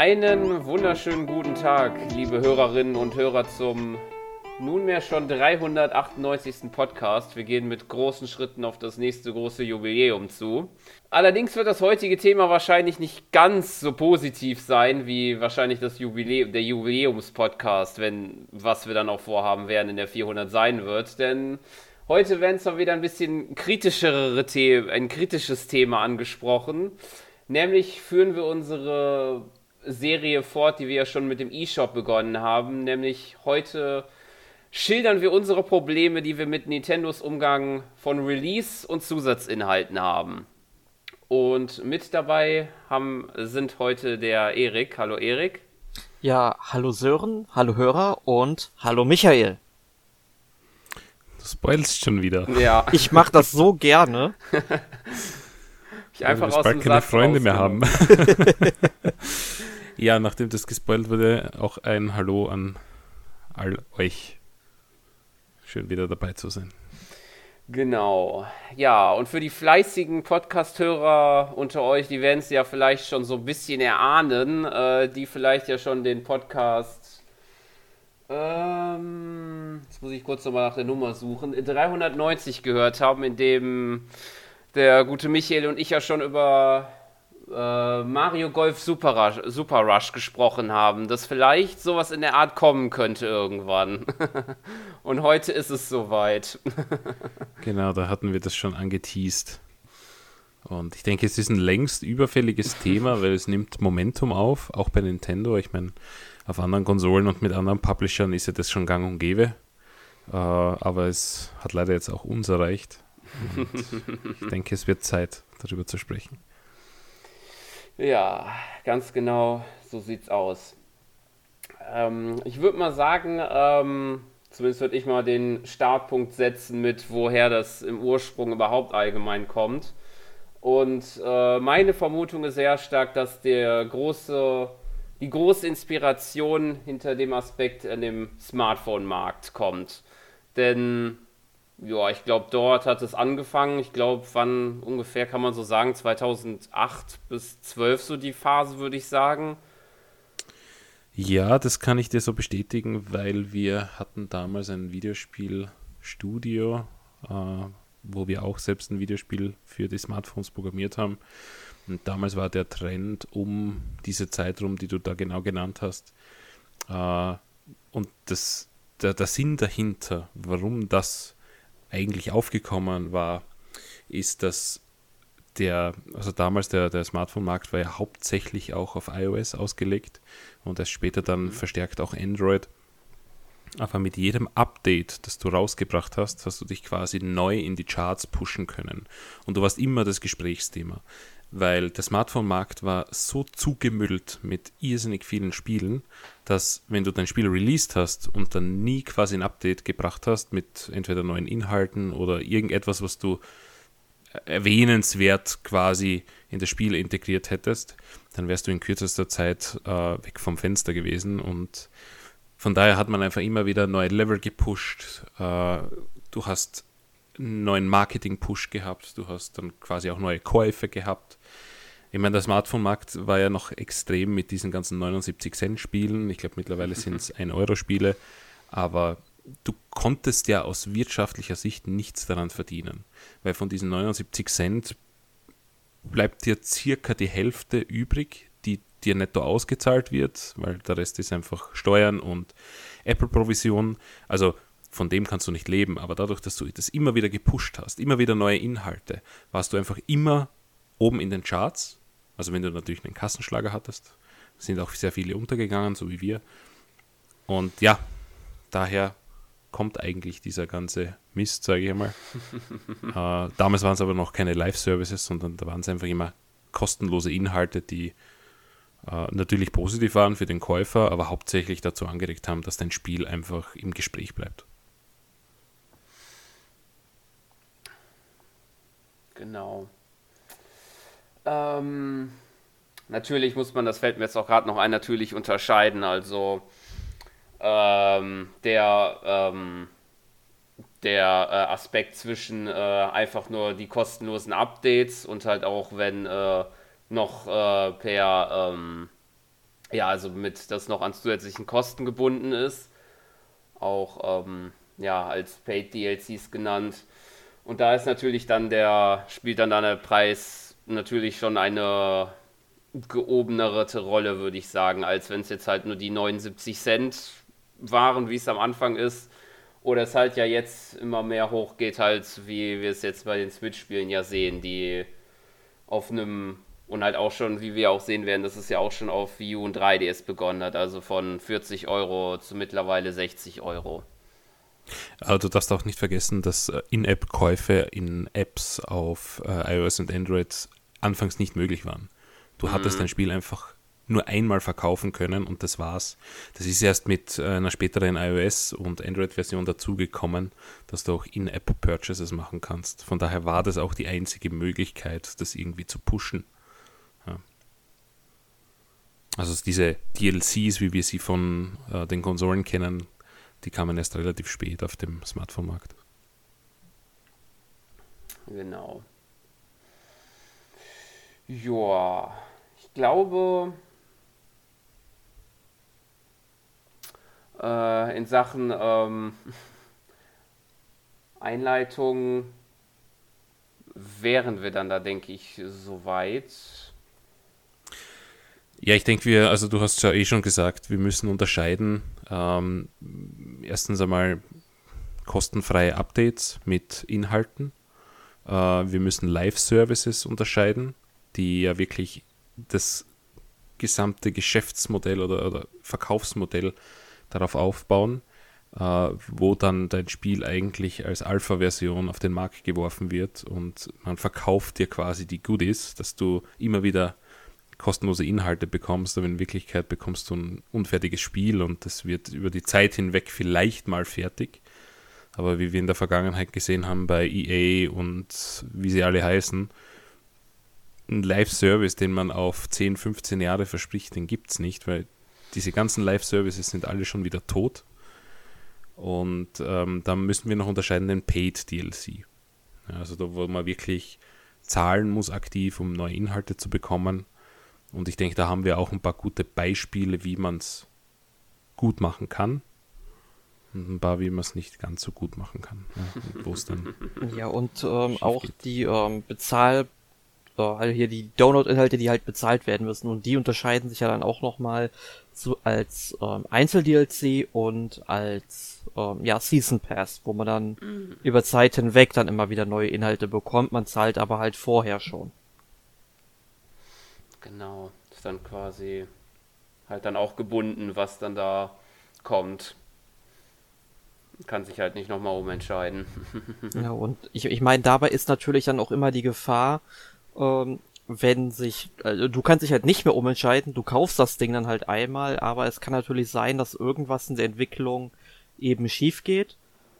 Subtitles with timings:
[0.00, 3.98] Einen wunderschönen guten Tag, liebe Hörerinnen und Hörer, zum
[4.58, 6.72] nunmehr schon 398.
[6.72, 7.36] Podcast.
[7.36, 10.70] Wir gehen mit großen Schritten auf das nächste große Jubiläum zu.
[11.10, 16.52] Allerdings wird das heutige Thema wahrscheinlich nicht ganz so positiv sein wie wahrscheinlich das Jubiläum,
[16.52, 21.18] der Jubiläumspodcast, wenn was wir dann auch vorhaben werden in der 400 sein wird.
[21.18, 21.58] Denn
[22.08, 26.92] heute werden mal wieder ein bisschen kritischere Themen, ein kritisches Thema angesprochen.
[27.48, 29.44] Nämlich führen wir unsere
[29.84, 32.84] Serie fort, die wir ja schon mit dem E-Shop begonnen haben.
[32.84, 34.04] Nämlich heute
[34.70, 40.46] schildern wir unsere Probleme, die wir mit Nintendos Umgang von Release und Zusatzinhalten haben.
[41.28, 44.98] Und mit dabei haben, sind heute der Erik.
[44.98, 45.62] Hallo Erik.
[46.20, 49.58] Ja, hallo Sören, hallo Hörer und hallo Michael.
[51.38, 52.48] Du spoilst schon wieder.
[52.58, 52.84] Ja.
[52.92, 54.34] Ich mach das so gerne.
[56.12, 57.80] ich einfach aus dem keine Satz Freunde mehr haben.
[60.00, 62.76] ja, nachdem das gespoilt wurde, auch ein Hallo an
[63.52, 64.38] all euch.
[65.66, 66.72] Schön wieder dabei zu sein.
[67.68, 68.46] Genau.
[68.76, 73.34] Ja, und für die fleißigen Podcast-Hörer unter euch, die werden es ja vielleicht schon so
[73.34, 77.22] ein bisschen erahnen, äh, die vielleicht ja schon den Podcast.
[78.30, 81.52] Ähm, jetzt muss ich kurz nochmal nach der Nummer suchen.
[81.52, 84.08] 390 gehört haben, in dem
[84.74, 86.88] der gute Michael und ich ja schon über
[87.50, 92.54] äh, Mario Golf Super Rush, Super Rush gesprochen haben, dass vielleicht sowas in der Art
[92.54, 94.06] kommen könnte irgendwann.
[95.02, 96.58] Und heute ist es soweit.
[97.62, 99.60] genau, da hatten wir das schon angeteased.
[100.64, 104.90] Und ich denke, es ist ein längst überfälliges Thema, weil es nimmt Momentum auf, auch
[104.90, 105.56] bei Nintendo.
[105.56, 105.92] Ich meine,
[106.46, 109.54] auf anderen Konsolen und mit anderen Publishern ist ja das schon gang und gäbe.
[110.32, 113.02] Uh, aber es hat leider jetzt auch uns erreicht.
[114.40, 116.38] Ich denke, es wird Zeit, darüber zu sprechen.
[118.00, 118.46] Ja,
[118.84, 120.74] ganz genau, so sieht's aus.
[121.92, 127.50] Ähm, ich würde mal sagen, ähm, zumindest würde ich mal den Startpunkt setzen mit, woher
[127.50, 129.92] das im Ursprung überhaupt allgemein kommt.
[130.62, 134.70] Und äh, meine Vermutung ist sehr stark, dass der große,
[135.20, 140.04] die große Inspiration hinter dem Aspekt in dem Smartphone-Markt kommt.
[140.56, 141.18] Denn
[141.82, 143.78] ja, ich glaube, dort hat es angefangen.
[143.78, 148.96] Ich glaube, wann ungefähr kann man so sagen, 2008 bis 12 so die Phase, würde
[148.96, 149.56] ich sagen.
[151.14, 156.86] Ja, das kann ich dir so bestätigen, weil wir hatten damals ein Videospielstudio,
[157.28, 157.64] äh,
[158.02, 161.18] wo wir auch selbst ein Videospiel für die Smartphones programmiert haben.
[161.88, 166.12] Und damals war der Trend um diese Zeit rum, die du da genau genannt hast.
[166.88, 167.34] Äh,
[167.90, 168.68] und das,
[169.00, 171.36] der, der Sinn dahinter, warum das
[171.90, 173.42] eigentlich aufgekommen war,
[174.08, 174.80] ist, dass
[175.58, 180.20] der, also damals der, der Smartphone-Markt war ja hauptsächlich auch auf iOS ausgelegt
[180.64, 181.52] und erst später dann mhm.
[181.52, 182.68] verstärkt auch Android.
[183.78, 187.84] Aber mit jedem Update, das du rausgebracht hast, hast du dich quasi neu in die
[187.84, 189.06] Charts pushen können.
[189.46, 191.02] Und du warst immer das Gesprächsthema
[191.50, 196.02] weil der Smartphone-Markt war so zugemüllt mit irrsinnig vielen Spielen,
[196.50, 200.52] dass wenn du dein Spiel released hast und dann nie quasi ein Update gebracht hast
[200.52, 203.38] mit entweder neuen Inhalten oder irgendetwas, was du
[204.46, 207.96] erwähnenswert quasi in das Spiel integriert hättest,
[208.34, 211.38] dann wärst du in kürzester Zeit äh, weg vom Fenster gewesen.
[211.38, 211.88] Und
[212.56, 215.24] von daher hat man einfach immer wieder neue Level gepusht.
[215.38, 215.78] Äh,
[216.32, 216.84] du hast
[217.38, 221.38] einen neuen Marketing-Push gehabt, du hast dann quasi auch neue Käufe gehabt
[222.12, 226.28] ich meine, der Smartphone-Markt war ja noch extrem mit diesen ganzen 79-Cent-Spielen.
[226.28, 228.16] Ich glaube, mittlerweile sind es 1-Euro-Spiele.
[228.68, 229.18] Aber
[229.64, 233.04] du konntest ja aus wirtschaftlicher Sicht nichts daran verdienen.
[233.42, 234.96] Weil von diesen 79 Cent
[236.02, 241.32] bleibt dir circa die Hälfte übrig, die dir netto ausgezahlt wird, weil der Rest ist
[241.32, 242.54] einfach Steuern und
[243.04, 243.98] Apple-Provision.
[244.26, 244.54] Also
[244.90, 248.00] von dem kannst du nicht leben, aber dadurch, dass du das immer wieder gepusht hast,
[248.00, 250.48] immer wieder neue Inhalte, warst du einfach immer
[250.98, 251.99] oben in den Charts
[252.40, 254.14] also wenn du natürlich einen Kassenschlager hattest,
[254.56, 256.40] sind auch sehr viele untergegangen, so wie wir.
[257.46, 257.98] Und ja,
[258.70, 259.14] daher
[259.72, 262.14] kommt eigentlich dieser ganze Mist, sage ich einmal.
[263.02, 266.32] äh, damals waren es aber noch keine Live-Services, sondern da waren es einfach immer
[266.72, 268.14] kostenlose Inhalte, die
[269.06, 273.26] äh, natürlich positiv waren für den Käufer, aber hauptsächlich dazu angeregt haben, dass dein Spiel
[273.26, 274.64] einfach im Gespräch bleibt.
[279.34, 279.90] Genau.
[281.50, 282.30] Ähm,
[283.08, 286.04] natürlich muss man, das fällt mir jetzt auch gerade noch ein, natürlich unterscheiden.
[286.04, 286.62] Also
[287.58, 289.88] ähm, der, ähm,
[291.02, 296.64] der äh, Aspekt zwischen äh, einfach nur die kostenlosen Updates und halt auch wenn äh,
[297.08, 299.08] noch äh, per ähm,
[299.92, 302.90] ja, also mit das noch an zusätzlichen Kosten gebunden ist.
[303.80, 307.04] Auch ähm, ja, als Paid DLCs genannt.
[307.64, 312.32] Und da ist natürlich dann der, spielt dann, dann der Preis natürlich schon eine
[313.08, 317.30] geobenere Rolle, würde ich sagen, als wenn es jetzt halt nur die 79 Cent
[317.78, 319.30] waren, wie es am Anfang ist.
[319.82, 323.50] Oder es halt ja jetzt immer mehr hochgeht, halt, wie wir es jetzt bei den
[323.50, 325.06] Switch-Spielen ja sehen, die
[325.86, 328.90] auf einem und halt auch schon, wie wir auch sehen werden, dass es ja auch
[328.90, 333.62] schon auf Wii U und 3DS begonnen hat, also von 40 Euro zu mittlerweile 60
[333.62, 334.02] Euro.
[335.20, 340.12] Aber du darfst auch nicht vergessen, dass äh, In-App-Käufe in Apps auf äh, iOS und
[340.12, 340.68] Android
[341.00, 342.08] anfangs nicht möglich waren.
[342.58, 342.72] Du mhm.
[342.72, 343.74] hattest dein Spiel einfach
[344.10, 346.18] nur einmal verkaufen können und das war's.
[346.54, 350.50] Das ist erst mit äh, einer späteren iOS- und Android-Version dazugekommen,
[350.88, 353.04] dass du auch In-App-Purchases machen kannst.
[353.04, 356.44] Von daher war das auch die einzige Möglichkeit, das irgendwie zu pushen.
[357.26, 357.38] Ja.
[359.36, 363.06] Also diese DLCs, wie wir sie von äh, den Konsolen kennen,
[363.64, 365.94] die kamen erst relativ spät auf dem Smartphone-Markt.
[368.48, 369.04] Genau.
[371.50, 372.32] Ja,
[372.78, 373.72] ich glaube,
[377.60, 379.32] äh, in Sachen ähm,
[381.40, 382.44] Einleitung
[383.96, 386.52] wären wir dann da, denke ich, soweit.
[388.78, 392.02] Ja, ich denke, wir, also du hast ja eh schon gesagt, wir müssen unterscheiden.
[392.30, 392.88] Ähm,
[393.62, 394.40] erstens einmal
[395.26, 397.72] kostenfreie Updates mit Inhalten.
[398.46, 400.94] Äh, wir müssen Live-Services unterscheiden,
[401.36, 402.24] die ja wirklich
[402.56, 403.06] das
[403.78, 406.74] gesamte Geschäftsmodell oder, oder Verkaufsmodell
[407.30, 408.22] darauf aufbauen,
[408.76, 408.80] äh,
[409.28, 414.78] wo dann dein Spiel eigentlich als Alpha-Version auf den Markt geworfen wird und man verkauft
[414.78, 417.16] dir quasi die Goodies, dass du immer wieder
[417.78, 422.50] kostenlose Inhalte bekommst, aber in Wirklichkeit bekommst du ein unfertiges Spiel und das wird über
[422.50, 424.60] die Zeit hinweg vielleicht mal fertig.
[425.32, 429.70] Aber wie wir in der Vergangenheit gesehen haben bei EA und wie sie alle heißen,
[431.10, 435.06] ein Live-Service, den man auf 10, 15 Jahre verspricht, den gibt es nicht, weil
[435.54, 437.84] diese ganzen Live-Services sind alle schon wieder tot.
[438.94, 442.26] Und ähm, da müssen wir noch unterscheiden den Paid-DLC.
[442.88, 444.18] Ja, also da, wo man wirklich
[444.62, 447.24] zahlen muss aktiv, um neue Inhalte zu bekommen.
[447.92, 450.86] Und ich denke, da haben wir auch ein paar gute Beispiele, wie man es
[451.76, 452.62] gut machen kann.
[453.72, 455.86] Und ein paar, wie man es nicht ganz so gut machen kann.
[456.44, 456.94] Ja, dann.
[457.36, 458.64] Ja, und ähm, auch geht.
[458.64, 459.88] die ähm, Bezahl-
[460.62, 463.08] also hier die Download-Inhalte, die halt bezahlt werden müssen.
[463.08, 464.90] Und die unterscheiden sich ja dann auch nochmal
[465.32, 471.16] zu, als ähm, Einzel-DLC und als ähm, ja, Season Pass, wo man dann mhm.
[471.22, 473.72] über Zeit hinweg dann immer wieder neue Inhalte bekommt.
[473.72, 475.32] Man zahlt aber halt vorher schon.
[477.40, 479.06] Genau, ist dann quasi
[479.88, 481.70] halt dann auch gebunden, was dann da
[482.22, 482.76] kommt.
[484.46, 486.06] Kann sich halt nicht nochmal umentscheiden.
[486.74, 489.82] ja, und ich, ich meine, dabei ist natürlich dann auch immer die Gefahr,
[490.40, 494.52] ähm, wenn sich, also du kannst dich halt nicht mehr umentscheiden, du kaufst das Ding
[494.52, 498.12] dann halt einmal, aber es kann natürlich sein, dass irgendwas in der Entwicklung
[498.58, 499.56] eben schief geht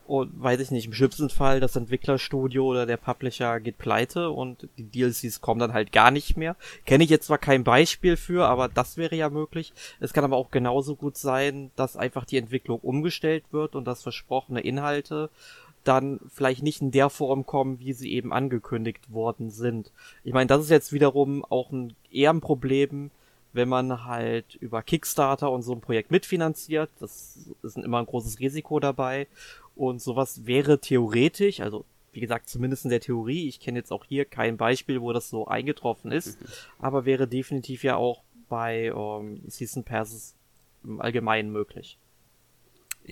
[0.07, 4.67] und weiß ich nicht, im schlimmsten Fall das Entwicklerstudio oder der Publisher geht pleite und
[4.77, 6.55] die DLCs kommen dann halt gar nicht mehr.
[6.85, 9.73] Kenne ich jetzt zwar kein Beispiel für, aber das wäre ja möglich.
[9.99, 14.03] Es kann aber auch genauso gut sein, dass einfach die Entwicklung umgestellt wird und dass
[14.03, 15.29] versprochene Inhalte
[15.83, 19.91] dann vielleicht nicht in der Form kommen, wie sie eben angekündigt worden sind.
[20.23, 23.11] Ich meine, das ist jetzt wiederum auch ein, eher ein Problem,
[23.53, 26.89] wenn man halt über Kickstarter und so ein Projekt mitfinanziert.
[26.99, 29.27] Das ist immer ein großes Risiko dabei.
[29.75, 34.05] Und sowas wäre theoretisch, also wie gesagt, zumindest in der Theorie, ich kenne jetzt auch
[34.05, 36.45] hier kein Beispiel, wo das so eingetroffen ist, mhm.
[36.79, 40.35] aber wäre definitiv ja auch bei ähm, Season Passes
[40.83, 41.97] im Allgemeinen möglich.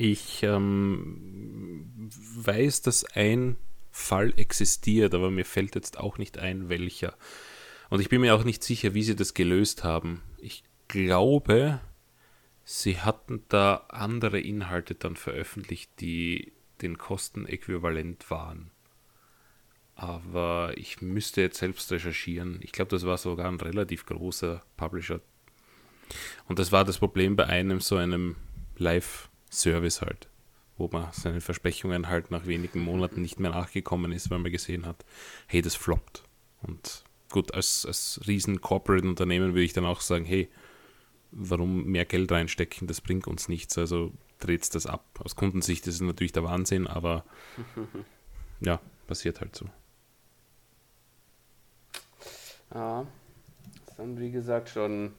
[0.02, 3.58] Ich ähm, weiß, dass ein
[3.92, 7.18] Fall existiert, aber mir fällt jetzt auch nicht ein, welcher.
[7.90, 10.22] Und ich bin mir auch nicht sicher, wie sie das gelöst haben.
[10.38, 11.82] Ich glaube,
[12.64, 18.72] sie hatten da andere Inhalte dann veröffentlicht, die den Kosten äquivalent waren.
[19.96, 22.62] Aber ich müsste jetzt selbst recherchieren.
[22.62, 25.20] Ich glaube, das war sogar ein relativ großer Publisher.
[26.48, 28.38] Und das war das Problem bei einem so einem
[28.78, 30.28] Live- Service halt,
[30.78, 34.86] wo man seinen Versprechungen halt nach wenigen Monaten nicht mehr nachgekommen ist, weil man gesehen
[34.86, 35.06] hat,
[35.48, 36.24] hey, das floppt.
[36.62, 40.50] Und gut, als, als riesen Corporate-Unternehmen würde ich dann auch sagen, hey,
[41.32, 45.06] warum mehr Geld reinstecken, das bringt uns nichts, also dreht das ab.
[45.24, 47.24] Aus Kundensicht ist es natürlich der Wahnsinn, aber
[48.62, 49.66] ja, passiert halt so.
[52.74, 53.06] Ja,
[53.74, 55.14] das ist dann wie gesagt schon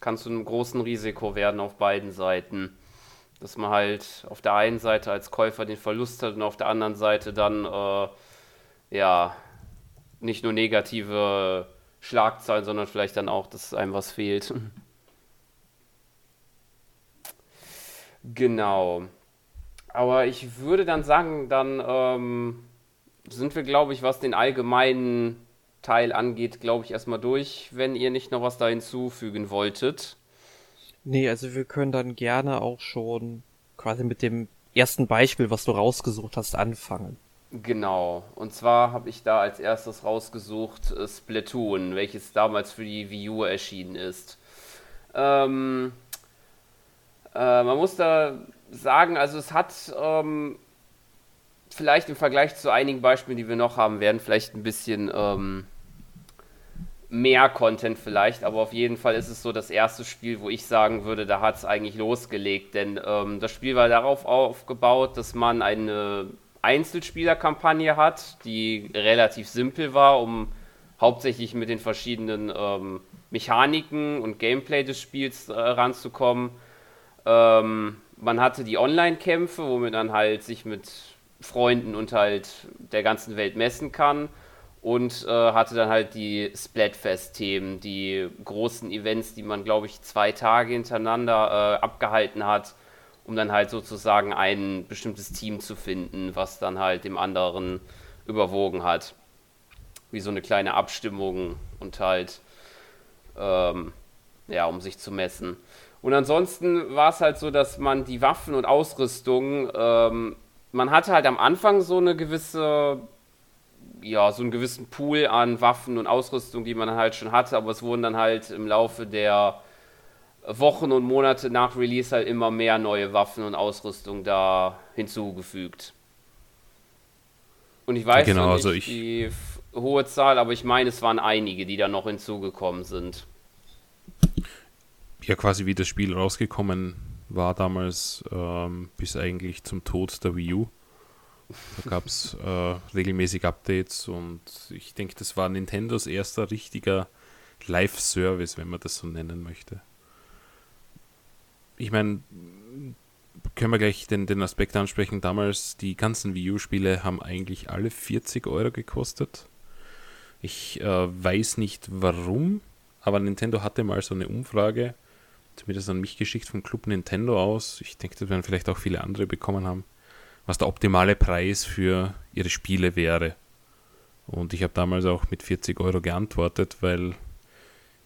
[0.00, 2.76] kann zu einem großen Risiko werden auf beiden Seiten.
[3.44, 6.66] Dass man halt auf der einen Seite als Käufer den Verlust hat und auf der
[6.66, 8.08] anderen Seite dann äh,
[8.88, 9.36] ja
[10.20, 11.66] nicht nur negative
[12.00, 14.54] Schlagzeilen, sondern vielleicht dann auch, dass einem was fehlt.
[18.34, 19.02] genau.
[19.88, 22.64] Aber ich würde dann sagen, dann ähm,
[23.28, 25.46] sind wir, glaube ich, was den allgemeinen
[25.82, 30.16] Teil angeht, glaube ich, erstmal durch, wenn ihr nicht noch was da hinzufügen wolltet.
[31.04, 33.42] Nee, also wir können dann gerne auch schon
[33.76, 37.16] quasi mit dem ersten Beispiel, was du rausgesucht hast, anfangen.
[37.62, 38.24] Genau.
[38.34, 43.28] Und zwar habe ich da als erstes rausgesucht äh, Splatoon, welches damals für die Wii
[43.28, 44.38] U erschienen ist.
[45.14, 45.92] Ähm,
[47.34, 48.38] äh, man muss da
[48.72, 50.58] sagen, also es hat ähm,
[51.70, 55.66] vielleicht im Vergleich zu einigen Beispielen, die wir noch haben werden, vielleicht ein bisschen ähm,
[57.14, 60.66] mehr Content vielleicht, aber auf jeden Fall ist es so das erste Spiel, wo ich
[60.66, 65.32] sagen würde, da hat es eigentlich losgelegt, denn ähm, das Spiel war darauf aufgebaut, dass
[65.32, 66.26] man eine
[66.60, 70.48] Einzelspielerkampagne hat, die relativ simpel war, um
[71.00, 76.50] hauptsächlich mit den verschiedenen ähm, Mechaniken und Gameplay des Spiels äh, ranzukommen.
[77.26, 80.90] Ähm, man hatte die Online-Kämpfe, womit man halt sich mit
[81.40, 82.48] Freunden und halt
[82.92, 84.28] der ganzen Welt messen kann.
[84.84, 90.30] Und äh, hatte dann halt die Splatfest-Themen, die großen Events, die man, glaube ich, zwei
[90.30, 92.74] Tage hintereinander äh, abgehalten hat
[93.24, 97.80] um dann halt sozusagen ein bestimmtes Team zu finden, was dann halt dem anderen
[98.26, 99.14] überwogen hat.
[100.10, 102.40] Wie so eine kleine Abstimmung und halt,
[103.36, 103.92] ähm,
[104.46, 105.56] ja, um sich zu messen.
[106.02, 110.36] Und ansonsten war es halt so, dass man die Waffen und Ausrüstung, ähm,
[110.70, 113.00] man hatte halt am Anfang so eine gewisse,
[114.04, 117.70] ja, so einen gewissen Pool an Waffen und Ausrüstung, die man halt schon hatte, aber
[117.70, 119.60] es wurden dann halt im Laufe der
[120.46, 125.94] Wochen und Monate nach Release halt immer mehr neue Waffen und Ausrüstung da hinzugefügt.
[127.86, 129.30] Und ich weiß genau, nicht also ich die
[129.74, 133.26] hohe Zahl, aber ich meine, es waren einige, die da noch hinzugekommen sind.
[135.22, 136.96] Ja, quasi wie das Spiel rausgekommen
[137.30, 140.68] war damals, ähm, bis eigentlich zum Tod der Wii U.
[141.48, 142.48] Da gab es äh,
[142.94, 147.08] regelmäßig Updates und ich denke, das war Nintendos erster richtiger
[147.66, 149.80] Live-Service, wenn man das so nennen möchte
[151.76, 152.20] ich meine,
[153.54, 155.20] können wir gleich den, den Aspekt ansprechen.
[155.20, 159.48] Damals, die ganzen Wii U-Spiele haben eigentlich alle 40 Euro gekostet.
[160.40, 162.60] Ich äh, weiß nicht warum,
[163.00, 164.94] aber Nintendo hatte mal so eine Umfrage,
[165.56, 167.80] zumindest an mich geschickt vom Club Nintendo aus.
[167.80, 169.84] Ich denke, das werden vielleicht auch viele andere bekommen haben,
[170.46, 173.36] was der optimale Preis für ihre Spiele wäre.
[174.26, 177.14] Und ich habe damals auch mit 40 Euro geantwortet, weil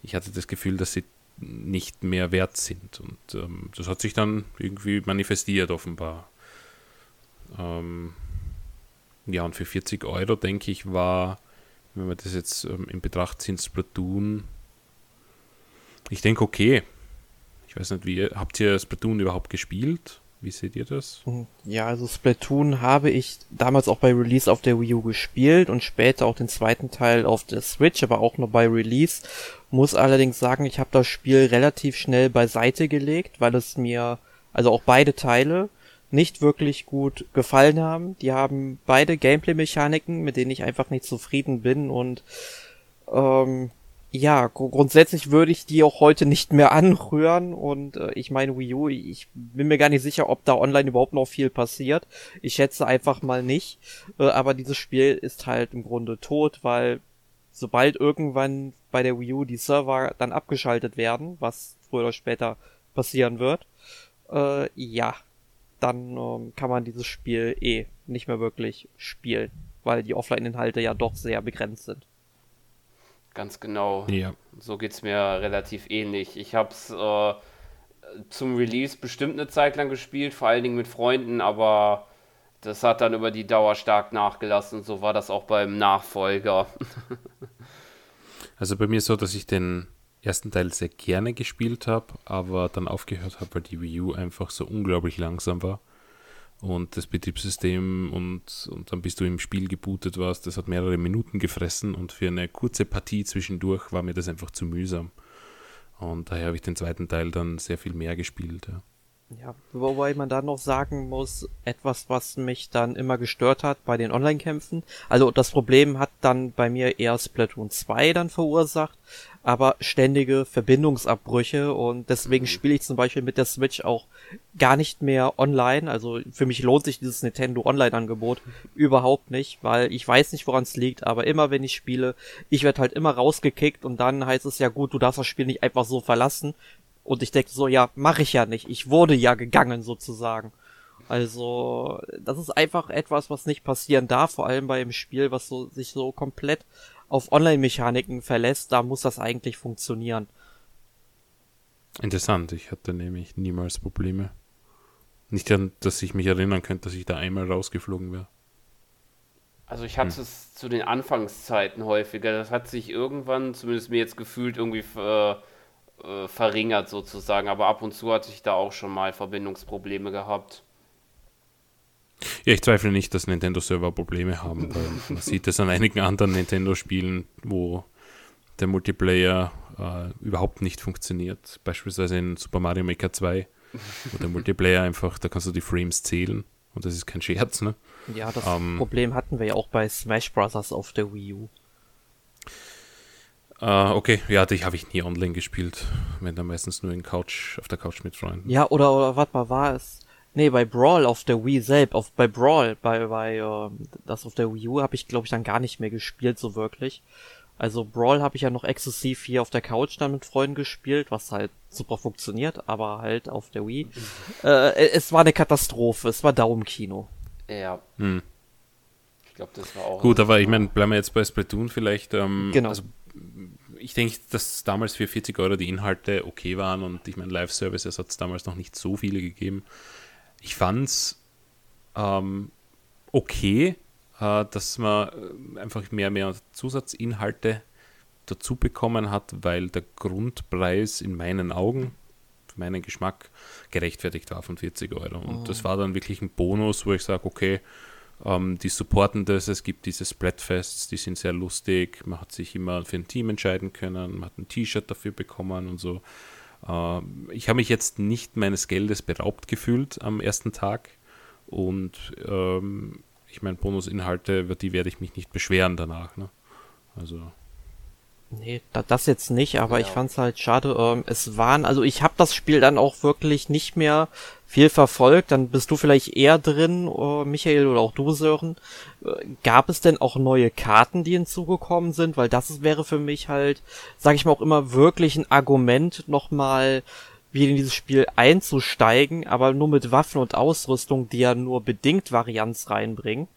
[0.02, 1.04] ich hatte das Gefühl, dass sie
[1.38, 3.00] nicht mehr wert sind.
[3.00, 6.28] Und ähm, das hat sich dann irgendwie manifestiert, offenbar.
[7.57, 8.14] Ähm,
[9.26, 11.38] ja, und für 40 Euro, denke ich, war,
[11.95, 14.45] wenn wir das jetzt ähm, in Betracht ziehen, Splatoon,
[16.11, 16.83] ich denke, okay.
[17.68, 20.21] Ich weiß nicht, wie habt ihr Splatoon überhaupt gespielt?
[20.40, 21.21] Wie seht ihr das?
[21.26, 21.47] Mhm.
[21.64, 25.83] Ja, also Splatoon habe ich damals auch bei Release auf der Wii U gespielt und
[25.83, 29.23] später auch den zweiten Teil auf der Switch, aber auch nur bei Release.
[29.71, 34.18] Muss allerdings sagen, ich habe das Spiel relativ schnell beiseite gelegt, weil es mir,
[34.52, 35.68] also auch beide Teile,
[36.11, 38.16] nicht wirklich gut gefallen haben.
[38.21, 42.23] Die haben beide Gameplay-Mechaniken, mit denen ich einfach nicht zufrieden bin und
[43.12, 43.71] ähm,
[44.11, 48.57] ja, gr grundsätzlich würde ich die auch heute nicht mehr anrühren und äh, ich meine
[48.57, 52.07] Wii U, ich bin mir gar nicht sicher, ob da online überhaupt noch viel passiert.
[52.41, 53.79] Ich schätze einfach mal nicht,
[54.19, 57.00] äh, aber dieses Spiel ist halt im Grunde tot, weil
[57.53, 62.57] sobald irgendwann bei der Wii U die Server dann abgeschaltet werden, was früher oder später
[62.95, 63.67] passieren wird,
[64.31, 65.15] äh, ja,
[65.81, 69.50] dann äh, kann man dieses Spiel eh nicht mehr wirklich spielen,
[69.85, 72.08] weil die Offline-Inhalte ja doch sehr begrenzt sind.
[73.38, 74.04] Ganz genau.
[74.11, 74.35] Ja.
[74.59, 76.37] So geht es mir relativ ähnlich.
[76.37, 77.35] Ich habe es äh,
[78.30, 82.09] zum Release bestimmt eine Zeit lang gespielt, vor allen Dingen mit Freunden, aber
[82.62, 84.83] das hat dann über die Dauer stark nachgelassen.
[84.83, 86.66] So war das auch beim Nachfolger.
[88.57, 89.87] also bei mir so, dass ich den
[90.21, 94.50] ersten Teil sehr gerne gespielt habe, aber dann aufgehört habe, weil die Wii U einfach
[94.50, 95.78] so unglaublich langsam war
[96.61, 100.97] und das Betriebssystem und, und dann bist du im Spiel gebootet warst, das hat mehrere
[100.97, 105.11] Minuten gefressen und für eine kurze Partie zwischendurch war mir das einfach zu mühsam.
[105.99, 108.69] Und daher habe ich den zweiten Teil dann sehr viel mehr gespielt.
[108.69, 108.83] Ja.
[109.43, 113.99] Ja, wobei man da noch sagen muss, etwas, was mich dann immer gestört hat bei
[113.99, 114.83] den Online-Kämpfen.
[115.11, 118.99] Also das Problem hat dann bei mir eher Splatoon 2 dann verursacht,
[119.43, 122.49] aber ständige Verbindungsabbrüche und deswegen mhm.
[122.49, 124.07] spiele ich zum Beispiel mit der Switch auch
[124.57, 125.91] gar nicht mehr online.
[125.91, 128.41] Also für mich lohnt sich dieses Nintendo Online-Angebot
[128.75, 132.15] überhaupt nicht, weil ich weiß nicht, woran es liegt, aber immer wenn ich spiele,
[132.49, 135.45] ich werde halt immer rausgekickt und dann heißt es ja gut, du darfst das Spiel
[135.45, 136.55] nicht einfach so verlassen.
[137.09, 138.69] Und ich denke so, ja, mache ich ja nicht.
[138.69, 140.53] Ich wurde ja gegangen sozusagen.
[141.09, 145.49] Also, das ist einfach etwas, was nicht passieren darf, vor allem bei einem Spiel, was
[145.49, 146.67] so, sich so komplett
[147.09, 150.29] auf Online-Mechaniken verlässt, da muss das eigentlich funktionieren.
[152.03, 154.31] Interessant, ich hatte nämlich niemals Probleme.
[155.31, 155.50] Nicht,
[155.81, 158.29] dass ich mich erinnern könnte, dass ich da einmal rausgeflogen wäre.
[159.65, 160.23] Also ich hatte hm.
[160.25, 162.33] es zu den Anfangszeiten häufiger.
[162.33, 165.37] Das hat sich irgendwann, zumindest mir jetzt gefühlt, irgendwie äh,
[166.05, 167.49] äh, verringert sozusagen.
[167.49, 170.62] Aber ab und zu hatte ich da auch schon mal Verbindungsprobleme gehabt.
[172.45, 176.33] Ja, ich zweifle nicht, dass Nintendo-Server Probleme haben, weil man sieht es an einigen anderen
[176.33, 177.85] Nintendo-Spielen, wo
[178.59, 181.61] der Multiplayer äh, überhaupt nicht funktioniert.
[181.64, 183.47] Beispielsweise in Super Mario Maker 2,
[184.12, 187.61] wo der Multiplayer einfach, da kannst du die Frames zählen und das ist kein Scherz,
[187.61, 187.75] ne?
[188.14, 190.55] Ja, das ähm, Problem hatten wir ja auch bei Smash Bros.
[190.73, 191.49] auf der Wii U.
[193.61, 195.85] Uh, okay, ja, die habe ich nie online gespielt.
[196.21, 198.49] Wenn dann meistens nur in Couch, auf der Couch mit Freunden.
[198.49, 200.00] Ja, oder, oder warte mal, war es
[200.35, 203.71] Nee, bei Brawl auf der Wii selbst, auf bei Brawl, bei bei äh,
[204.07, 206.55] das auf der Wii U habe ich glaube ich dann gar nicht mehr gespielt so
[206.55, 207.03] wirklich.
[207.59, 211.11] Also Brawl habe ich ja noch exzessiv hier auf der Couch dann mit Freunden gespielt,
[211.11, 213.88] was halt super funktioniert, aber halt auf der Wii.
[214.45, 217.09] äh, es war eine Katastrophe, es war Daumenkino.
[217.49, 217.81] Ja.
[217.97, 218.23] Hm.
[219.27, 220.00] Ich glaube, das war auch.
[220.00, 222.15] Gut, aber ich meine, bleiben wir jetzt bei Splatoon vielleicht.
[222.15, 222.69] Ähm, genau.
[222.69, 222.83] Also,
[223.79, 227.99] ich denke, dass damals für 40 Euro die Inhalte okay waren und ich meine, Live-Services
[227.99, 229.63] hat es damals noch nicht so viele gegeben
[230.41, 231.23] ich fand es
[231.97, 232.51] ähm,
[233.13, 233.77] okay,
[234.21, 235.09] äh, dass man
[235.57, 237.63] äh, einfach mehr, mehr Zusatzinhalte
[238.27, 241.95] dazu bekommen hat, weil der Grundpreis in meinen Augen,
[242.47, 243.31] für meinen Geschmack,
[243.71, 245.19] gerechtfertigt war von 40 Euro.
[245.19, 245.45] Und oh.
[245.45, 247.61] das war dann wirklich ein Bonus, wo ich sage, okay,
[248.24, 252.54] ähm, die supporten das, es gibt diese Splatfests, die sind sehr lustig, man hat sich
[252.54, 256.02] immer für ein Team entscheiden können, man hat ein T-Shirt dafür bekommen und so.
[256.66, 257.00] Äh,
[257.33, 260.90] ich habe mich jetzt nicht meines Geldes beraubt gefühlt am ersten Tag
[261.46, 266.16] und ähm, ich meine, Bonusinhalte, über die werde ich mich nicht beschweren danach.
[266.16, 266.31] Ne?
[266.96, 267.31] Also.
[268.31, 269.87] Nee, das jetzt nicht, aber ja.
[269.87, 270.77] ich fand's halt schade.
[270.79, 274.09] Ähm, es waren, also ich habe das Spiel dann auch wirklich nicht mehr
[274.47, 275.33] viel verfolgt.
[275.33, 278.57] Dann bist du vielleicht eher drin, äh, Michael oder auch du, Sören.
[279.03, 282.19] Äh, gab es denn auch neue Karten, die hinzugekommen sind?
[282.19, 283.62] Weil das wäre für mich halt,
[283.97, 286.83] sag ich mal auch immer, wirklich ein Argument, nochmal
[287.33, 292.12] wieder in dieses Spiel einzusteigen, aber nur mit Waffen und Ausrüstung, die ja nur bedingt
[292.12, 293.29] Varianz reinbringen.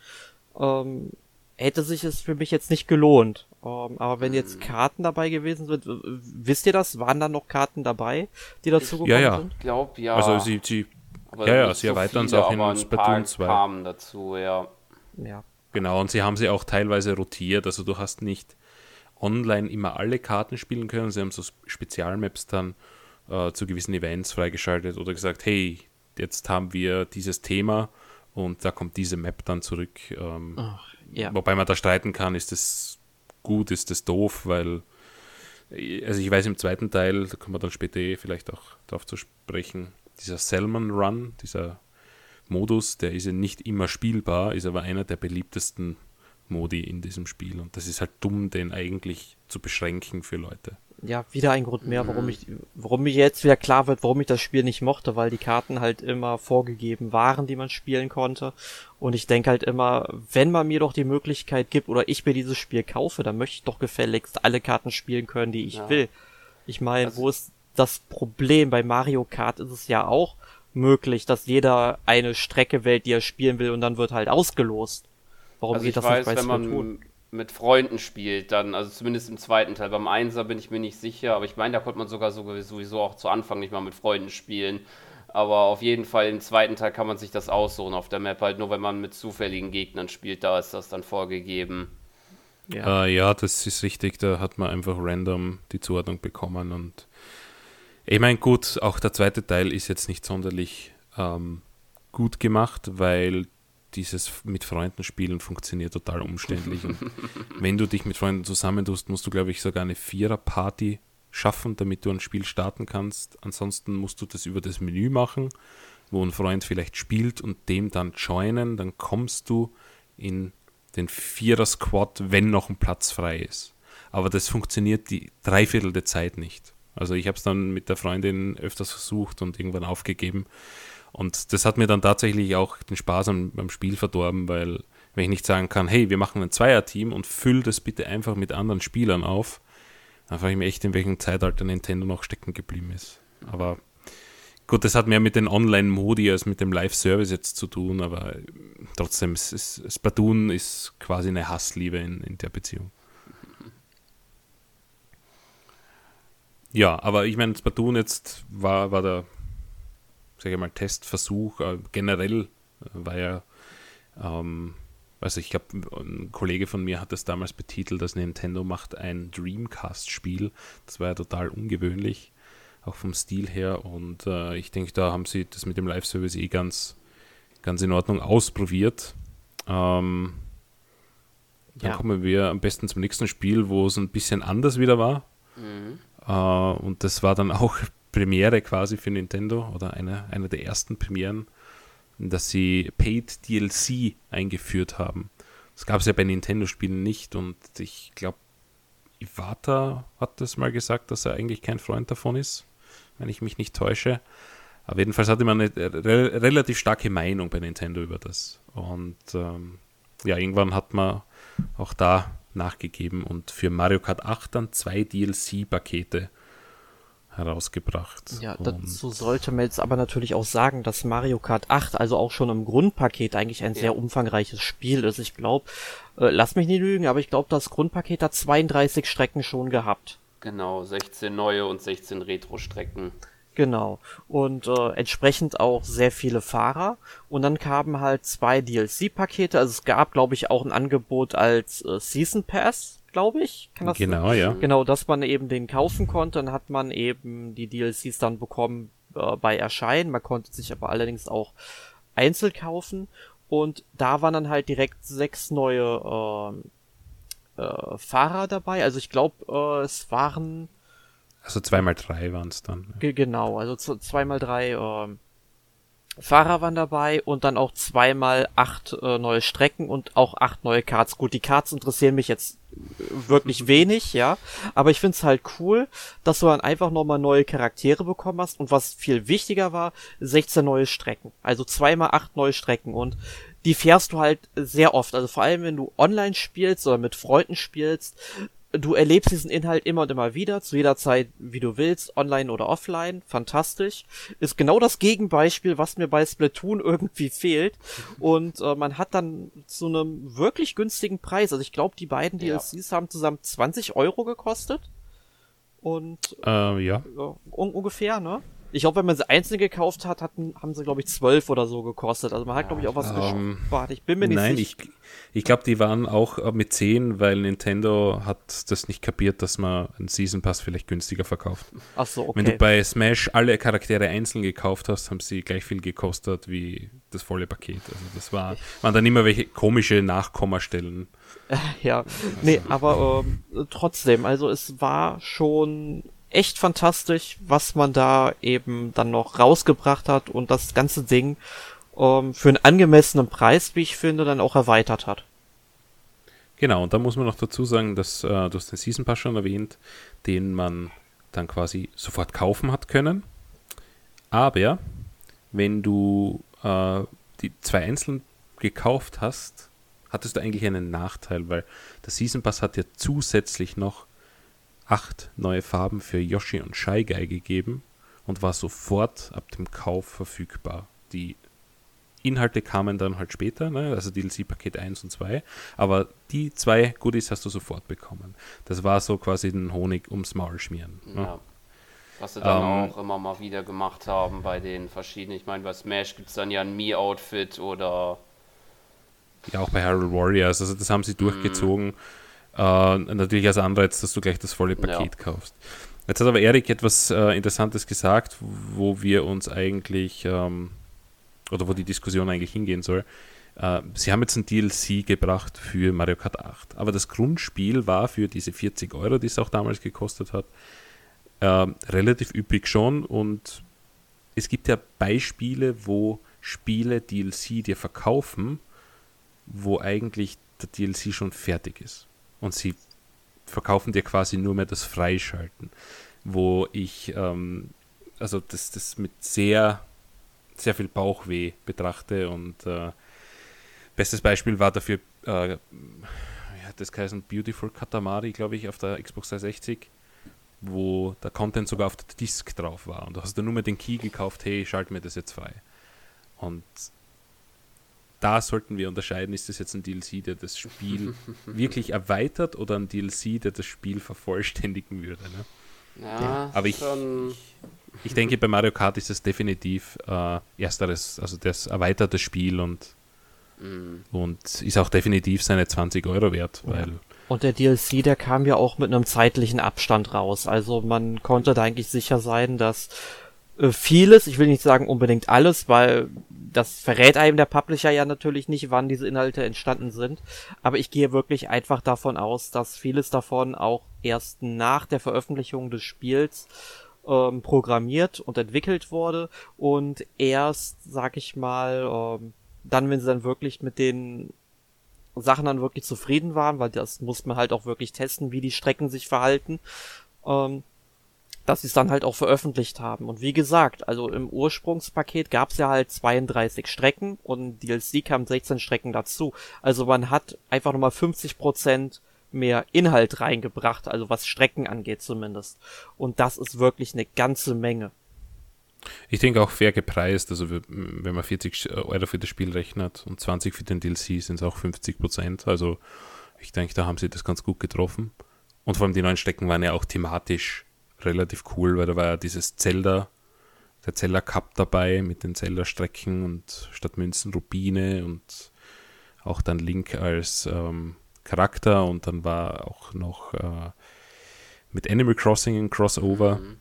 [0.60, 1.12] Ähm,
[1.58, 3.46] hätte sich es für mich jetzt nicht gelohnt.
[3.62, 4.60] Um, ähm, aber wenn jetzt hm.
[4.62, 6.98] Karten dabei gewesen sind, wisst ihr das?
[6.98, 8.28] Waren da noch Karten dabei,
[8.66, 9.38] die dazu gekommen ja, ja.
[9.38, 9.54] sind?
[9.54, 10.16] Ich glaube, ja.
[10.16, 10.88] Also sie, sie
[11.32, 13.46] aber ja, ja, sie so erweitern es auch in Splatoon 2.
[13.46, 14.68] kamen dazu, ja.
[15.18, 15.44] Ja.
[15.74, 17.66] Genau, und sie haben sie auch teilweise rotiert.
[17.66, 18.58] Also du hast nicht
[19.20, 21.12] online immer alle Karten spielen können.
[21.12, 22.76] Sie haben so Spezialmaps dann
[23.30, 25.80] äh, zu gewissen Events freigeschaltet oder gesagt, hey,
[26.18, 27.90] jetzt haben wir dieses Thema
[28.34, 30.00] und da kommt diese Map dann zurück.
[30.12, 31.34] Ähm, Ach, ja.
[31.34, 33.00] Wobei man da streiten kann, ist das
[33.44, 34.82] gut, ist das doof, weil,
[35.70, 39.06] also ich weiß im zweiten Teil, da kommen wir dann später eh vielleicht auch darauf
[39.06, 41.80] zu sprechen, dieser Salmon Run, dieser
[42.50, 45.98] Modus, der ist ja nicht immer spielbar, ist aber einer der beliebtesten
[46.50, 47.60] Modi in diesem Spiel.
[47.60, 51.88] Und das ist halt dumm, den eigentlich zu beschränken für Leute ja, wieder ein Grund
[51.88, 55.16] mehr, warum ich, warum mir jetzt wieder klar wird, warum ich das Spiel nicht mochte,
[55.16, 58.54] weil die Karten halt immer vorgegeben waren, die man spielen konnte.
[59.00, 62.34] Und ich denke halt immer, wenn man mir doch die Möglichkeit gibt oder ich mir
[62.34, 65.90] dieses Spiel kaufe, dann möchte ich doch gefälligst alle Karten spielen können, die ich ja.
[65.90, 66.08] will.
[66.68, 68.70] Ich meine, also, wo ist das Problem?
[68.70, 70.36] Bei Mario Kart ist es ja auch
[70.74, 75.06] möglich, dass jeder eine Strecke wählt, die er spielen will und dann wird halt ausgelost.
[75.60, 77.00] Warum also geht das weiß, nicht bei Splatoon?
[77.32, 79.90] Mit Freunden spielt, dann, also zumindest im zweiten Teil.
[79.90, 83.00] Beim Einser bin ich mir nicht sicher, aber ich meine, da konnte man sogar sowieso
[83.00, 84.82] auch zu Anfang nicht mal mit Freunden spielen.
[85.30, 88.42] Aber auf jeden Fall im zweiten Teil kann man sich das aussuchen auf der Map,
[88.42, 91.88] halt nur wenn man mit zufälligen Gegnern spielt, da ist das dann vorgegeben.
[92.68, 97.08] Ja, äh, ja das ist richtig, da hat man einfach random die Zuordnung bekommen und
[98.06, 101.62] ich meine, gut, auch der zweite Teil ist jetzt nicht sonderlich ähm,
[102.12, 103.46] gut gemacht, weil
[103.96, 106.84] dieses mit Freunden spielen funktioniert total umständlich.
[106.84, 106.98] Und
[107.60, 111.00] wenn du dich mit Freunden zusammentust, musst du, glaube ich, sogar eine Vierer-Party
[111.32, 113.38] schaffen, damit du ein Spiel starten kannst.
[113.44, 115.50] Ansonsten musst du das über das Menü machen,
[116.10, 118.78] wo ein Freund vielleicht spielt und dem dann joinen.
[118.78, 119.74] Dann kommst du
[120.18, 120.52] in
[120.96, 123.74] den Vierer-Squad, wenn noch ein Platz frei ist.
[124.12, 126.74] Aber das funktioniert die Dreiviertel der Zeit nicht.
[126.96, 130.46] Also ich habe es dann mit der Freundin öfters versucht und irgendwann aufgegeben.
[131.12, 135.26] Und das hat mir dann tatsächlich auch den Spaß am, am Spiel verdorben, weil wenn
[135.26, 138.52] ich nicht sagen kann, hey, wir machen ein Zweier-Team und füll das bitte einfach mit
[138.52, 139.60] anderen Spielern auf,
[140.28, 143.20] dann frage ich mich echt, in welchem Zeitalter Nintendo noch stecken geblieben ist.
[143.46, 143.78] Aber
[144.68, 148.38] gut, das hat mehr mit den Online-Modi als mit dem Live-Service jetzt zu tun, aber
[148.96, 152.92] trotzdem, es ist, Splatoon ist quasi eine Hassliebe in, in der Beziehung.
[156.72, 159.26] Ja, aber ich meine, Splatoon jetzt war, war der,
[160.42, 161.60] sage ich mal, Testversuch.
[161.62, 162.42] Äh, generell
[162.82, 163.44] äh, war ja,
[164.22, 164.74] ähm,
[165.20, 165.66] also ich glaube,
[165.98, 170.52] ein Kollege von mir hat das damals betitelt, dass Nintendo macht ein Dreamcast-Spiel.
[170.86, 172.34] Das war ja total ungewöhnlich,
[172.84, 173.86] auch vom Stil her.
[173.86, 176.98] Und äh, ich denke, da haben sie das mit dem Live-Service eh ganz,
[177.62, 179.16] ganz in Ordnung ausprobiert.
[179.68, 180.34] Ähm,
[181.76, 181.96] dann ja.
[181.98, 185.24] kommen wir am besten zum nächsten Spiel, wo es ein bisschen anders wieder war.
[185.56, 186.00] Mhm.
[186.26, 187.78] Äh, und das war dann auch
[188.12, 191.48] Premiere quasi für Nintendo oder eine, eine der ersten Premieren,
[192.18, 195.30] dass sie Paid DLC eingeführt haben.
[195.76, 198.38] Das gab es ja bei Nintendo-Spielen nicht und ich glaube,
[199.20, 202.66] Iwata hat das mal gesagt, dass er eigentlich kein Freund davon ist,
[203.18, 204.20] wenn ich mich nicht täusche.
[204.86, 208.60] Aber jedenfalls hatte man eine re relativ starke Meinung bei Nintendo über das.
[208.74, 209.78] Und ähm,
[210.26, 211.22] ja, irgendwann hat man
[211.78, 216.30] auch da nachgegeben und für Mario Kart 8 dann zwei DLC-Pakete
[217.36, 218.42] herausgebracht.
[218.42, 222.32] Ja, dazu sollte man jetzt aber natürlich auch sagen, dass Mario Kart 8 also auch
[222.32, 223.82] schon im Grundpaket eigentlich ein ja.
[223.82, 225.20] sehr umfangreiches Spiel ist.
[225.20, 225.66] Ich glaube,
[226.18, 230.20] äh, lass mich nicht lügen, aber ich glaube, das Grundpaket hat 32 Strecken schon gehabt.
[230.42, 233.12] Genau, 16 neue und 16 Retro-Strecken.
[233.54, 234.00] Genau.
[234.28, 236.98] Und äh, entsprechend auch sehr viele Fahrer.
[237.30, 239.60] Und dann kamen halt zwei DLC-Pakete.
[239.60, 243.70] Also es gab, glaube ich, auch ein Angebot als äh, Season Pass, glaube ich.
[243.76, 244.54] Kann das genau, ja.
[244.54, 246.40] Genau, dass man eben den kaufen konnte.
[246.40, 250.12] Dann hat man eben die DLCs dann bekommen äh, bei Erscheinen.
[250.12, 251.54] Man konnte sich aber allerdings auch
[252.16, 253.08] einzeln kaufen.
[253.50, 256.62] Und da waren dann halt direkt sechs neue
[257.58, 258.84] äh, äh, Fahrer dabei.
[258.84, 260.70] Also ich glaube, äh, es waren
[261.44, 262.94] also zweimal drei waren es dann.
[263.00, 265.08] Genau, also zweimal drei äh,
[266.20, 270.84] Fahrer waren dabei und dann auch zweimal acht äh, neue Strecken und auch acht neue
[270.84, 271.18] Karts.
[271.18, 274.38] Gut, die Karts interessieren mich jetzt wirklich wenig, ja.
[274.76, 275.88] Aber ich find's halt cool,
[276.26, 280.66] dass du dann einfach nochmal neue Charaktere bekommen hast und was viel wichtiger war, 16
[280.66, 281.32] neue Strecken.
[281.44, 283.16] Also zweimal acht neue Strecken und
[283.64, 285.16] die fährst du halt sehr oft.
[285.16, 288.18] Also vor allem, wenn du online spielst oder mit Freunden spielst,
[288.72, 292.52] du erlebst diesen Inhalt immer und immer wieder, zu jeder Zeit, wie du willst, online
[292.52, 294.06] oder offline, fantastisch.
[294.40, 297.78] Ist genau das Gegenbeispiel, was mir bei Splatoon irgendwie fehlt.
[298.20, 302.40] Und äh, man hat dann zu einem wirklich günstigen Preis, also ich glaube, die beiden
[302.40, 302.98] DLCs ja.
[302.98, 304.82] haben zusammen 20 Euro gekostet.
[305.82, 307.04] Und äh, ja.
[307.16, 308.42] un ungefähr, ne?
[308.72, 311.66] Ich glaube, wenn man sie einzeln gekauft hat, hatten, haben sie, glaube ich, zwölf oder
[311.66, 312.34] so gekostet.
[312.34, 313.92] Also man hat, glaube ich, auch was um, gespart.
[313.92, 314.76] Ich bin mir nicht nein, sicher.
[314.80, 319.02] Nein, ich, ich glaube, die waren auch äh, mit zehn, weil Nintendo hat das nicht
[319.02, 321.66] kapiert, dass man einen Season Pass vielleicht günstiger verkauft.
[321.96, 322.32] Ach so, okay.
[322.36, 326.90] Wenn du bei Smash alle Charaktere einzeln gekauft hast, haben sie gleich viel gekostet wie
[327.10, 327.82] das volle Paket.
[327.88, 331.08] Also das war, waren dann immer welche komische Nachkommastellen.
[331.82, 338.34] Ja, also, nee, aber ähm, trotzdem, also es war schon echt fantastisch, was man da
[338.42, 341.38] eben dann noch rausgebracht hat und das ganze Ding
[341.98, 345.24] ähm, für einen angemessenen Preis, wie ich finde, dann auch erweitert hat.
[346.58, 349.20] Genau, und da muss man noch dazu sagen, dass äh, du hast den Season Pass
[349.20, 349.78] schon erwähnt,
[350.28, 350.92] den man
[351.32, 353.24] dann quasi sofort kaufen hat können.
[354.30, 354.78] Aber
[355.52, 357.02] wenn du äh,
[357.42, 358.22] die zwei einzeln
[358.60, 359.70] gekauft hast,
[360.10, 361.66] hattest du eigentlich einen Nachteil, weil
[362.06, 364.06] der Season Pass hat ja zusätzlich noch
[364.92, 367.82] acht neue Farben für Yoshi und Shy Guy gegeben
[368.28, 370.88] und war sofort ab dem Kauf verfügbar.
[371.14, 371.38] Die
[372.24, 373.94] Inhalte kamen dann halt später, ne?
[373.96, 375.44] also DLC Paket 1 und 2,
[375.78, 378.36] aber die zwei Goodies hast du sofort bekommen.
[378.66, 381.00] Das war so quasi den Honig ums Maul schmieren.
[381.06, 381.22] Ne?
[381.22, 381.40] Ja.
[382.20, 385.38] Was sie dann ähm, auch immer mal wieder gemacht haben bei den verschiedenen.
[385.38, 388.20] Ich meine, bei Smash gibt es dann ja ein Me-Outfit oder.
[389.52, 390.62] Ja, auch bei Harold Warriors.
[390.62, 391.88] Also, das haben sie durchgezogen.
[391.88, 391.94] Mm.
[392.58, 395.24] Äh, natürlich als Anreiz, dass du gleich das volle Paket ja.
[395.24, 395.56] kaufst.
[396.08, 400.72] Jetzt hat aber Erik etwas äh, Interessantes gesagt, wo wir uns eigentlich, ähm,
[401.52, 403.06] oder wo die Diskussion eigentlich hingehen soll.
[403.56, 408.08] Äh, sie haben jetzt ein DLC gebracht für Mario Kart 8, aber das Grundspiel war
[408.08, 410.46] für diese 40 Euro, die es auch damals gekostet hat,
[411.42, 413.64] Äh, relativ üppig schon und
[414.36, 418.60] es gibt ja Beispiele, wo Spiele DLC dir verkaufen,
[419.48, 422.08] wo eigentlich der DLC schon fertig ist.
[422.42, 422.76] Und sie
[423.46, 425.70] verkaufen dir quasi nur mehr das Freischalten.
[426.24, 427.70] Wo ich ähm,
[428.22, 429.84] also das, das mit sehr,
[430.56, 432.92] sehr viel Bauchweh betrachte und äh,
[433.96, 435.60] bestes Beispiel war dafür, äh, ja,
[436.76, 439.90] das heißt Beautiful Katamari, glaube ich, auf der Xbox 360
[440.64, 443.08] wo der Content sogar auf der Disk drauf war.
[443.08, 445.54] Und du hast dann nur mehr den Key gekauft, hey, schalt mir das jetzt frei.
[446.38, 446.64] Und
[448.22, 451.14] da sollten wir unterscheiden, ist das jetzt ein DLC, der das Spiel
[451.46, 455.24] wirklich erweitert oder ein DLC, der das Spiel vervollständigen würde.
[455.24, 455.46] Ne?
[456.04, 456.78] Ja, Aber ich,
[458.04, 462.96] ich denke, bei Mario Kart ist es definitiv äh, ersteres, also das erweiterte Spiel und,
[463.60, 464.16] mm.
[464.16, 466.74] und ist auch definitiv seine 20 Euro wert, ja.
[466.74, 470.48] weil und der DLC, der kam ja auch mit einem zeitlichen Abstand raus.
[470.48, 472.90] Also man konnte da eigentlich sicher sein, dass
[473.70, 478.50] vieles, ich will nicht sagen unbedingt alles, weil das verrät einem der Publisher ja natürlich
[478.50, 480.22] nicht, wann diese Inhalte entstanden sind.
[480.62, 485.70] Aber ich gehe wirklich einfach davon aus, dass vieles davon auch erst nach der Veröffentlichung
[485.70, 486.48] des Spiels
[487.08, 493.24] ähm, programmiert und entwickelt wurde und erst, sag ich mal, ähm, dann, wenn sie dann
[493.24, 494.32] wirklich mit den
[495.16, 498.52] Sachen dann wirklich zufrieden waren, weil das muss man halt auch wirklich testen, wie die
[498.52, 499.60] Strecken sich verhalten,
[500.26, 500.64] ähm,
[501.46, 503.10] dass sie es dann halt auch veröffentlicht haben.
[503.10, 508.28] Und wie gesagt, also im Ursprungspaket gab es ja halt 32 Strecken und DLC kamen
[508.28, 509.34] 16 Strecken dazu.
[509.62, 512.02] Also man hat einfach nochmal 50 Prozent
[512.32, 515.60] mehr Inhalt reingebracht, also was Strecken angeht zumindest.
[515.98, 517.92] Und das ist wirklich eine ganze Menge.
[519.10, 523.20] Ich denke auch fair gepreist, also wenn man 40 Euro für das Spiel rechnet und
[523.20, 525.48] 20 für den DLC sind es auch 50 Prozent.
[525.48, 525.78] Also
[526.40, 528.12] ich denke, da haben sie das ganz gut getroffen.
[528.64, 530.66] Und vor allem die neuen Strecken waren ja auch thematisch
[531.06, 533.10] relativ cool, weil da war ja dieses Zelda,
[533.86, 538.52] der Zelda Cup dabei mit den Zelda Strecken und statt Münzen Rubine und
[539.24, 543.72] auch dann Link als ähm, Charakter und dann war auch noch äh,
[544.72, 546.38] mit Animal Crossing ein Crossover.
[546.38, 546.58] Mhm.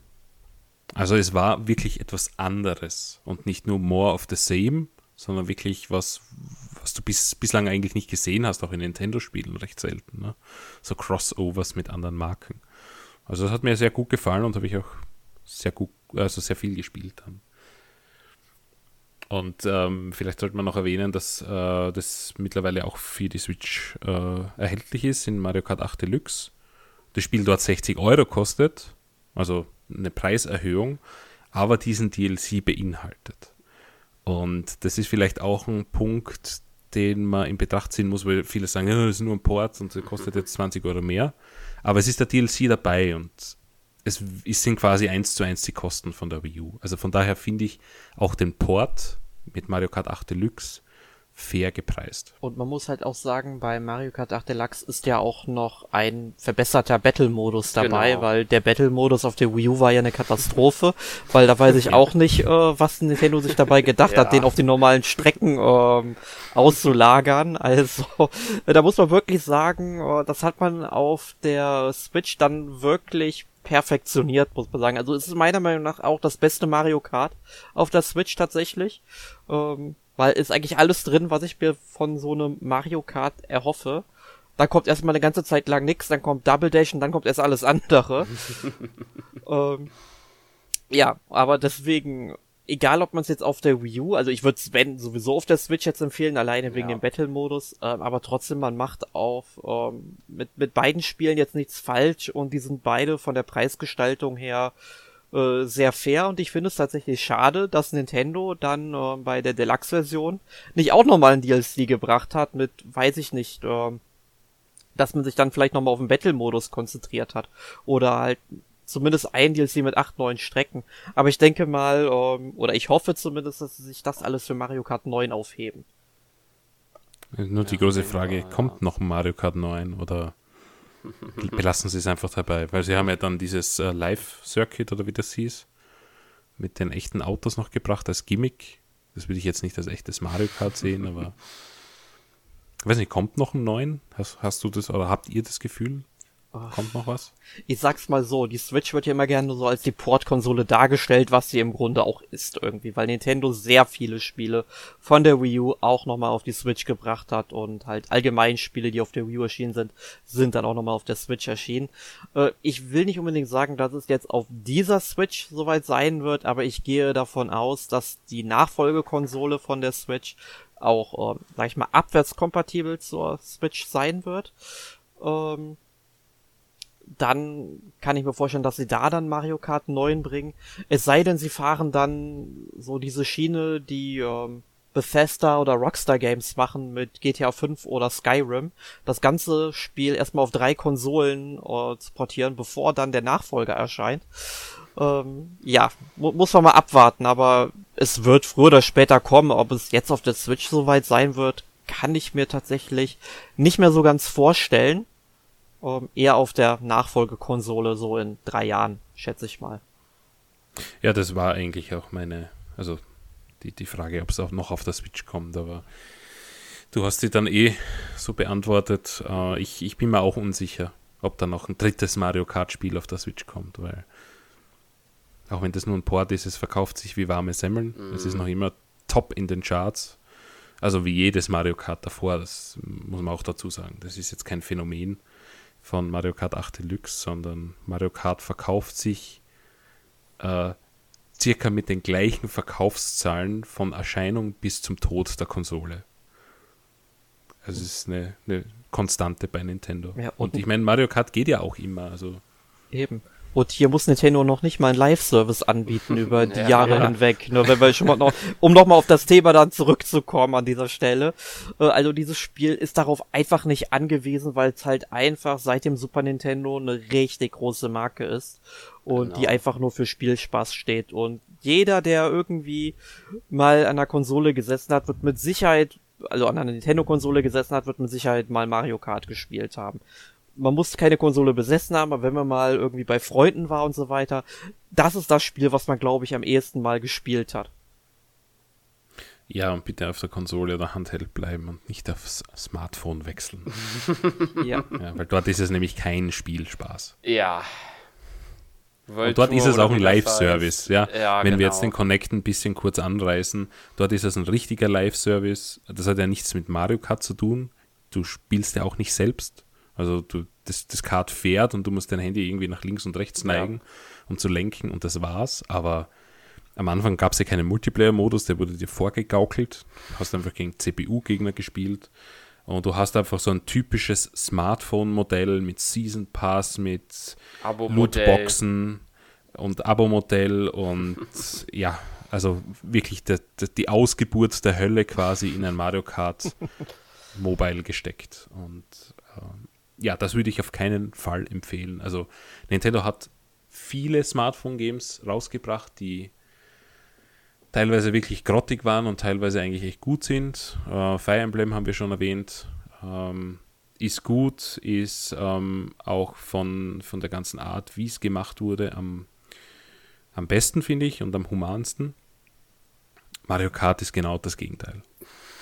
[0.94, 5.90] Also es war wirklich etwas anderes und nicht nur more of the same, sondern wirklich
[5.90, 6.22] was,
[6.80, 10.20] was du bis, bislang eigentlich nicht gesehen hast, auch in Nintendo-Spielen recht selten.
[10.20, 10.34] Ne?
[10.82, 12.60] So Crossovers mit anderen Marken.
[13.30, 14.88] Also das hat mir sehr gut gefallen und habe ich auch
[15.44, 17.40] sehr gut, also sehr viel gespielt dann.
[19.28, 23.96] Und ähm, vielleicht sollte man noch erwähnen, dass äh, das mittlerweile auch für die Switch
[24.04, 26.50] äh, erhältlich ist in Mario Kart 8 Deluxe.
[27.12, 28.96] Das Spiel dort 60 Euro kostet,
[29.36, 30.98] also eine Preiserhöhung,
[31.52, 33.54] aber diesen DLC beinhaltet.
[34.24, 36.62] Und das ist vielleicht auch ein Punkt,
[36.96, 39.80] den man in Betracht ziehen muss, weil viele sagen, ja, das ist nur ein Port
[39.80, 41.32] und das kostet jetzt 20 Euro mehr.
[41.82, 43.30] Aber es ist der DLC dabei und
[44.04, 44.22] es
[44.62, 46.78] sind quasi eins zu eins die Kosten von der Wii U.
[46.80, 47.80] Also von daher finde ich
[48.16, 49.18] auch den Port
[49.52, 50.82] mit Mario Kart 8 Deluxe
[51.40, 52.34] fair gepreist.
[52.40, 55.88] Und man muss halt auch sagen, bei Mario Kart 8 Deluxe ist ja auch noch
[55.90, 58.22] ein verbesserter Battle-Modus dabei, genau.
[58.22, 60.94] weil der Battle-Modus auf der Wii U war ja eine Katastrophe,
[61.32, 64.18] weil da weiß ich auch nicht, äh, was Nintendo sich dabei gedacht ja.
[64.18, 66.16] hat, den auf die normalen Strecken ähm,
[66.54, 67.56] auszulagern.
[67.56, 68.04] Also
[68.66, 74.54] da muss man wirklich sagen, äh, das hat man auf der Switch dann wirklich perfektioniert,
[74.54, 74.98] muss man sagen.
[74.98, 77.32] Also es ist meiner Meinung nach auch das beste Mario Kart
[77.74, 79.02] auf der Switch tatsächlich.
[79.48, 84.04] Ähm, weil ist eigentlich alles drin, was ich mir von so einem Mario Kart erhoffe.
[84.58, 87.24] Da kommt erstmal eine ganze Zeit lang nichts, dann kommt Double Dash und dann kommt
[87.24, 88.26] erst alles andere.
[89.48, 89.90] ähm,
[90.90, 92.34] ja, aber deswegen,
[92.66, 95.46] egal ob man es jetzt auf der Wii U, also ich würde Sven sowieso auf
[95.46, 96.96] der Switch jetzt empfehlen, alleine wegen ja.
[96.96, 101.80] dem Battle-Modus, ähm, aber trotzdem, man macht auf ähm, mit, mit beiden Spielen jetzt nichts
[101.80, 104.74] falsch und die sind beide von der Preisgestaltung her
[105.32, 109.54] äh, sehr fair und ich finde es tatsächlich schade, dass Nintendo dann äh, bei der
[109.54, 110.40] Deluxe-Version
[110.74, 113.90] nicht auch nochmal ein DLC gebracht hat mit, weiß ich nicht, äh,
[114.96, 117.48] dass man sich dann vielleicht nochmal auf den Battle-Modus konzentriert hat
[117.86, 118.38] oder halt
[118.84, 120.82] zumindest ein DLC mit acht neuen Strecken.
[121.14, 124.54] Aber ich denke mal, ähm, oder ich hoffe zumindest, dass sie sich das alles für
[124.54, 125.84] Mario Kart 9 aufheben.
[127.36, 128.42] Nur die ja, große Frage, ja.
[128.42, 130.34] kommt noch Mario Kart 9 oder
[131.50, 135.12] belassen sie es einfach dabei, weil sie haben ja dann dieses äh, Live-Circuit oder wie
[135.12, 135.66] das hieß,
[136.58, 138.80] mit den echten Autos noch gebracht als Gimmick.
[139.14, 141.34] Das würde ich jetzt nicht als echtes Mario Kart sehen, aber
[142.80, 144.00] ich weiß nicht, kommt noch ein neuen?
[144.14, 146.04] Hast, hast du das oder habt ihr das Gefühl?
[146.52, 147.32] Kommt noch was?
[147.68, 151.30] Ich sag's mal so, die Switch wird ja immer gerne so als die Portkonsole dargestellt,
[151.30, 154.64] was sie im Grunde auch ist irgendwie, weil Nintendo sehr viele Spiele
[154.98, 158.90] von der Wii U auch nochmal auf die Switch gebracht hat und halt allgemein Spiele,
[158.90, 159.92] die auf der Wii U erschienen sind,
[160.24, 161.88] sind dann auch nochmal auf der Switch erschienen.
[162.34, 166.46] Äh, ich will nicht unbedingt sagen, dass es jetzt auf dieser Switch soweit sein wird,
[166.46, 170.34] aber ich gehe davon aus, dass die Nachfolgekonsole von der Switch
[170.80, 174.52] auch, äh, sag ich mal, abwärtskompatibel zur Switch sein wird.
[175.22, 175.76] Ähm,
[177.18, 180.54] dann kann ich mir vorstellen, dass sie da dann Mario Kart 9 bringen.
[180.88, 186.56] Es sei denn, sie fahren dann so diese Schiene, die ähm, Bethesda oder Rockstar Games
[186.56, 188.72] machen mit GTA 5 oder Skyrim.
[189.04, 194.22] Das ganze Spiel erstmal auf drei Konsolen äh, zu portieren, bevor dann der Nachfolger erscheint.
[194.98, 199.52] Ähm, ja, mu muss man mal abwarten, aber es wird früher oder später kommen.
[199.52, 203.18] Ob es jetzt auf der Switch soweit sein wird, kann ich mir tatsächlich
[203.56, 205.06] nicht mehr so ganz vorstellen
[205.82, 209.80] ähm, eher auf der Nachfolgekonsole so in drei Jahren, schätze ich mal.
[211.02, 212.98] Ja, das war eigentlich auch meine, also
[213.62, 215.84] die, die Frage, ob es auch noch auf der Switch kommt, aber
[216.92, 217.74] du hast sie dann eh
[218.16, 219.22] so beantwortet.
[219.28, 223.06] Äh, ich, ich bin mir auch unsicher, ob da noch ein drittes Mario Kart-Spiel auf
[223.06, 224.04] der Switch kommt, weil
[225.50, 227.94] auch wenn das nur ein Port ist, es verkauft sich wie warme Semmeln.
[227.98, 228.14] Mhm.
[228.14, 228.72] Es ist noch immer
[229.08, 230.16] top in den Charts.
[230.80, 233.96] Also wie jedes Mario Kart davor, das muss man auch dazu sagen.
[234.00, 235.18] Das ist jetzt kein Phänomen
[235.82, 239.40] von Mario Kart 8 Deluxe, sondern Mario Kart verkauft sich
[240.38, 240.74] äh,
[241.40, 246.04] circa mit den gleichen Verkaufszahlen von Erscheinung bis zum Tod der Konsole.
[247.64, 250.14] Also es ist eine, eine Konstante bei Nintendo.
[250.16, 252.10] Ja, und, und ich meine, Mario Kart geht ja auch immer.
[252.10, 252.40] Also
[252.90, 253.22] eben.
[253.52, 257.06] Und hier muss Nintendo noch nicht mal einen Live-Service anbieten über die ja, Jahre ja.
[257.06, 257.50] hinweg.
[257.50, 260.88] Nur wenn wir schon mal noch, um nochmal auf das Thema dann zurückzukommen an dieser
[260.88, 261.34] Stelle.
[261.78, 265.96] Äh, also dieses Spiel ist darauf einfach nicht angewiesen, weil es halt einfach seit dem
[265.96, 268.60] Super Nintendo eine richtig große Marke ist.
[269.04, 269.40] Und genau.
[269.40, 271.12] die einfach nur für Spielspaß steht.
[271.12, 272.94] Und jeder, der irgendwie
[273.48, 277.86] mal an der Konsole gesessen hat, wird mit Sicherheit also an einer Nintendo-Konsole gesessen hat,
[277.86, 280.00] wird mit Sicherheit mal Mario Kart gespielt haben
[280.60, 283.94] man muss keine Konsole besessen haben, aber wenn man mal irgendwie bei Freunden war und
[283.94, 284.44] so weiter,
[284.90, 287.70] das ist das Spiel, was man, glaube ich, am ehesten mal gespielt hat.
[289.48, 293.64] Ja, und bitte auf der Konsole oder Handheld bleiben und nicht aufs Smartphone wechseln.
[294.64, 294.84] ja.
[294.92, 295.18] ja.
[295.18, 297.16] Weil dort ist es nämlich kein Spielspaß.
[297.24, 297.64] Ja.
[299.08, 301.08] und dort ist es auch ein Live-Service, ja.
[301.12, 301.38] ja.
[301.38, 301.58] Wenn genau.
[301.58, 305.80] wir jetzt den Connect ein bisschen kurz anreißen, dort ist es ein richtiger Live-Service.
[305.88, 307.70] Das hat ja nichts mit Mario Kart zu tun.
[308.10, 309.64] Du spielst ja auch nicht selbst.
[310.00, 313.16] Also du, das, das Kart fährt und du musst dein Handy irgendwie nach links und
[313.16, 313.80] rechts neigen, ja.
[314.28, 315.62] um zu lenken und das war's.
[315.68, 316.08] Aber
[316.74, 319.84] am Anfang gab es ja keinen Multiplayer-Modus, der wurde dir vorgegaukelt.
[320.08, 322.10] Du hast einfach gegen CPU-Gegner gespielt.
[322.64, 329.00] Und du hast einfach so ein typisches Smartphone-Modell mit Season Pass, mit Lootboxen
[329.54, 331.16] und Abo-Modell und
[331.72, 331.98] ja,
[332.30, 333.36] also wirklich die,
[333.76, 336.56] die Ausgeburt der Hölle quasi in ein Mario Kart
[337.38, 338.48] Mobile gesteckt.
[338.54, 338.84] Und
[339.36, 339.68] ähm,
[340.00, 342.00] ja, das würde ich auf keinen Fall empfehlen.
[342.00, 342.26] Also
[342.68, 343.30] Nintendo hat
[343.68, 346.30] viele Smartphone-Games rausgebracht, die
[347.72, 350.78] teilweise wirklich grottig waren und teilweise eigentlich echt gut sind.
[350.86, 352.66] Äh, Fire Emblem haben wir schon erwähnt.
[353.02, 353.60] Ähm,
[353.98, 359.26] ist gut, ist ähm, auch von, von der ganzen Art, wie es gemacht wurde, am,
[360.34, 362.14] am besten, finde ich, und am humansten.
[363.46, 365.02] Mario Kart ist genau das Gegenteil.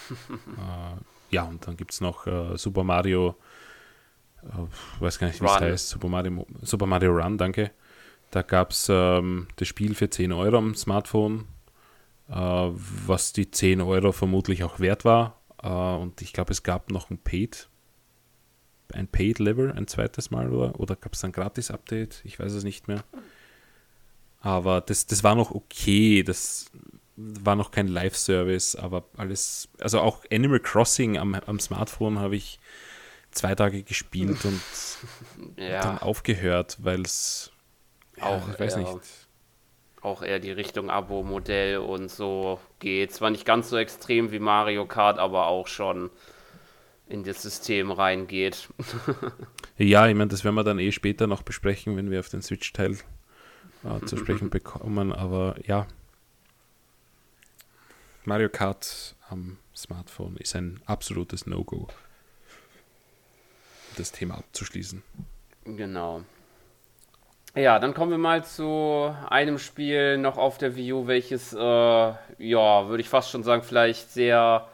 [0.10, 3.36] äh, ja, und dann gibt es noch äh, Super Mario
[4.42, 7.70] äh, weiß gar nicht, wie es heißt, Super Mario, Super Mario Run, danke.
[8.30, 11.46] Da gab es ähm, das Spiel für 10 Euro am Smartphone,
[12.28, 15.40] äh, was die 10 Euro vermutlich auch wert war.
[15.62, 17.68] Äh, und ich glaube, es gab noch ein Paid,
[18.92, 22.22] ein Paid-Level ein zweites Mal oder, oder gab es ein Gratis-Update?
[22.24, 23.04] Ich weiß es nicht mehr.
[24.40, 26.70] Aber das, das war noch okay, das
[27.16, 32.60] war noch kein Live-Service, aber alles, also auch Animal Crossing am, am Smartphone habe ich
[33.38, 34.60] zwei Tage gespielt und
[35.56, 35.80] ja.
[35.80, 37.52] dann aufgehört, weil es
[38.20, 39.28] auch, ich weiß eher, nicht.
[40.02, 43.12] Auch eher die Richtung Abo-Modell und so geht.
[43.12, 46.10] Zwar nicht ganz so extrem wie Mario Kart, aber auch schon
[47.08, 48.68] in das System reingeht.
[49.78, 52.42] ja, ich meine, das werden wir dann eh später noch besprechen, wenn wir auf den
[52.42, 52.98] Switch-Teil
[53.84, 55.12] äh, zu sprechen bekommen.
[55.12, 55.86] Aber ja,
[58.24, 61.88] Mario Kart am Smartphone ist ein absolutes No-Go
[63.98, 65.02] das Thema abzuschließen.
[65.64, 66.22] Genau.
[67.54, 71.58] Ja, dann kommen wir mal zu einem Spiel noch auf der Wii U, welches, äh,
[71.58, 74.68] ja, würde ich fast schon sagen, vielleicht sehr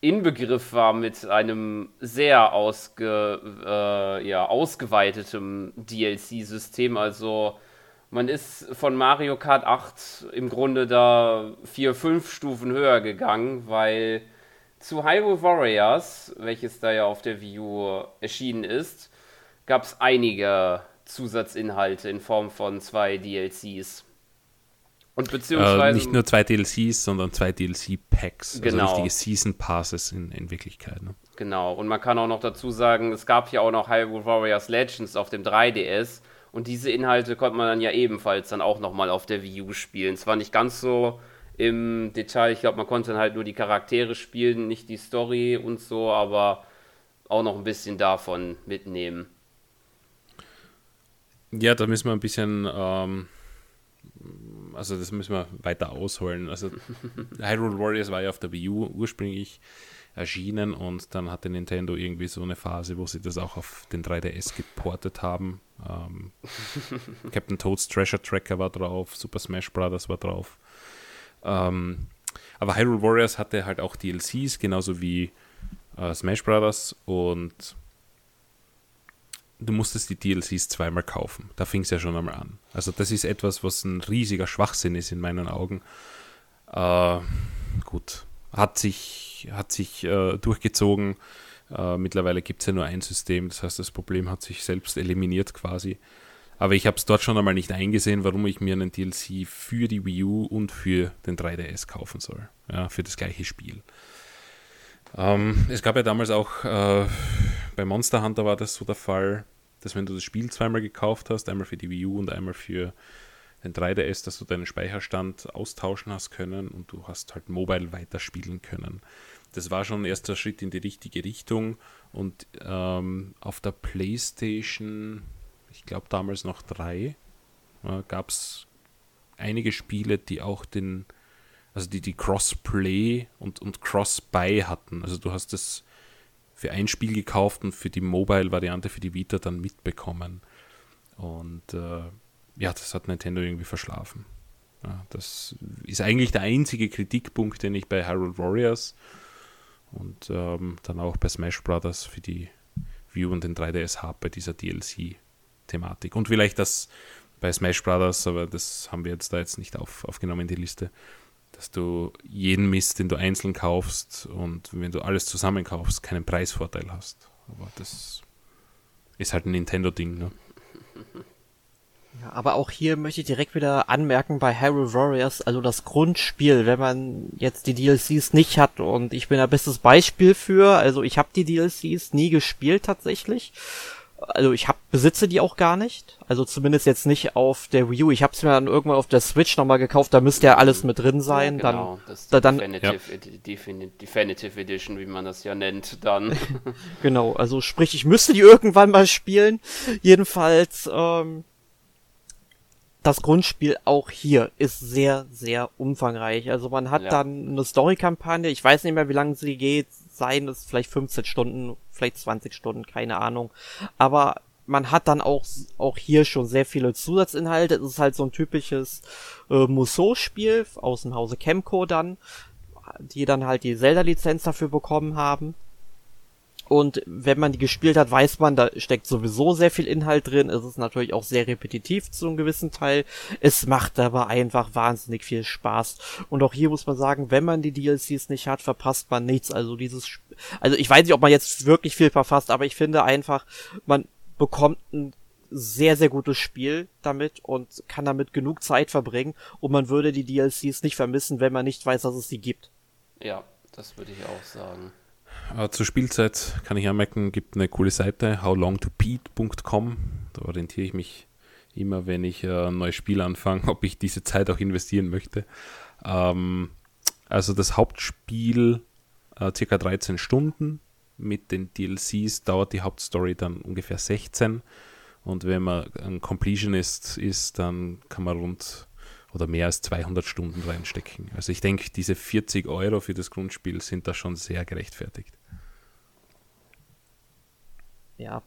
[0.00, 6.96] Inbegriff war mit einem sehr ausge, äh, ja, ausgeweiteten DLC-System.
[6.96, 7.58] Also
[8.10, 14.22] man ist von Mario Kart 8 im Grunde da vier, fünf Stufen höher gegangen, weil
[14.86, 19.10] zu Hyrule Warriors, welches da ja auf der Wii U erschienen ist,
[19.66, 24.04] gab es einige Zusatzinhalte in Form von zwei DLCs.
[25.16, 25.88] Und beziehungsweise.
[25.88, 28.56] Äh, nicht nur zwei DLCs, sondern zwei DLC-Packs.
[28.56, 28.82] Also genau.
[28.82, 31.02] Also richtige Season Passes in, in Wirklichkeit.
[31.02, 31.14] Ne?
[31.34, 31.72] Genau.
[31.72, 35.16] Und man kann auch noch dazu sagen, es gab ja auch noch Hyrule Warriors Legends
[35.16, 36.20] auf dem 3DS.
[36.52, 39.72] Und diese Inhalte konnte man dann ja ebenfalls dann auch nochmal auf der Wii U
[39.72, 40.16] spielen.
[40.16, 41.18] Zwar nicht ganz so
[41.56, 45.56] im Detail, ich glaube, man konnte dann halt nur die Charaktere spielen, nicht die Story
[45.56, 46.64] und so, aber
[47.28, 49.26] auch noch ein bisschen davon mitnehmen.
[51.52, 53.28] Ja, da müssen wir ein bisschen ähm,
[54.76, 56.48] also das müssen wir weiter ausholen.
[56.48, 56.70] Also
[57.38, 59.60] Hyrule Warriors war ja auf der Wii U ursprünglich
[60.14, 64.02] erschienen und dann hatte Nintendo irgendwie so eine Phase, wo sie das auch auf den
[64.02, 65.60] 3DS geportet haben.
[65.86, 66.32] Ähm,
[67.32, 70.08] Captain Toads Treasure Tracker war drauf, Super Smash Bros.
[70.08, 70.58] war drauf.
[71.46, 72.08] Ähm,
[72.58, 75.30] aber Hyrule Warriors hatte halt auch DLCs, genauso wie
[75.96, 76.96] äh, Smash Bros.
[77.06, 77.76] und
[79.58, 81.50] du musstest die DLCs zweimal kaufen.
[81.56, 82.58] Da fing es ja schon einmal an.
[82.72, 85.82] Also das ist etwas, was ein riesiger Schwachsinn ist in meinen Augen.
[86.72, 87.18] Äh,
[87.84, 91.16] gut, hat sich, hat sich äh, durchgezogen.
[91.70, 94.96] Äh, mittlerweile gibt es ja nur ein System, das heißt, das Problem hat sich selbst
[94.96, 95.98] eliminiert quasi.
[96.58, 99.88] Aber ich habe es dort schon einmal nicht eingesehen, warum ich mir einen DLC für
[99.88, 102.48] die Wii U und für den 3DS kaufen soll.
[102.72, 103.82] Ja, für das gleiche Spiel.
[105.16, 107.06] Ähm, es gab ja damals auch äh,
[107.76, 109.44] bei Monster Hunter war das so der Fall,
[109.80, 112.54] dass wenn du das Spiel zweimal gekauft hast, einmal für die Wii U und einmal
[112.54, 112.92] für
[113.62, 118.62] den 3DS, dass du deinen Speicherstand austauschen hast können und du hast halt mobile weiterspielen
[118.62, 119.00] können.
[119.52, 121.78] Das war schon ein erster Schritt in die richtige Richtung
[122.12, 125.22] und ähm, auf der PlayStation,
[125.76, 127.16] ich glaube damals noch drei,
[127.84, 128.66] äh, gab es
[129.36, 131.04] einige Spiele, die auch den,
[131.74, 135.02] also die die Crossplay und, und Cross-Buy hatten.
[135.02, 135.84] Also du hast das
[136.54, 140.40] für ein Spiel gekauft und für die Mobile-Variante für die Vita dann mitbekommen.
[141.16, 142.04] Und äh,
[142.56, 144.24] ja, das hat Nintendo irgendwie verschlafen.
[144.82, 148.94] Ja, das ist eigentlich der einzige Kritikpunkt, den ich bei Hyrule Warriors
[149.92, 152.48] und ähm, dann auch bei Smash Brothers für die
[153.12, 154.54] View und den 3DS habe bei dieser
[155.66, 156.16] DLC-Thematik.
[156.16, 156.88] Und vielleicht das
[157.40, 160.54] bei Smash Brothers, aber das haben wir jetzt da jetzt nicht auf, aufgenommen in die
[160.54, 160.90] Liste,
[161.52, 166.24] dass du jeden Mist, den du einzeln kaufst und wenn du alles zusammen kaufst, keinen
[166.24, 167.28] Preisvorteil hast.
[167.48, 168.22] Aber das
[169.18, 170.30] ist halt ein Nintendo-Ding, ne?
[172.22, 176.64] Ja, aber auch hier möchte ich direkt wieder anmerken bei Hyrule Warriors, also das Grundspiel,
[176.64, 181.02] wenn man jetzt die DLCs nicht hat und ich bin ein bestes Beispiel für, also
[181.02, 183.52] ich habe die DLCs nie gespielt tatsächlich
[184.18, 186.18] also ich hab, besitze die auch gar nicht.
[186.26, 188.10] Also zumindest jetzt nicht auf der Wii U.
[188.10, 190.14] Ich habe es mir dann irgendwann auf der Switch nochmal gekauft.
[190.14, 191.58] Da müsste ja alles mit drin sein.
[191.58, 193.86] Ja, genau, dann, das da, dann Definitive, ja.
[194.00, 196.36] Definitive Edition, wie man das ja nennt, dann.
[197.02, 199.60] genau, also sprich, ich müsste die irgendwann mal spielen.
[200.02, 201.44] Jedenfalls, ähm,
[203.02, 206.50] das Grundspiel auch hier ist sehr, sehr umfangreich.
[206.50, 207.10] Also man hat ja.
[207.10, 208.50] dann eine Story-Kampagne.
[208.50, 209.86] Ich weiß nicht mehr, wie lange sie geht
[210.16, 213.50] sein, ist vielleicht 15 Stunden, vielleicht 20 Stunden, keine Ahnung.
[213.98, 214.36] Aber
[214.66, 215.44] man hat dann auch,
[215.78, 217.76] auch hier schon sehr viele Zusatzinhalte.
[217.76, 219.02] Es ist halt so ein typisches
[219.48, 222.16] äh, Musou-Spiel aus dem Hause Chemco dann,
[222.98, 225.54] die dann halt die Zelda-Lizenz dafür bekommen haben.
[226.68, 230.50] Und wenn man die gespielt hat, weiß man, da steckt sowieso sehr viel Inhalt drin.
[230.50, 233.04] Es ist natürlich auch sehr repetitiv zu einem gewissen Teil.
[233.40, 235.98] Es macht aber einfach wahnsinnig viel Spaß.
[236.28, 239.52] Und auch hier muss man sagen, wenn man die DLCs nicht hat, verpasst man nichts.
[239.52, 240.18] Also dieses,
[240.60, 243.46] also ich weiß nicht, ob man jetzt wirklich viel verpasst, aber ich finde einfach,
[243.86, 244.06] man
[244.38, 245.12] bekommt ein
[245.50, 250.24] sehr, sehr gutes Spiel damit und kann damit genug Zeit verbringen und man würde die
[250.24, 252.70] DLCs nicht vermissen, wenn man nicht weiß, dass es sie gibt.
[253.22, 254.92] Ja, das würde ich auch sagen.
[255.56, 259.96] Äh, zur Spielzeit kann ich anmerken, gibt eine coole Seite, howlongtobeat.com.
[260.32, 261.26] Da orientiere ich mich
[261.74, 265.44] immer, wenn ich äh, ein neues Spiel anfange, ob ich diese Zeit auch investieren möchte.
[266.04, 266.70] Ähm,
[267.28, 268.82] also das Hauptspiel
[269.36, 270.80] äh, circa 13 Stunden.
[271.18, 274.62] Mit den DLCs dauert die Hauptstory dann ungefähr 16.
[275.24, 278.86] Und wenn man ein Completionist ist, dann kann man rund
[279.36, 281.30] oder mehr als 200 Stunden reinstecken.
[281.36, 285.38] Also ich denke, diese 40 Euro für das Grundspiel sind da schon sehr gerechtfertigt.
[288.18, 288.42] Ja.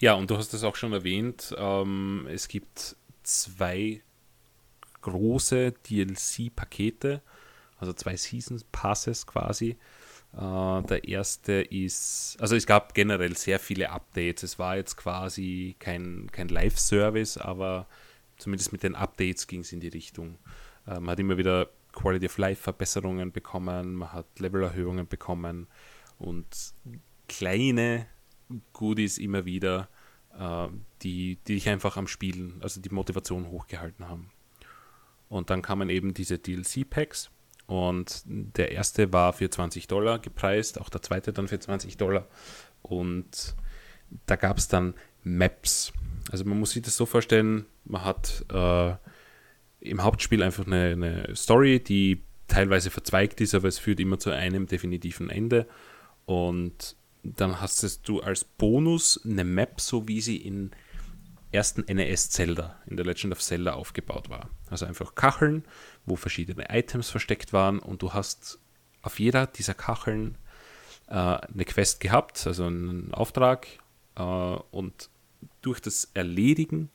[0.00, 4.02] Ja, und du hast es auch schon erwähnt, ähm, es gibt zwei
[5.02, 7.22] große DLC-Pakete
[7.84, 9.76] also zwei Season Passes quasi.
[10.32, 14.42] Äh, der erste ist, also es gab generell sehr viele Updates.
[14.42, 17.86] Es war jetzt quasi kein, kein Live-Service, aber
[18.38, 20.38] zumindest mit den Updates ging es in die Richtung.
[20.86, 25.68] Äh, man hat immer wieder Quality of Life Verbesserungen bekommen, man hat Levelerhöhungen bekommen
[26.18, 26.46] und
[27.28, 28.06] kleine
[28.72, 29.88] Goodies immer wieder,
[30.38, 30.68] äh,
[31.02, 34.30] die, die dich einfach am Spielen, also die Motivation hochgehalten haben.
[35.28, 37.30] Und dann kamen eben diese DLC-Packs
[37.66, 42.26] und der erste war für 20 Dollar gepreist, auch der zweite dann für 20 Dollar.
[42.82, 43.54] Und
[44.26, 45.92] da gab es dann Maps.
[46.34, 48.94] Also man muss sich das so vorstellen, man hat äh,
[49.78, 54.30] im Hauptspiel einfach eine, eine, Story, die teilweise verzweigt ist, aber es führt immer zu
[54.30, 55.68] einem definitiven Ende.
[56.26, 60.72] Und dann hast du als Bonus eine Map, so wie sie in
[61.52, 64.50] ersten NES Zelda, in der Legend of Zelda aufgebaut war.
[64.68, 65.62] Also einfach Kacheln,
[66.04, 68.58] wo verschiedene Items versteckt waren und du hast
[69.02, 70.36] auf jeder dieser Kacheln
[71.06, 73.68] äh, eine Quest gehabt, also einen Auftrag
[74.16, 75.10] äh, und
[75.64, 76.90] durch das Erledigen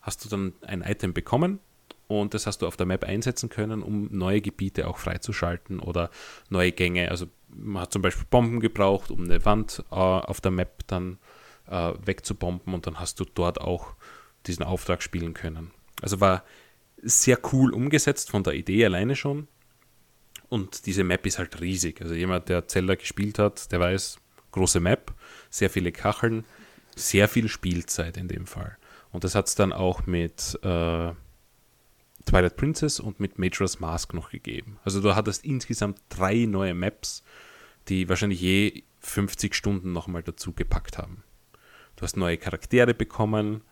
[0.00, 1.58] hast du dann ein Item bekommen
[2.06, 6.10] und das hast du auf der Map einsetzen können, um neue Gebiete auch freizuschalten oder
[6.48, 7.10] neue Gänge.
[7.10, 11.18] Also man hat zum Beispiel Bomben gebraucht, um eine Wand äh, auf der Map dann
[11.68, 13.94] äh, wegzubomben und dann hast du dort auch
[14.46, 15.72] diesen Auftrag spielen können.
[16.00, 16.44] Also war
[17.02, 19.48] sehr cool umgesetzt von der Idee alleine schon.
[20.48, 22.00] Und diese Map ist halt riesig.
[22.00, 24.18] Also jemand, der Zelda gespielt hat, der weiß,
[24.52, 25.12] große Map,
[25.50, 26.44] sehr viele Kacheln,
[26.96, 28.76] sehr viel Spielzeit in dem Fall.
[29.12, 31.12] Und das hat es dann auch mit äh,
[32.24, 34.78] Twilight Princess und mit Majora's Mask noch gegeben.
[34.84, 37.22] Also du hattest insgesamt drei neue Maps,
[37.88, 41.22] die wahrscheinlich je 50 Stunden nochmal dazu gepackt haben.
[41.94, 43.62] Du hast neue Charaktere bekommen,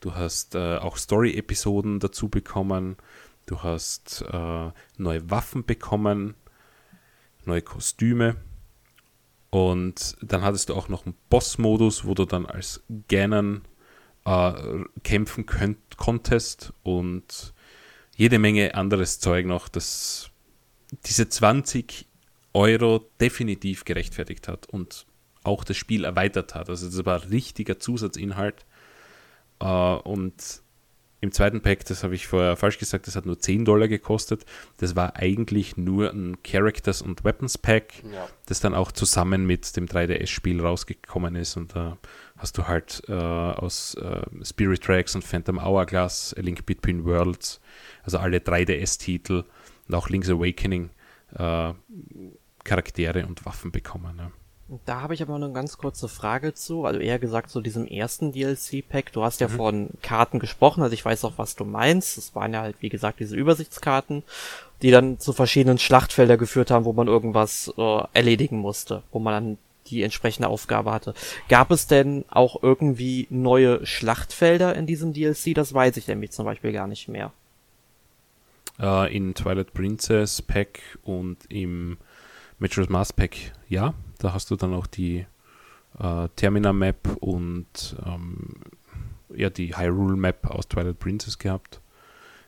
[0.00, 2.96] du hast äh, auch Story-Episoden dazu bekommen,
[3.46, 6.34] du hast äh, neue Waffen bekommen,
[7.44, 8.36] neue Kostüme
[9.50, 13.62] und dann hattest du auch noch einen Boss-Modus, wo du dann als Ganon
[14.24, 14.52] äh,
[15.02, 17.52] kämpfen könnt, konntest und
[18.16, 20.30] jede Menge anderes Zeug noch, das
[21.06, 22.06] diese 20
[22.52, 25.06] Euro definitiv gerechtfertigt hat und
[25.42, 26.68] auch das Spiel erweitert hat.
[26.68, 28.66] Also das war richtiger Zusatzinhalt.
[29.60, 30.62] Äh, und
[31.22, 34.46] im zweiten Pack, das habe ich vorher falsch gesagt, das hat nur 10 Dollar gekostet.
[34.78, 38.26] Das war eigentlich nur ein Characters und Weapons Pack, ja.
[38.46, 41.58] das dann auch zusammen mit dem 3DS-Spiel rausgekommen ist.
[41.58, 41.98] Und da
[42.38, 47.60] hast du halt äh, aus äh, Spirit Tracks und Phantom Hourglass, A Link Between Worlds,
[48.02, 49.44] also alle 3DS-Titel
[49.88, 50.88] und auch Link's Awakening
[51.34, 51.74] äh,
[52.64, 54.16] Charaktere und Waffen bekommen.
[54.18, 54.30] Ja.
[54.86, 57.86] Da habe ich aber noch eine ganz kurze Frage zu, also eher gesagt zu diesem
[57.86, 59.12] ersten DLC-Pack.
[59.12, 59.52] Du hast ja mhm.
[59.52, 62.16] von Karten gesprochen, also ich weiß auch, was du meinst.
[62.18, 64.22] Es waren ja halt, wie gesagt, diese Übersichtskarten,
[64.82, 69.32] die dann zu verschiedenen Schlachtfelder geführt haben, wo man irgendwas äh, erledigen musste, wo man
[69.32, 69.58] dann
[69.88, 71.14] die entsprechende Aufgabe hatte.
[71.48, 75.52] Gab es denn auch irgendwie neue Schlachtfelder in diesem DLC?
[75.54, 77.32] Das weiß ich nämlich zum Beispiel gar nicht mehr.
[78.78, 81.98] Uh, in Twilight Princess Pack und im
[82.60, 83.94] Majora's Mask Pack, ja.
[84.18, 85.26] Da hast du dann auch die
[85.98, 88.54] äh, Termina Map und ähm,
[89.34, 91.80] ja, die Hyrule Map aus Twilight Princess gehabt.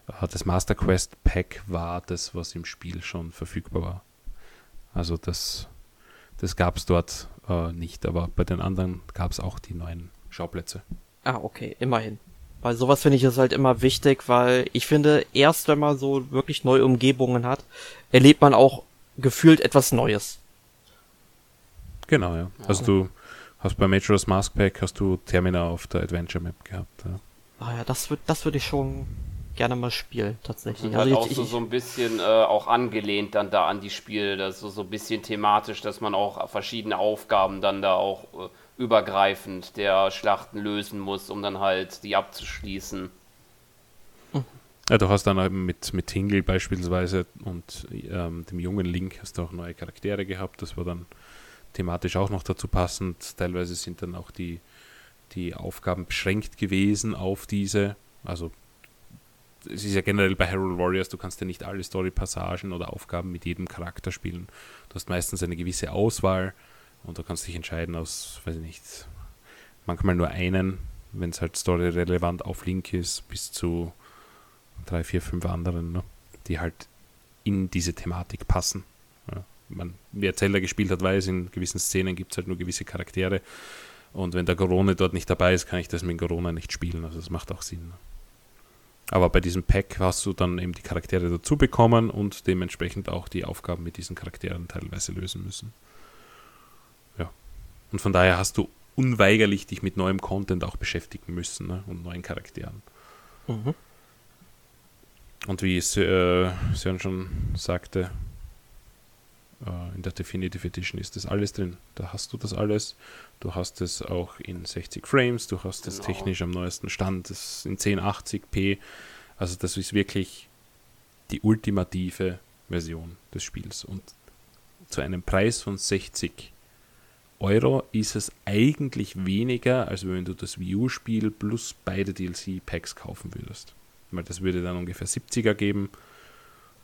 [0.08, 4.04] Äh, das Master Quest Pack war das, was im Spiel schon verfügbar war.
[4.92, 5.68] Also das,
[6.36, 10.10] das gab es dort äh, nicht, aber bei den anderen gab es auch die neuen
[10.28, 10.82] Schauplätze.
[11.24, 12.18] Ah, okay, immerhin.
[12.60, 16.30] Weil sowas finde ich ist halt immer wichtig, weil ich finde, erst wenn man so
[16.30, 17.64] wirklich neue Umgebungen hat,
[18.12, 18.84] erlebt man auch
[19.18, 20.38] gefühlt etwas Neues.
[22.06, 22.50] Genau, ja.
[22.66, 23.08] Also du
[23.60, 27.04] hast bei Majora's Mask Pack hast du Termina auf der Adventure Map gehabt.
[27.04, 27.20] Ja.
[27.60, 29.06] Ah ja, das würde das würd ich schon
[29.54, 30.90] gerne mal spielen, tatsächlich.
[30.92, 33.80] Und also halt ich, auch so, so ein bisschen äh, auch angelehnt dann da an
[33.80, 37.94] die Spiele, das so, so ein bisschen thematisch, dass man auch verschiedene Aufgaben dann da
[37.94, 38.48] auch äh,
[38.78, 43.10] übergreifend der Schlachten lösen muss, um dann halt die abzuschließen.
[44.90, 49.38] Ja, du hast dann eben mit, mit Tingle beispielsweise und ähm, dem jungen Link hast
[49.38, 50.60] du auch neue Charaktere gehabt.
[50.60, 51.06] Das war dann
[51.72, 53.36] thematisch auch noch dazu passend.
[53.36, 54.60] Teilweise sind dann auch die,
[55.32, 57.96] die Aufgaben beschränkt gewesen auf diese.
[58.24, 58.50] Also
[59.70, 63.30] es ist ja generell bei Hyrule Warriors, du kannst ja nicht alle Story-Passagen oder Aufgaben
[63.30, 64.48] mit jedem Charakter spielen.
[64.88, 66.54] Du hast meistens eine gewisse Auswahl
[67.04, 68.82] und du kannst dich entscheiden aus, weiß ich nicht,
[69.86, 70.78] manchmal nur einen,
[71.12, 73.92] wenn es halt story-relevant auf Link ist, bis zu
[74.86, 76.02] drei, vier, fünf anderen, ne?
[76.46, 76.88] die halt
[77.44, 78.84] in diese Thematik passen.
[79.30, 79.44] Ja.
[79.68, 83.40] Man, wer Zelda gespielt hat, weiß, in gewissen Szenen gibt es halt nur gewisse Charaktere.
[84.12, 87.04] Und wenn der Corona dort nicht dabei ist, kann ich das mit Corona nicht spielen.
[87.04, 87.88] Also das macht auch Sinn.
[87.88, 87.94] Ne?
[89.10, 93.28] Aber bei diesem Pack hast du dann eben die Charaktere dazu bekommen und dementsprechend auch
[93.28, 95.72] die Aufgaben mit diesen Charakteren teilweise lösen müssen.
[97.18, 97.30] Ja.
[97.90, 101.82] Und von daher hast du unweigerlich dich mit neuem Content auch beschäftigen müssen ne?
[101.86, 102.82] und neuen Charakteren.
[103.46, 103.74] Mhm.
[105.46, 105.80] Und wie äh,
[106.74, 108.10] Sören schon sagte,
[109.66, 111.76] äh, in der Definitive Edition ist das alles drin.
[111.94, 112.96] Da hast du das alles.
[113.40, 116.06] Du hast es auch in 60 Frames, du hast es genau.
[116.06, 118.78] technisch am neuesten Stand, das in 1080p.
[119.36, 120.48] Also das ist wirklich
[121.30, 122.38] die ultimative
[122.68, 123.84] Version des Spiels.
[123.84, 124.02] Und
[124.88, 126.52] zu einem Preis von 60
[127.40, 133.34] Euro ist es eigentlich weniger, als wenn du das Wii U-Spiel plus beide DLC-Packs kaufen
[133.34, 133.74] würdest.
[134.12, 135.90] Weil das würde dann ungefähr 70er geben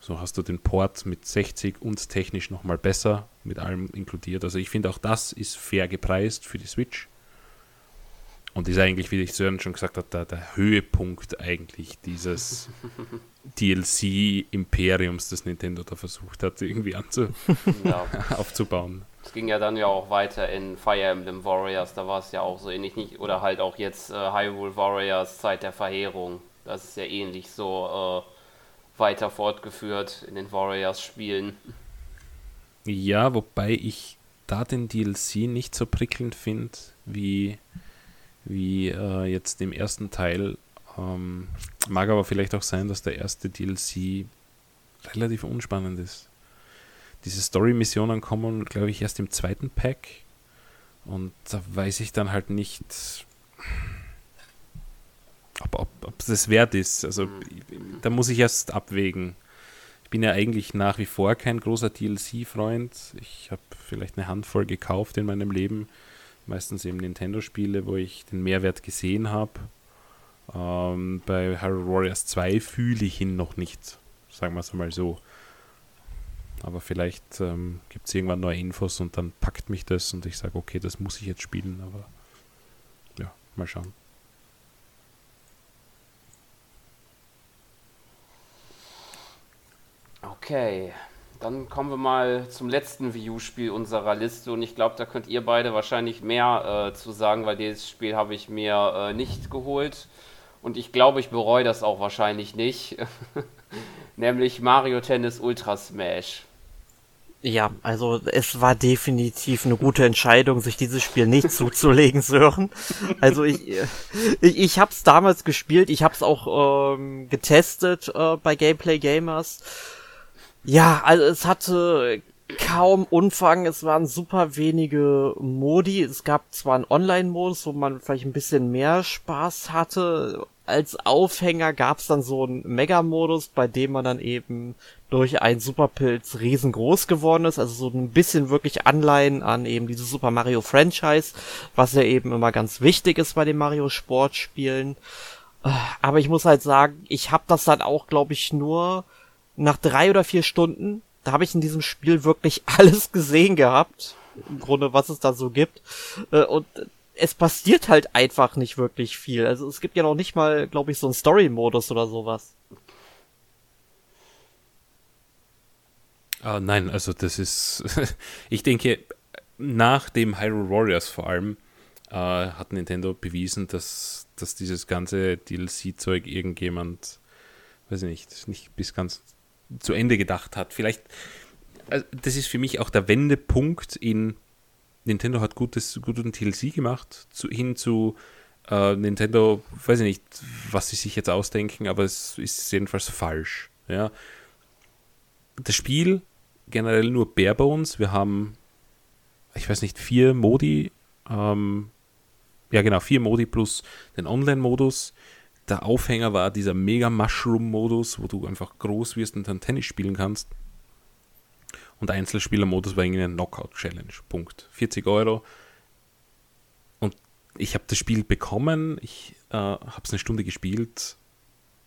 [0.00, 4.44] so hast du den Port mit 60 und technisch nochmal besser, mit allem inkludiert.
[4.44, 7.08] Also ich finde auch das ist fair gepreist für die Switch.
[8.54, 12.68] Und ist eigentlich, wie ich Sören schon gesagt habe, der, der Höhepunkt eigentlich dieses
[13.60, 17.28] DLC-Imperiums, das Nintendo da versucht hat, irgendwie anzu
[17.84, 18.06] ja.
[18.36, 19.04] aufzubauen.
[19.22, 22.40] Es ging ja dann ja auch weiter in Fire Emblem Warriors, da war es ja
[22.40, 26.40] auch so ähnlich, nicht, oder halt auch jetzt äh, Hyrule Warriors, Zeit der Verheerung.
[26.68, 28.24] Das ist ja ähnlich so.
[28.24, 28.38] Äh,
[28.98, 31.56] weiter fortgeführt in den Warriors-Spielen.
[32.84, 37.58] Ja, wobei ich da den DLC nicht so prickelnd finde wie,
[38.44, 40.56] wie äh, jetzt im ersten Teil.
[40.96, 41.48] Ähm,
[41.88, 44.26] mag aber vielleicht auch sein, dass der erste DLC
[45.14, 46.28] relativ unspannend ist.
[47.24, 50.08] Diese Story-Missionen kommen, glaube ich, erst im zweiten Pack.
[51.04, 52.84] Und da weiß ich dann halt nicht,
[55.60, 57.04] ob, ob, ob das wert ist.
[57.04, 57.98] Also mhm.
[58.02, 59.36] da muss ich erst abwägen.
[60.04, 63.14] Ich bin ja eigentlich nach wie vor kein großer DLC-Freund.
[63.20, 65.88] Ich habe vielleicht eine Handvoll gekauft in meinem Leben.
[66.46, 69.52] Meistens eben Nintendo-Spiele, wo ich den Mehrwert gesehen habe.
[70.54, 73.98] Ähm, bei Hyrule Warriors 2 fühle ich ihn noch nicht.
[74.30, 75.18] Sagen wir es mal so.
[76.62, 80.38] Aber vielleicht ähm, gibt es irgendwann neue Infos und dann packt mich das und ich
[80.38, 81.82] sage, okay, das muss ich jetzt spielen.
[81.82, 82.08] Aber
[83.18, 83.92] ja, mal schauen.
[90.48, 90.92] Okay,
[91.40, 95.28] dann kommen wir mal zum letzten Wii U-Spiel unserer Liste und ich glaube, da könnt
[95.28, 99.50] ihr beide wahrscheinlich mehr äh, zu sagen, weil dieses Spiel habe ich mir äh, nicht
[99.50, 100.08] geholt
[100.62, 102.96] und ich glaube, ich bereue das auch wahrscheinlich nicht,
[104.16, 106.44] nämlich Mario Tennis Ultra Smash.
[107.42, 112.70] Ja, also es war definitiv eine gute Entscheidung, sich dieses Spiel nicht zuzulegen, Sören.
[113.20, 113.68] Also ich,
[114.40, 118.98] ich, ich habe es damals gespielt, ich habe es auch ähm, getestet äh, bei Gameplay
[118.98, 119.60] Gamers
[120.64, 122.22] ja, also es hatte
[122.56, 126.02] kaum Umfang, es waren super wenige Modi.
[126.02, 130.46] Es gab zwar einen Online-Modus, wo man vielleicht ein bisschen mehr Spaß hatte.
[130.64, 134.74] Als Aufhänger gab es dann so einen Mega-Modus, bei dem man dann eben
[135.10, 137.58] durch einen Superpilz riesengroß geworden ist.
[137.58, 141.34] Also so ein bisschen wirklich Anleihen an eben dieses Super Mario Franchise,
[141.74, 144.96] was ja eben immer ganz wichtig ist bei den Mario Sportspielen.
[146.02, 149.04] Aber ich muss halt sagen, ich habe das dann auch, glaube ich, nur
[149.58, 154.14] nach drei oder vier Stunden, da habe ich in diesem Spiel wirklich alles gesehen gehabt.
[154.48, 155.82] Im Grunde, was es da so gibt.
[156.30, 156.66] Äh, und
[157.14, 159.44] es passiert halt einfach nicht wirklich viel.
[159.46, 162.54] Also es gibt ja noch nicht mal, glaube ich, so einen Story-Modus oder sowas.
[166.40, 167.82] Ah, nein, also das ist,
[168.50, 169.00] ich denke,
[169.58, 171.56] nach dem Hyrule Warriors vor allem
[172.10, 177.18] äh, hat Nintendo bewiesen, dass, dass dieses ganze DLC-Zeug irgendjemand,
[177.90, 179.22] weiß ich nicht, nicht bis ganz
[179.78, 180.72] zu Ende gedacht hat.
[180.72, 181.02] Vielleicht,
[181.88, 184.36] also das ist für mich auch der Wendepunkt in
[185.04, 188.16] Nintendo hat gutes, guten TLC gemacht, zu, hin zu
[188.70, 190.22] äh, Nintendo, weiß ich nicht,
[190.70, 193.70] was sie sich jetzt ausdenken, aber es ist jedenfalls falsch.
[193.88, 194.10] Ja.
[195.56, 196.20] Das Spiel
[196.68, 197.98] generell nur Barebones.
[197.98, 198.54] Wir haben,
[199.54, 200.92] ich weiß nicht, vier Modi.
[201.28, 201.90] Ähm,
[202.70, 203.82] ja, genau, vier Modi plus
[204.16, 205.14] den Online-Modus
[205.68, 210.16] der Aufhänger war dieser Mega Mushroom-Modus, wo du einfach groß wirst und dann Tennis spielen
[210.16, 210.48] kannst.
[212.00, 214.12] Und Einzelspieler-Modus war irgendwie eine Knockout-Challenge.
[214.28, 214.68] Punkt.
[214.72, 215.44] 40 Euro.
[217.00, 217.16] Und
[217.56, 218.98] ich habe das Spiel bekommen.
[219.02, 221.16] Ich äh, habe es eine Stunde gespielt.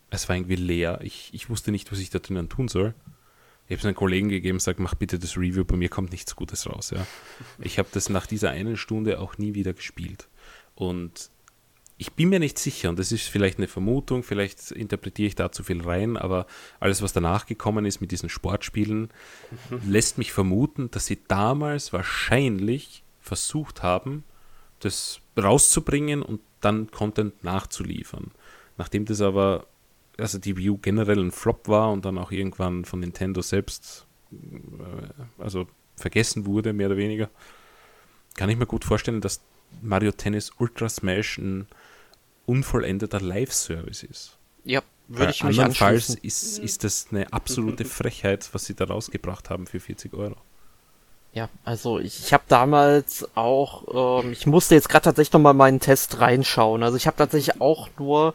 [0.10, 1.00] Es war irgendwie leer.
[1.02, 2.94] Ich, ich wusste nicht, was ich da drinnen tun soll.
[3.68, 6.36] Ich habe es einem Kollegen gegeben, sag, mach bitte das Review, bei mir kommt nichts
[6.36, 6.90] Gutes raus.
[6.90, 7.08] Ja.
[7.60, 10.28] Ich habe das nach dieser einen Stunde auch nie wieder gespielt.
[10.76, 11.30] Und
[12.02, 15.52] ich bin mir nicht sicher, und das ist vielleicht eine Vermutung, vielleicht interpretiere ich da
[15.52, 16.48] zu viel rein, aber
[16.80, 19.10] alles, was danach gekommen ist mit diesen Sportspielen,
[19.70, 19.82] mhm.
[19.88, 24.24] lässt mich vermuten, dass sie damals wahrscheinlich versucht haben,
[24.80, 28.32] das rauszubringen und dann Content nachzuliefern.
[28.78, 29.68] Nachdem das aber
[30.18, 35.38] also die U generell ein Flop war und dann auch irgendwann von Nintendo selbst äh,
[35.38, 37.30] also vergessen wurde, mehr oder weniger,
[38.36, 39.42] kann ich mir gut vorstellen, dass
[39.84, 41.68] Mario Tennis Ultra Smash ein
[42.52, 44.38] unvollendeter Live-Service ist.
[44.64, 49.50] Ja, würde ich mich andernfalls ist, ist das eine absolute Frechheit, was sie da rausgebracht
[49.50, 50.38] haben für 40 Euro.
[51.34, 55.54] Ja, also ich, ich habe damals auch, ähm, ich musste jetzt gerade tatsächlich noch mal
[55.54, 56.84] meinen Test reinschauen.
[56.84, 58.34] Also ich habe tatsächlich auch nur,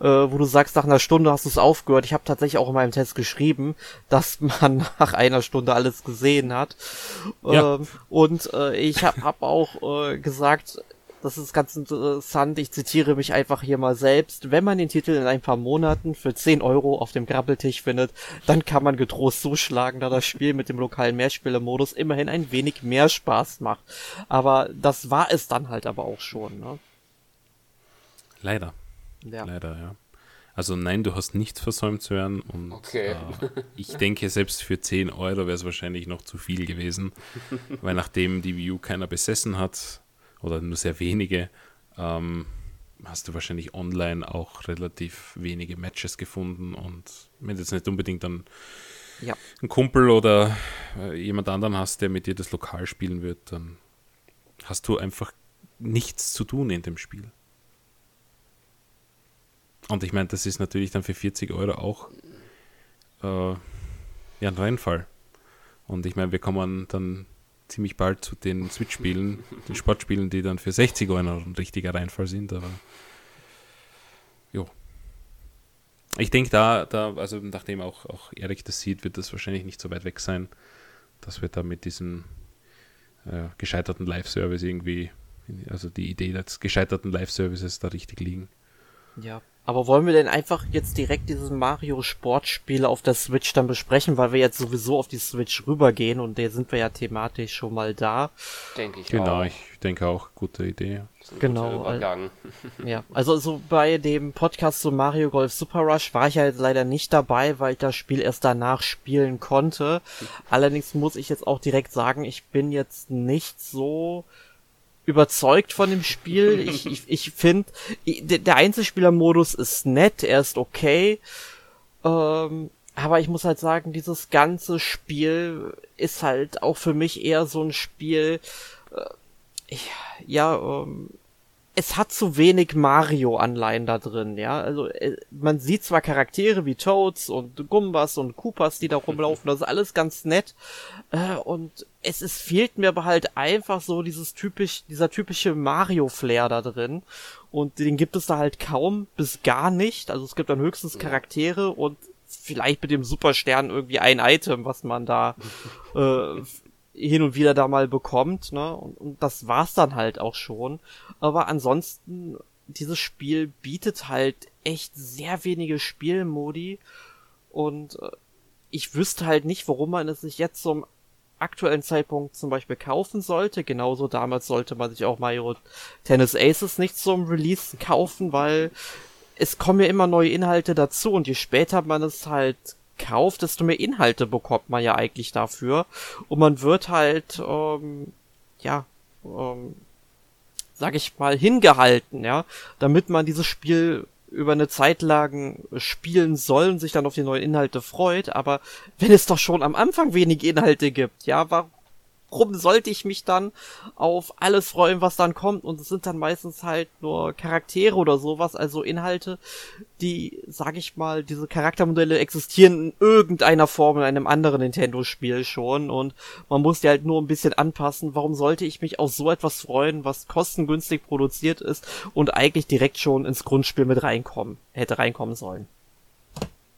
[0.00, 2.06] äh, wo du sagst, nach einer Stunde hast du es aufgehört.
[2.06, 3.74] Ich habe tatsächlich auch in meinem Test geschrieben,
[4.08, 6.74] dass man nach einer Stunde alles gesehen hat.
[7.42, 7.74] Ja.
[7.74, 10.82] Ähm, und äh, ich habe hab auch äh, gesagt,
[11.22, 14.50] das ist ganz interessant, ich zitiere mich einfach hier mal selbst.
[14.50, 18.12] Wenn man den Titel in ein paar Monaten für 10 Euro auf dem Grabbeltisch findet,
[18.46, 22.82] dann kann man getrost zuschlagen, da das Spiel mit dem lokalen Mehrspielermodus immerhin ein wenig
[22.82, 23.82] mehr Spaß macht.
[24.28, 26.78] Aber das war es dann halt aber auch schon, ne?
[28.40, 28.72] Leider,
[29.24, 29.44] Ja.
[29.44, 29.94] leider, ja.
[30.54, 33.12] Also nein, du hast nichts versäumt zu hören und Okay.
[33.12, 37.12] äh, ich denke, selbst für 10 Euro wäre es wahrscheinlich noch zu viel gewesen,
[37.80, 40.00] weil nachdem die Wii U keiner besessen hat
[40.42, 41.50] oder nur sehr wenige,
[41.96, 42.46] ähm,
[43.04, 48.24] hast du wahrscheinlich online auch relativ wenige Matches gefunden und wenn du jetzt nicht unbedingt
[48.24, 48.44] dann
[49.20, 49.36] Ja.
[49.60, 50.56] einen Kumpel oder
[50.98, 53.76] äh, jemand anderen hast, der mit dir das Lokal spielen wird, dann
[54.64, 55.32] hast du einfach
[55.78, 57.30] nichts zu tun in dem Spiel.
[59.88, 62.10] Und ich meine, das ist natürlich dann für 40 Euro auch
[63.22, 63.52] äh,
[64.40, 65.06] ja, ein Reinfall.
[65.86, 67.26] Und ich meine, wir kommen dann
[67.68, 72.26] ziemlich bald zu den Switch-Spielen, den Sportspielen, die dann für 60 Euro ein richtiger Reinfall
[72.26, 72.70] sind, aber
[74.52, 74.68] jo.
[76.16, 79.80] Ich denke da, da, also nachdem auch, auch Erik das sieht, wird das wahrscheinlich nicht
[79.80, 80.48] so weit weg sein,
[81.20, 82.24] dass wir da mit diesem
[83.26, 85.10] äh, gescheiterten Live-Service irgendwie,
[85.68, 88.48] also die Idee des gescheiterten Live-Services da richtig liegen.
[89.20, 89.42] Ja.
[89.68, 94.16] Aber wollen wir denn einfach jetzt direkt dieses Mario Sportspiel auf der Switch dann besprechen,
[94.16, 97.74] weil wir jetzt sowieso auf die Switch rübergehen und da sind wir ja thematisch schon
[97.74, 98.30] mal da.
[98.78, 99.44] Denke ich Genau, auch.
[99.44, 99.52] ich
[99.82, 101.02] denke auch, gute Idee.
[101.38, 102.30] Genau, Übergang.
[102.82, 106.84] Ja, also so bei dem Podcast zu Mario Golf Super Rush war ich halt leider
[106.84, 110.00] nicht dabei, weil ich das Spiel erst danach spielen konnte.
[110.48, 114.24] Allerdings muss ich jetzt auch direkt sagen, ich bin jetzt nicht so
[115.08, 116.58] überzeugt von dem Spiel.
[116.68, 117.70] Ich, ich, ich finde,
[118.06, 121.18] der Einzelspielermodus ist nett, er ist okay.
[122.04, 127.46] Ähm, aber ich muss halt sagen, dieses ganze Spiel ist halt auch für mich eher
[127.46, 128.40] so ein Spiel,
[128.94, 129.76] äh,
[130.26, 131.10] ja, ähm,
[131.78, 134.60] es hat zu wenig Mario-Anleihen da drin, ja.
[134.60, 139.46] Also äh, man sieht zwar Charaktere wie Toads und Gumbas und Koopas, die da rumlaufen,
[139.46, 140.56] das ist alles ganz nett.
[141.12, 146.48] Äh, und es ist, fehlt mir aber halt einfach so dieses typisch, dieser typische Mario-Flair
[146.48, 147.04] da drin.
[147.52, 150.10] Und den gibt es da halt kaum bis gar nicht.
[150.10, 154.82] Also es gibt dann höchstens Charaktere und vielleicht mit dem Superstern irgendwie ein Item, was
[154.82, 155.36] man da
[155.94, 156.42] äh,
[156.98, 158.74] hin und wieder da mal bekommt, ne?
[158.74, 160.80] Und, und das war's dann halt auch schon.
[161.20, 162.36] Aber ansonsten,
[162.66, 166.78] dieses Spiel bietet halt echt sehr wenige Spielmodi
[167.50, 168.10] und äh,
[168.70, 170.84] ich wüsste halt nicht, warum man es sich jetzt zum
[171.38, 173.64] aktuellen Zeitpunkt zum Beispiel kaufen sollte.
[173.64, 175.54] Genauso damals sollte man sich auch Mario
[176.04, 178.70] Tennis Aces nicht zum Release kaufen, weil
[179.36, 183.64] es kommen ja immer neue Inhalte dazu und je später man es halt kauft, desto
[183.64, 185.86] mehr Inhalte bekommt man ja eigentlich dafür.
[186.28, 188.12] Und man wird halt, ähm,
[188.60, 188.84] ja,
[189.24, 189.74] ähm,
[190.74, 192.44] sag ich mal, hingehalten, ja,
[192.78, 197.22] damit man dieses Spiel über eine Zeit lang spielen soll und sich dann auf die
[197.22, 198.60] neuen Inhalte freut, aber
[198.98, 201.70] wenn es doch schon am Anfang wenige Inhalte gibt, ja, warum
[202.30, 203.52] sollte ich mich dann
[203.96, 205.64] auf alles freuen, was dann kommt?
[205.64, 209.38] Und es sind dann meistens halt nur Charaktere oder sowas, also Inhalte,
[210.00, 215.90] die, sag ich mal, diese Charaktermodelle existieren in irgendeiner Form in einem anderen Nintendo-Spiel schon
[215.90, 216.14] und
[216.48, 218.14] man muss die halt nur ein bisschen anpassen.
[218.14, 222.98] Warum sollte ich mich auf so etwas freuen, was kostengünstig produziert ist und eigentlich direkt
[222.98, 225.66] schon ins Grundspiel mit reinkommen, hätte reinkommen sollen?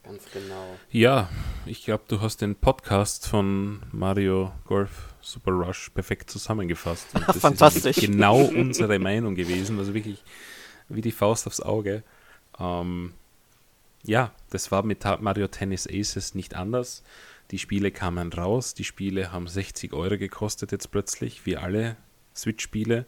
[0.02, 0.66] Ganz genau.
[0.90, 1.28] Ja,
[1.66, 7.08] ich glaube, du hast den Podcast von Mario Golf Super Rush perfekt zusammengefasst.
[7.14, 7.98] Und das Fantastisch.
[7.98, 10.22] Ist genau unsere Meinung gewesen, also wirklich
[10.88, 12.02] wie die Faust aufs Auge.
[12.58, 13.12] Ähm,
[14.02, 17.02] ja, das war mit Mario Tennis Aces nicht anders.
[17.50, 21.96] Die Spiele kamen raus, die Spiele haben 60 Euro gekostet jetzt plötzlich, wie alle
[22.34, 23.06] Switch-Spiele.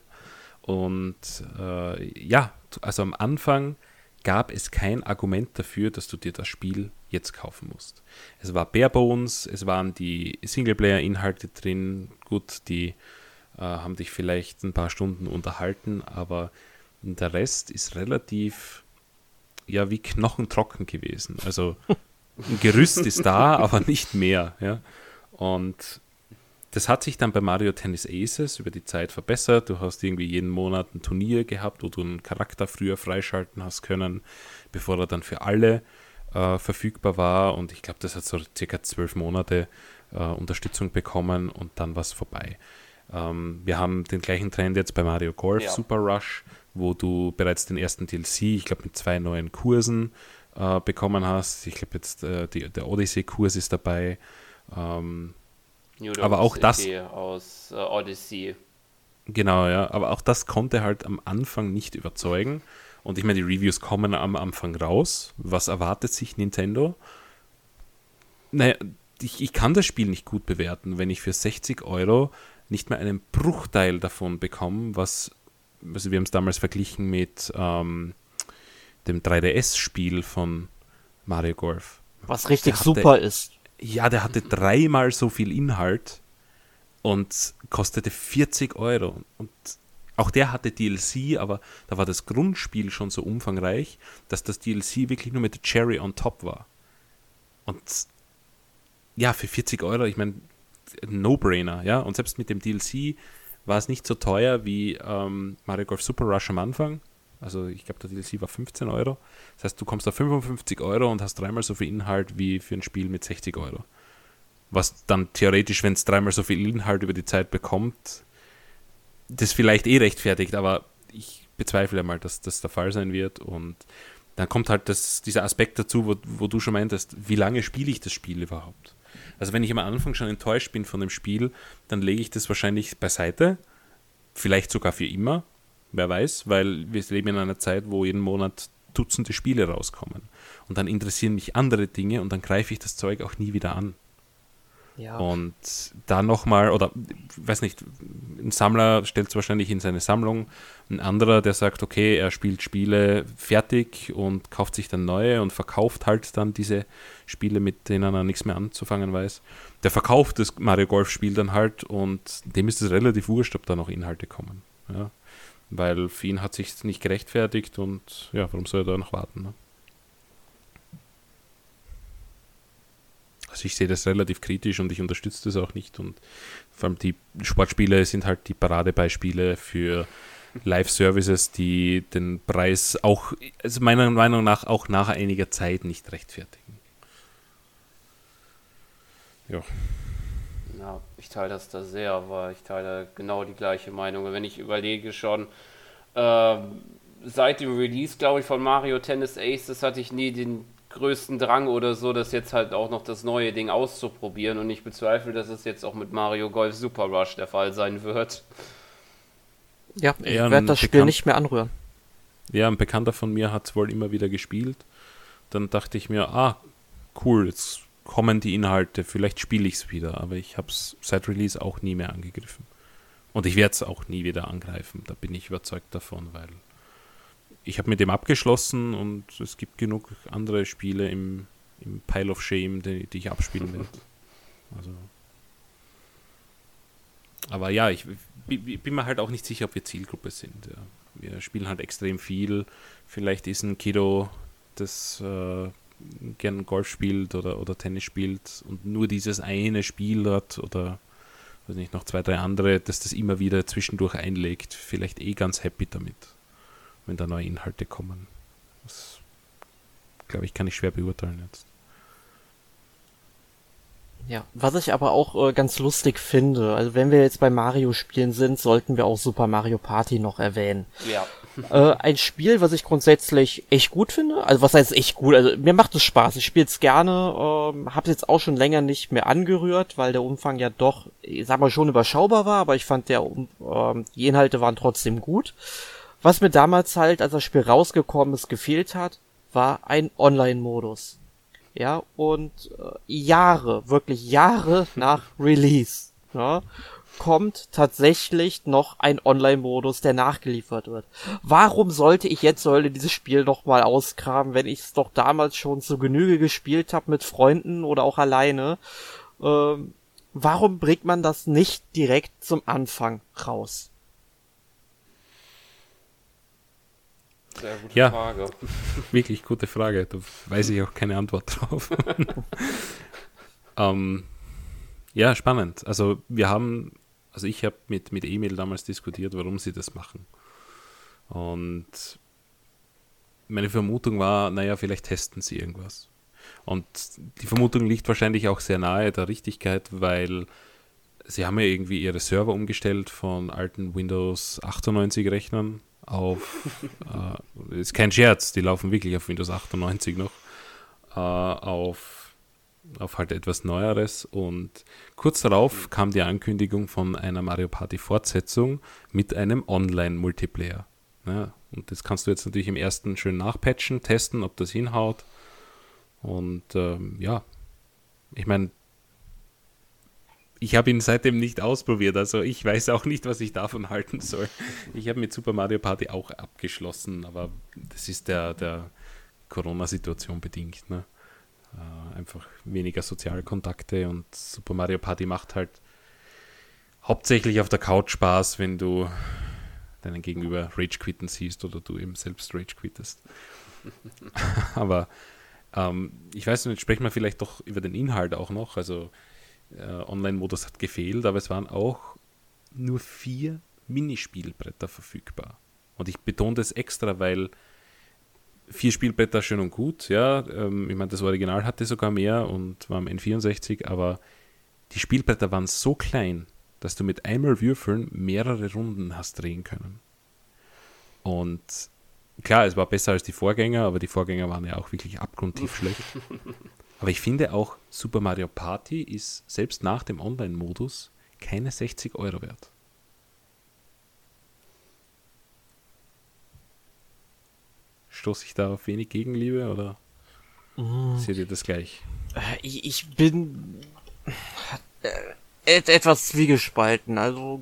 [0.63, 1.17] Und
[1.59, 3.77] äh, ja, also am Anfang
[4.25, 8.03] gab es kein Argument dafür, dass du dir das Spiel jetzt kaufen musst.
[8.41, 12.95] Es war bare bones, es waren die Singleplayer-Inhalte drin, gut, die
[13.59, 16.51] äh, haben dich vielleicht ein paar Stunden unterhalten, aber
[17.03, 18.85] der Rest ist relativ
[19.67, 21.37] ja wie knochentrocken gewesen.
[21.45, 24.55] Also ein Gerüst ist da, aber nicht mehr.
[24.61, 24.81] Ja?
[25.33, 26.01] Und
[26.73, 29.69] das hat sich dann bei Mario Tennis Aces über die Zeit verbessert.
[29.69, 33.83] Du hast irgendwie jeden Monat ein Turnier gehabt, wo du einen Charakter früher freischalten hast
[33.83, 34.23] können,
[34.73, 35.83] bevor er dann für alle
[36.33, 37.59] äh, verfügbar war.
[37.59, 39.69] Und ich glaube, das hat so circa zwölf Monate
[40.13, 42.59] äh, Unterstützung bekommen und dann war es vorbei.
[43.13, 45.71] Ähm, wir haben den gleichen Trend jetzt bei Mario Golf Ja.
[45.71, 46.43] Super Rush,
[46.73, 50.13] wo du bereits den ersten DLC, ich glaube mit zwei neuen Kursen
[50.57, 51.67] äh, bekommen hast.
[51.67, 54.19] Ich glaube jetzt äh, die, der Odyssey-Kurs ist dabei.
[54.75, 55.35] Ähm,
[56.03, 58.57] New Aber auch das- City aus äh, Odyssey.
[59.27, 59.91] Genau, ja.
[59.93, 62.63] Aber auch das konnte halt am Anfang nicht überzeugen.
[63.05, 65.33] Und ich meine, die Reviews kommen am Anfang raus.
[65.37, 66.95] Was erwartet sich Nintendo?
[68.51, 68.75] Naja,
[69.21, 72.31] ich, ich kann das Spiel nicht gut bewerten, wenn ich für 60 Euro
[72.69, 75.31] nicht mehr einen Bruchteil davon bekomme, was,
[75.95, 78.15] also wir haben es damals verglichen mit ähm,
[79.07, 80.69] dem 3DS-Spiel von
[81.27, 82.01] Mario Golf.
[82.23, 83.53] Was richtig super ist.
[83.83, 86.23] Ja, der hatte dreimal so viel Inhalt
[87.03, 89.23] und kostete 40 Euro.
[89.39, 89.51] Und
[90.17, 95.09] auch der hatte DLC, aber da war das Grundspiel schon so umfangreich, dass das DLC
[95.09, 96.67] wirklich nur mit Cherry on top war.
[97.65, 97.83] Und
[99.17, 100.35] ja, für 40 Euro, ich meine,
[101.09, 101.99] No-Brainer, ja.
[101.99, 103.17] Und selbst mit dem DLC
[103.65, 107.01] war es nicht so teuer wie ähm, Mario Golf Super Rush am Anfang.
[107.43, 109.19] Also ich glaube, der DLC war 15 Euro.
[109.57, 112.75] Das heißt, du kommst auf 55 Euro und hast dreimal so viel Inhalt wie für
[112.75, 113.85] ein Spiel mit 60 Euro.
[114.71, 118.25] Was dann theoretisch, wenn es dreimal so viel Inhalt über die Zeit bekommt,
[119.29, 123.41] das vielleicht eh rechtfertigt, aber ich bezweifle mal, dass das der Fall sein wird.
[123.41, 123.77] Und
[124.37, 127.91] dann kommt halt das, dieser Aspekt dazu, wo, wo du schon meintest, wie lange spiele
[127.91, 128.95] ich das Spiel überhaupt?
[129.39, 131.51] Also wenn ich am Anfang schon enttäuscht bin von dem Spiel,
[131.89, 133.59] dann lege ich das wahrscheinlich beiseite,
[134.33, 135.45] vielleicht sogar für immer,
[135.93, 140.23] wer weiß, weil wir leben in einer Zeit, wo jeden Monat Dutzende Spiele rauskommen.
[140.69, 143.75] Und dann interessieren mich andere Dinge und dann greife ich das Zeug auch nie wieder
[143.75, 143.95] an.
[144.97, 145.17] Ja.
[145.17, 145.55] Und
[146.07, 146.91] da nochmal, oder
[147.37, 147.83] weiß nicht,
[148.39, 150.49] ein Sammler stellt es wahrscheinlich in seine Sammlung,
[150.91, 155.53] ein anderer, der sagt, okay, er spielt Spiele fertig und kauft sich dann neue und
[155.53, 156.85] verkauft halt dann diese
[157.25, 159.41] Spiele, mit denen er nichts mehr anzufangen weiß.
[159.83, 163.65] Der verkauft das Mario Golf Spiel dann halt und dem ist es relativ wurscht, ob
[163.65, 164.63] da noch Inhalte kommen.
[164.89, 165.11] Ja?
[165.75, 169.43] Weil für ihn hat sich nicht gerechtfertigt und ja, warum soll er da noch warten?
[169.43, 169.55] Ne?
[173.49, 175.99] Also ich sehe das relativ kritisch und ich unterstütze das auch nicht.
[175.99, 176.21] Und
[176.71, 180.07] vor allem die Sportspiele sind halt die Paradebeispiele für
[180.65, 186.79] Live-Services, die den Preis auch, also meiner Meinung nach, auch nach einiger Zeit nicht rechtfertigen.
[189.49, 189.63] Ja.
[191.35, 194.27] Ja, ich teile das da sehr, aber ich teile genau die gleiche Meinung.
[194.27, 195.47] Und Wenn ich überlege schon,
[196.15, 196.83] ähm,
[197.25, 201.69] seit dem Release, glaube ich, von Mario Tennis Aces hatte ich nie den größten Drang
[201.69, 204.59] oder so, das jetzt halt auch noch das neue Ding auszuprobieren.
[204.59, 208.03] Und ich bezweifle, dass es jetzt auch mit Mario Golf Super Rush der Fall sein
[208.03, 208.43] wird.
[209.97, 211.71] ja, ich eher werde das Spiel bekannt- nicht mehr anrühren.
[212.53, 214.77] Ja, ein Bekannter von mir hat es wohl immer wieder gespielt.
[215.51, 216.57] Dann dachte ich mir, ah,
[217.25, 220.21] cool, jetzt kommen die Inhalte, vielleicht spiele ich es wieder.
[220.21, 222.67] Aber ich habe es seit Release auch nie mehr angegriffen.
[223.33, 226.49] Und ich werde es auch nie wieder angreifen, da bin ich überzeugt davon, weil
[227.65, 231.47] ich habe mit dem abgeschlossen und es gibt genug andere Spiele im,
[231.81, 233.87] im Pile of Shame, die, die ich abspielen will.
[234.77, 234.91] Also.
[237.51, 238.07] Aber ja, ich,
[238.47, 240.67] bi- bin mir halt auch nicht sicher, ob wir Zielgruppe sind.
[240.67, 240.83] Ja.
[241.15, 242.65] Wir spielen halt extrem viel.
[243.07, 244.31] Vielleicht ist ein Kiddo,
[244.77, 245.69] das äh,
[246.39, 250.99] gern Golf spielt oder, oder Tennis spielt und nur dieses eine Spiel hat oder
[251.67, 254.75] weiß nicht, noch zwei, drei andere, dass das immer wieder zwischendurch einlegt.
[254.75, 256.17] Vielleicht eh ganz happy damit,
[257.07, 258.27] wenn da neue Inhalte kommen.
[258.85, 259.21] Das,
[260.29, 261.67] glaube ich, kann ich schwer beurteilen jetzt.
[264.29, 267.93] Ja, was ich aber auch äh, ganz lustig finde, also wenn wir jetzt bei Mario
[267.93, 270.87] spielen sind, sollten wir auch Super Mario Party noch erwähnen.
[271.11, 271.27] Ja.
[271.71, 274.45] äh, ein Spiel, was ich grundsätzlich echt gut finde.
[274.47, 275.35] Also was heißt echt gut?
[275.35, 276.37] Also mir macht es Spaß.
[276.37, 277.35] Ich spiele es gerne.
[277.37, 281.47] Ähm, habe jetzt auch schon länger nicht mehr angerührt, weil der Umfang ja doch, ich
[281.47, 282.61] sag mal, schon überschaubar war.
[282.61, 285.53] Aber ich fand der, Um- ähm, die Inhalte waren trotzdem gut.
[286.23, 289.19] Was mir damals halt, als das Spiel rausgekommen ist, gefehlt hat,
[289.53, 291.19] war ein Online-Modus.
[291.75, 296.63] Ja, und äh, Jahre, wirklich Jahre nach Release, ja,
[297.19, 301.07] kommt tatsächlich noch ein Online-Modus, der nachgeliefert wird.
[301.43, 305.57] Warum sollte ich jetzt sollte dieses Spiel noch mal ausgraben, wenn ich es doch damals
[305.57, 308.79] schon zu Genüge gespielt habe mit Freunden oder auch alleine?
[309.41, 309.95] Ähm,
[310.35, 313.92] warum bringt man das nicht direkt zum Anfang raus?
[317.61, 318.11] Sehr gute Ja.
[318.11, 318.47] Frage.
[319.13, 320.07] Wirklich gute Frage.
[320.07, 321.91] Da weiß ich auch keine Antwort drauf.
[323.77, 324.25] ähm,
[325.15, 325.87] ja, spannend.
[325.87, 326.93] Also wir haben,
[327.33, 330.27] also ich habe mit, mit Emil damals diskutiert, warum sie das machen.
[331.29, 332.19] Und
[333.49, 336.09] meine Vermutung war, naja, vielleicht testen sie irgendwas.
[336.65, 336.87] Und
[337.41, 340.47] die Vermutung liegt wahrscheinlich auch sehr nahe der Richtigkeit, weil
[341.25, 346.79] sie haben ja irgendwie ihre Server umgestellt von alten Windows 98 Rechnern auf,
[347.73, 350.33] äh, ist kein Scherz, die laufen wirklich auf Windows 98 noch,
[351.15, 352.35] äh, auf,
[352.99, 354.85] auf halt etwas Neueres und
[355.17, 358.81] kurz darauf kam die Ankündigung von einer Mario Party Fortsetzung
[359.13, 360.87] mit einem Online-Multiplayer.
[361.27, 365.25] Ja, und das kannst du jetzt natürlich im ersten schön nachpatchen, testen, ob das hinhaut.
[366.21, 367.45] Und ähm, ja,
[368.35, 368.71] ich meine,
[370.63, 374.21] ich habe ihn seitdem nicht ausprobiert, also ich weiß auch nicht, was ich davon halten
[374.21, 374.49] soll.
[374.95, 378.91] Ich habe mit Super Mario Party auch abgeschlossen, aber das ist der, der
[379.49, 380.89] Corona-Situation bedingt.
[380.89, 381.05] Ne?
[381.75, 385.71] Äh, einfach weniger soziale Kontakte und Super Mario Party macht halt
[387.03, 389.11] hauptsächlich auf der Couch Spaß, wenn du
[390.03, 393.21] deinen Gegenüber Rage quitten siehst oder du eben selbst Rage quittest.
[394.77, 395.09] aber
[395.75, 398.77] ähm, ich weiß nicht, sprechen wir vielleicht doch über den Inhalt auch noch.
[398.77, 399.11] Also
[399.81, 402.17] Online-Modus hat gefehlt, aber es waren auch
[402.75, 405.59] nur vier Minispielbretter verfügbar.
[405.97, 407.51] Und ich betone das extra, weil
[408.69, 410.47] vier Spielbretter schön und gut, ja.
[410.49, 414.19] Ähm, ich meine, das Original hatte sogar mehr und war am N64, aber
[414.93, 416.47] die Spielbretter waren so klein,
[416.81, 420.01] dass du mit einmal Würfeln mehrere Runden hast drehen können.
[421.23, 421.63] Und
[422.43, 425.77] klar, es war besser als die Vorgänger, aber die Vorgänger waren ja auch wirklich abgrundtief
[425.77, 426.03] schlecht.
[427.03, 432.41] Aber ich finde auch, Super Mario Party ist selbst nach dem Online-Modus keine 60 Euro
[432.43, 432.71] wert.
[438.09, 439.99] Stoße ich da auf wenig Gegenliebe oder
[441.19, 442.03] seht ihr das gleich?
[442.37, 443.81] Äh, Ich, ich bin
[445.03, 445.09] äh,
[445.67, 447.19] et, etwas zwiegespalten.
[447.19, 447.61] Also,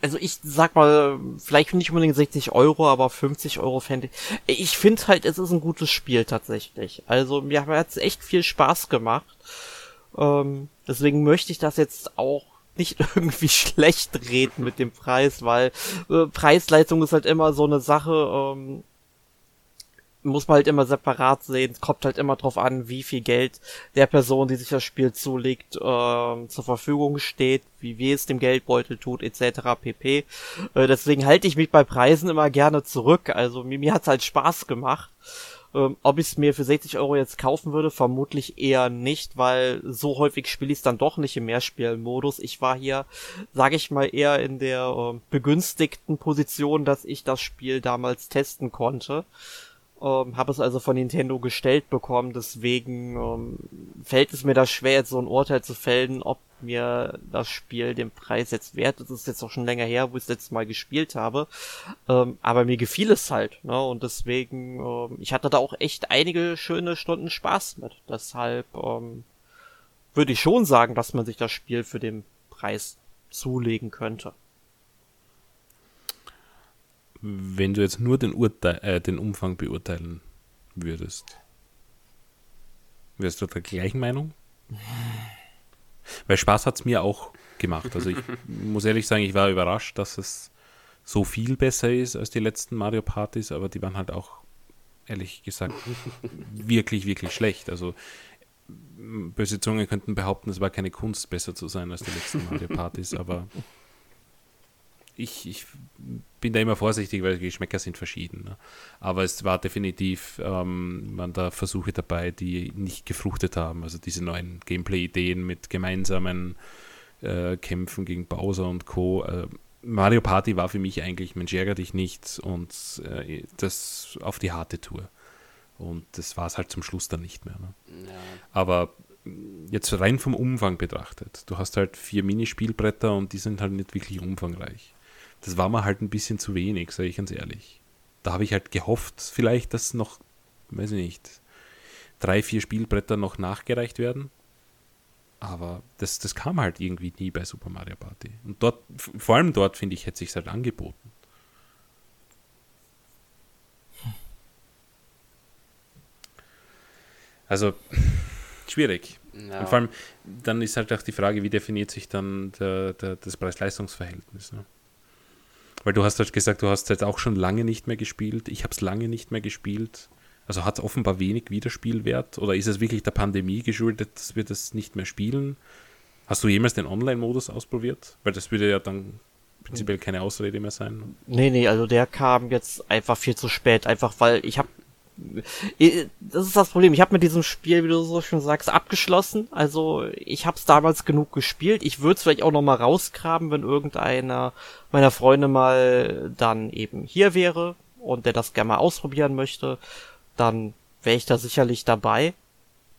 [0.00, 4.08] also ich sag mal, vielleicht nicht unbedingt 60 Euro, aber 50 Euro fände
[4.46, 4.60] ich.
[4.60, 7.02] Ich finde halt, es ist ein gutes Spiel tatsächlich.
[7.06, 9.36] Also mir hat es echt viel Spaß gemacht.
[10.16, 12.44] Ähm, deswegen möchte ich das jetzt auch
[12.76, 15.72] nicht irgendwie schlecht reden mit dem Preis, weil
[16.08, 18.84] äh, Preis-Leistung ist halt immer so eine Sache, ähm,
[20.22, 21.72] muss man halt immer separat sehen.
[21.72, 23.60] Es kommt halt immer drauf an, wie viel Geld
[23.94, 28.38] der Person, die sich das Spiel zulegt, ähm, zur Verfügung steht, wie weh es dem
[28.38, 29.60] Geldbeutel tut, etc.
[29.80, 30.24] pp.
[30.74, 33.30] Äh, deswegen halte ich mich bei Preisen immer gerne zurück.
[33.30, 35.10] Also mir, mir hat's halt Spaß gemacht.
[35.74, 39.82] Ähm, ob ich es mir für 60 Euro jetzt kaufen würde, vermutlich eher nicht, weil
[39.84, 42.38] so häufig spiele ich es dann doch nicht im Mehrspielmodus.
[42.38, 43.04] Ich war hier,
[43.52, 48.72] sage ich mal, eher in der ähm, begünstigten Position, dass ich das Spiel damals testen
[48.72, 49.24] konnte.
[50.00, 53.58] Ähm, habe es also von Nintendo gestellt bekommen, deswegen ähm,
[54.04, 57.94] fällt es mir da schwer, jetzt so ein Urteil zu fällen, ob mir das Spiel
[57.94, 59.10] den Preis jetzt wert ist.
[59.10, 61.46] Das ist jetzt auch schon länger her, wo ich es letztes Mal gespielt habe.
[62.08, 63.80] Ähm, aber mir gefiel es halt, ne?
[63.80, 67.92] Und deswegen, ähm, ich hatte da auch echt einige schöne Stunden Spaß mit.
[68.08, 69.24] Deshalb ähm,
[70.14, 72.96] würde ich schon sagen, dass man sich das Spiel für den Preis
[73.30, 74.32] zulegen könnte.
[77.20, 80.20] Wenn du jetzt nur den, Urteil, äh, den Umfang beurteilen
[80.74, 81.38] würdest,
[83.16, 84.32] wärst du der gleichen Meinung?
[86.26, 87.94] Weil Spaß hat es mir auch gemacht.
[87.94, 90.50] Also ich muss ehrlich sagen, ich war überrascht, dass es
[91.04, 94.38] so viel besser ist als die letzten Mario Partys, aber die waren halt auch,
[95.06, 95.74] ehrlich gesagt,
[96.52, 97.70] wirklich, wirklich schlecht.
[97.70, 97.94] Also
[98.68, 102.68] böse Zungen könnten behaupten, es war keine Kunst, besser zu sein als die letzten Mario
[102.68, 103.48] Partys, aber
[105.18, 105.66] ich, ich
[106.40, 108.44] bin da immer vorsichtig, weil die Geschmäcker sind verschieden.
[108.44, 108.56] Ne?
[109.00, 113.82] Aber es war definitiv, ähm, waren da Versuche dabei, die nicht gefruchtet haben.
[113.82, 116.54] Also diese neuen Gameplay-Ideen mit gemeinsamen
[117.20, 119.24] äh, Kämpfen gegen Bowser und Co.
[119.24, 119.48] Äh,
[119.82, 124.52] Mario Party war für mich eigentlich Mensch ärger dich nicht und äh, das auf die
[124.52, 125.08] harte Tour.
[125.78, 127.56] Und das war es halt zum Schluss dann nicht mehr.
[127.58, 127.74] Ne?
[128.06, 128.14] Ja.
[128.52, 128.94] Aber
[129.70, 133.94] jetzt rein vom Umfang betrachtet, du hast halt vier Minispielbretter und die sind halt nicht
[133.94, 134.94] wirklich umfangreich.
[135.40, 137.80] Das war mir halt ein bisschen zu wenig, sage ich ganz ehrlich.
[138.22, 140.18] Da habe ich halt gehofft, vielleicht, dass noch,
[140.70, 141.40] weiß ich nicht,
[142.18, 144.30] drei, vier Spielbretter noch nachgereicht werden.
[145.40, 148.32] Aber das, das kam halt irgendwie nie bei Super Mario Party.
[148.44, 151.12] Und dort, vor allem dort, finde ich, hätte sich halt angeboten.
[157.48, 157.72] Also,
[158.66, 159.18] schwierig.
[159.32, 159.60] Ja.
[159.60, 159.88] Und vor allem,
[160.24, 164.52] dann ist halt auch die Frage, wie definiert sich dann der, der, das Preis-Leistungs-Verhältnis.
[164.52, 164.64] Ne?
[165.84, 168.48] Weil du hast halt gesagt, du hast jetzt auch schon lange nicht mehr gespielt.
[168.48, 170.08] Ich habe es lange nicht mehr gespielt.
[170.46, 174.44] Also hat es offenbar wenig Wiederspielwert oder ist es wirklich der Pandemie geschuldet, dass wir
[174.44, 175.56] das nicht mehr spielen?
[176.26, 178.16] Hast du jemals den Online-Modus ausprobiert?
[178.24, 179.20] Weil das würde ja dann
[179.64, 181.16] prinzipiell keine Ausrede mehr sein.
[181.26, 184.68] Nee, nee, also der kam jetzt einfach viel zu spät, einfach weil ich habe
[186.20, 186.92] das ist das Problem.
[186.92, 189.48] Ich habe mit diesem Spiel, wie du so schon sagst, abgeschlossen.
[189.50, 191.82] Also ich habe es damals genug gespielt.
[191.82, 194.52] Ich würde es vielleicht auch noch mal rausgraben, wenn irgendeiner
[194.92, 199.78] meiner Freunde mal dann eben hier wäre und der das gerne mal ausprobieren möchte.
[200.36, 202.34] Dann wäre ich da sicherlich dabei.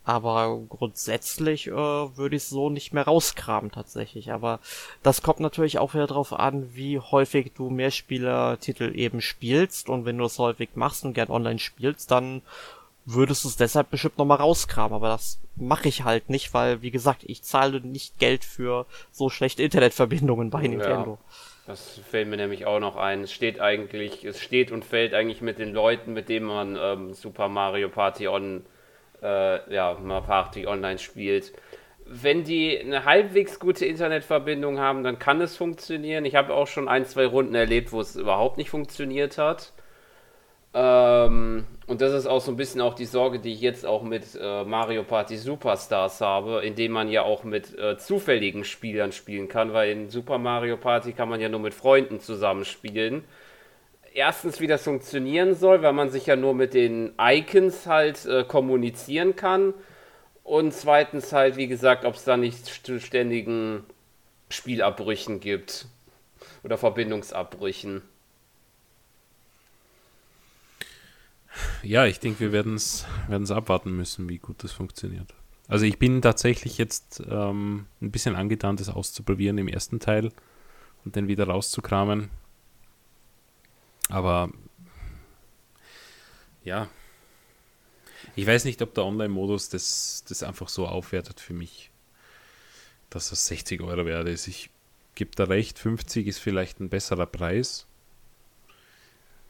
[0.10, 4.32] Aber grundsätzlich äh, würde ich so nicht mehr rauskramen tatsächlich.
[4.32, 4.60] Aber
[5.04, 9.88] das kommt natürlich auch wieder darauf an, wie häufig du Mehrspieler-Titel eben spielst.
[9.88, 12.42] Und wenn du es häufig machst und gern online spielst, dann
[13.06, 14.96] würdest du es deshalb bestimmt nochmal rauskramen.
[14.96, 19.30] Aber das mache ich halt nicht, weil, wie gesagt, ich zahle nicht Geld für so
[19.30, 21.20] schlechte Internetverbindungen bei Nintendo.
[21.22, 21.36] Ja.
[21.68, 23.22] Das fällt mir nämlich auch noch ein.
[23.22, 27.14] Es steht eigentlich, es steht und fällt eigentlich mit den Leuten, mit denen man ähm,
[27.14, 28.66] Super Mario Party on
[29.22, 31.54] äh, ja, mal Party online spielt.
[32.06, 36.26] Wenn die eine halbwegs gute Internetverbindung haben, dann kann es funktionieren.
[36.26, 39.74] Ich habe auch schon ein, zwei Runden erlebt, wo es überhaupt nicht funktioniert hat.
[40.74, 44.04] Ähm, und das ist auch so ein bisschen auch die Sorge, die ich jetzt auch
[44.04, 49.48] mit äh, Mario Party Superstars habe, indem man ja auch mit äh, zufälligen Spielern spielen
[49.48, 53.24] kann, weil in Super Mario Party kann man ja nur mit Freunden zusammenspielen
[54.14, 58.44] erstens, wie das funktionieren soll, weil man sich ja nur mit den Icons halt äh,
[58.44, 59.74] kommunizieren kann.
[60.44, 63.84] Und zweitens halt, wie gesagt, ob es da nicht ständigen
[64.50, 65.86] Spielabbrüchen gibt.
[66.64, 68.02] Oder Verbindungsabbrüchen.
[71.84, 73.06] Ja, ich denke, wir werden es
[73.52, 75.34] abwarten müssen, wie gut das funktioniert.
[75.68, 80.32] Also ich bin tatsächlich jetzt ähm, ein bisschen angetan, das auszuprobieren im ersten Teil
[81.06, 82.30] und dann wieder rauszukramen.
[84.10, 84.52] Aber
[86.64, 86.90] ja,
[88.36, 91.92] ich weiß nicht, ob der Online-Modus das, das einfach so aufwertet für mich,
[93.10, 94.48] dass das 60 Euro wert ist.
[94.48, 94.70] Ich
[95.16, 97.86] gebe da recht, 50 ist vielleicht ein besserer Preis.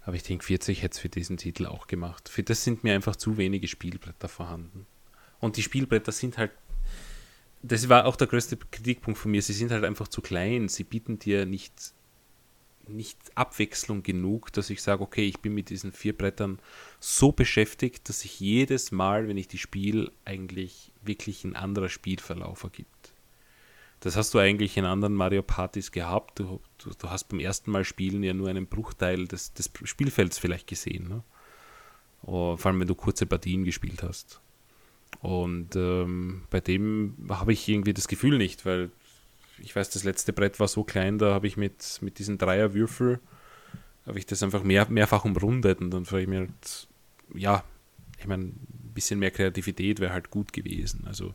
[0.01, 2.29] Aber ich denke, 40 hätte es für diesen Titel auch gemacht.
[2.29, 4.85] Für das sind mir einfach zu wenige Spielbretter vorhanden.
[5.39, 6.51] Und die Spielbretter sind halt,
[7.61, 10.67] das war auch der größte Kritikpunkt von mir, sie sind halt einfach zu klein.
[10.67, 11.93] Sie bieten dir nicht
[12.89, 16.59] nicht Abwechslung genug, dass ich sage, okay, ich bin mit diesen vier Brettern
[16.99, 22.63] so beschäftigt, dass sich jedes Mal, wenn ich die spiele, eigentlich wirklich ein anderer Spielverlauf
[22.63, 23.13] ergibt.
[24.01, 26.39] Das hast du eigentlich in anderen Mario Partys gehabt.
[26.39, 30.37] Du, du, du hast beim ersten Mal spielen ja nur einen Bruchteil des, des Spielfelds
[30.37, 31.09] vielleicht gesehen.
[31.09, 31.23] Ne?
[32.21, 34.41] Oh, vor allem, wenn du kurze Partien gespielt hast.
[35.21, 38.91] Und ähm, bei dem habe ich irgendwie das Gefühl nicht, weil
[39.61, 43.19] ich weiß, das letzte Brett war so klein, da habe ich mit, mit diesen Dreierwürfel,
[44.05, 46.87] habe ich das einfach mehr, mehrfach umrundet und dann frage ich mir halt,
[47.33, 47.63] ja,
[48.17, 51.05] ich meine, ein bisschen mehr Kreativität wäre halt gut gewesen.
[51.07, 51.33] Also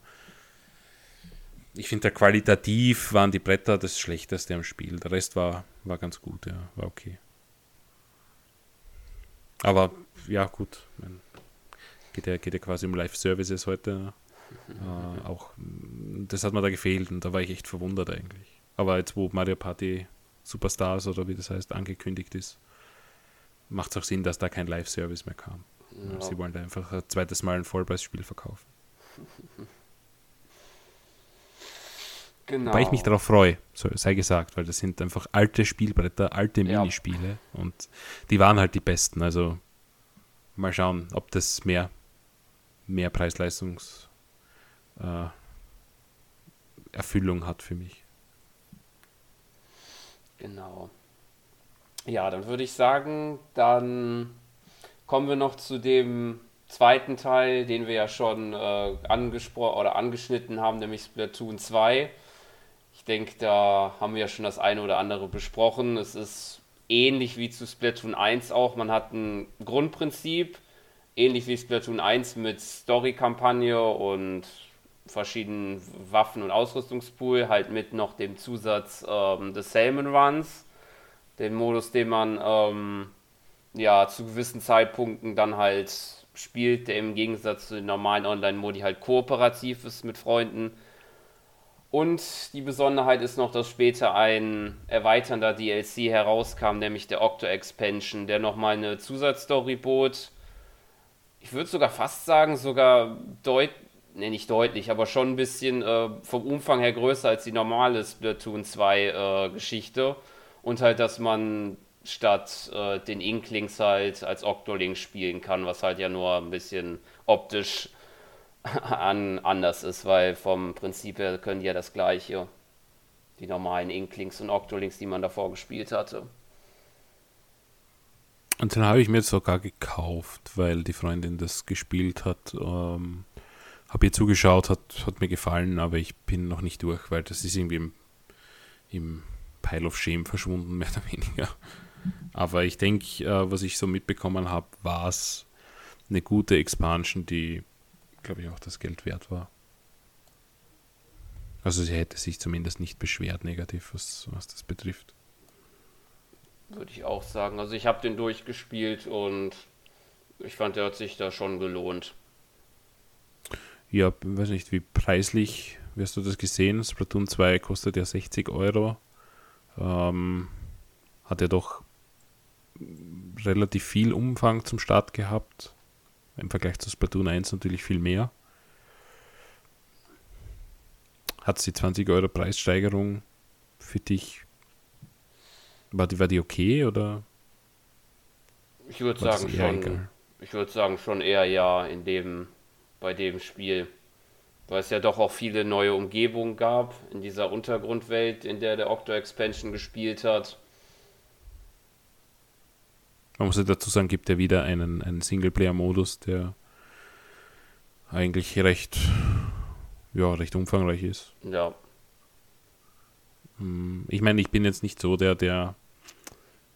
[1.75, 4.97] ich finde, qualitativ waren die Bretter das Schlechteste am Spiel.
[4.99, 7.18] Der Rest war, war ganz gut, ja, war okay.
[9.62, 9.93] Aber
[10.29, 11.20] ja, gut, mein,
[12.12, 14.12] geht, ja, geht ja quasi um Live-Services heute.
[14.69, 18.61] Äh, auch das hat mir da gefehlt und da war ich echt verwundert eigentlich.
[18.77, 20.07] Aber jetzt, wo Mario Party
[20.43, 22.59] Superstars oder wie das heißt, angekündigt ist,
[23.69, 25.65] macht es auch Sinn, dass da kein Live-Service mehr kam.
[25.93, 26.21] Ja.
[26.21, 28.67] Sie wollen da einfach ein zweites Mal ein Vollpreisspiel verkaufen.
[32.47, 32.73] Genau.
[32.73, 36.81] Wobei ich mich darauf freue, sei gesagt, weil das sind einfach alte Spielbretter, alte ja.
[36.81, 37.89] Minispiele und
[38.29, 39.23] die waren halt die besten.
[39.23, 39.59] Also
[40.55, 41.91] mal schauen, ob das mehr,
[42.87, 44.09] mehr Preis-Leistungs-
[45.01, 45.27] äh,
[46.93, 48.05] Erfüllung hat für mich.
[50.39, 50.91] Genau.
[52.07, 54.35] Ja, dann würde ich sagen, dann
[55.07, 60.61] kommen wir noch zu dem zweiten Teil, den wir ja schon äh, angesprochen oder angeschnitten
[60.61, 62.11] haben, nämlich Splatoon 2.
[62.95, 65.97] Ich denke, da haben wir ja schon das eine oder andere besprochen.
[65.97, 68.77] Es ist ähnlich wie zu Splatoon 1 auch.
[68.77, 70.59] Man hat ein Grundprinzip,
[71.16, 74.47] ähnlich wie Splatoon 1 mit Story-Kampagne und
[75.06, 80.64] verschiedenen Waffen- und Ausrüstungspool, halt mit noch dem Zusatz ähm, des Salmon Runs,
[81.39, 83.10] den Modus, den man ähm,
[83.74, 85.93] ja zu gewissen Zeitpunkten dann halt
[86.35, 90.72] spielt, der im Gegensatz zu den normalen Online-Modi halt kooperativ ist mit Freunden.
[91.90, 98.26] Und die Besonderheit ist noch, dass später ein erweiternder DLC herauskam, nämlich der Octo Expansion,
[98.26, 100.32] der nochmal eine Zusatzstory bot.
[101.40, 103.84] Ich würde sogar fast sagen, sogar deutlich
[104.15, 108.05] ne, nicht deutlich, aber schon ein bisschen äh, vom Umfang her größer als die normale
[108.05, 109.01] Splatoon 2
[109.49, 110.16] äh, Geschichte.
[110.62, 115.99] Und halt, dass man statt äh, den Inklings halt als Octoling spielen kann, was halt
[115.99, 117.91] ja nur ein bisschen optisch
[118.62, 122.49] an, anders ist, weil vom Prinzip her können die ja das gleiche.
[123.41, 126.23] Die normalen Inklings und Octolings, die man davor gespielt hatte.
[128.61, 132.55] Und den habe ich mir sogar gekauft, weil die Freundin das gespielt hat.
[132.55, 133.24] Ähm,
[133.95, 137.45] habe ihr zugeschaut, hat, hat mir gefallen, aber ich bin noch nicht durch, weil das
[137.45, 137.93] ist irgendwie im,
[138.91, 139.23] im
[139.62, 141.49] Pile of Shame verschwunden, mehr oder weniger.
[142.33, 145.47] Aber ich denke, äh, was ich so mitbekommen habe, war es
[146.11, 147.62] eine gute Expansion, die,
[148.25, 149.49] glaube ich, auch das Geld wert war.
[151.62, 155.15] Also sie hätte sich zumindest nicht beschwert negativ, was, was das betrifft.
[156.69, 157.61] Würde ich auch sagen.
[157.61, 159.57] Also ich habe den durchgespielt und
[160.41, 162.16] ich fand, der hat sich da schon gelohnt.
[163.95, 166.83] Ja, weiß nicht, wie preislich wirst du das gesehen?
[166.83, 168.97] Splatoon 2 kostet ja 60 Euro.
[169.79, 170.49] Ähm,
[171.27, 171.85] hat ja doch
[173.45, 175.73] relativ viel Umfang zum Start gehabt.
[176.37, 178.33] Im Vergleich zu Splatoon 1 natürlich viel mehr.
[181.43, 183.23] Hat die 20 Euro Preissteigerung
[183.79, 184.45] für dich
[185.93, 187.23] war die, war die okay oder?
[188.89, 189.77] Ich würde sagen schon.
[189.77, 190.09] Egal?
[190.41, 192.49] Ich würde sagen schon eher ja in dem,
[193.05, 193.86] bei dem Spiel.
[194.66, 198.90] Weil es ja doch auch viele neue Umgebungen gab in dieser Untergrundwelt, in der der
[198.90, 200.59] Octo Expansion gespielt hat.
[203.36, 206.55] Man muss ja dazu sagen, gibt ja wieder einen, einen Singleplayer-Modus, der
[208.10, 208.98] eigentlich recht,
[210.14, 211.35] ja, recht umfangreich ist.
[211.43, 211.74] Ja.
[213.59, 215.74] Hm, ich meine, ich bin jetzt nicht so der, der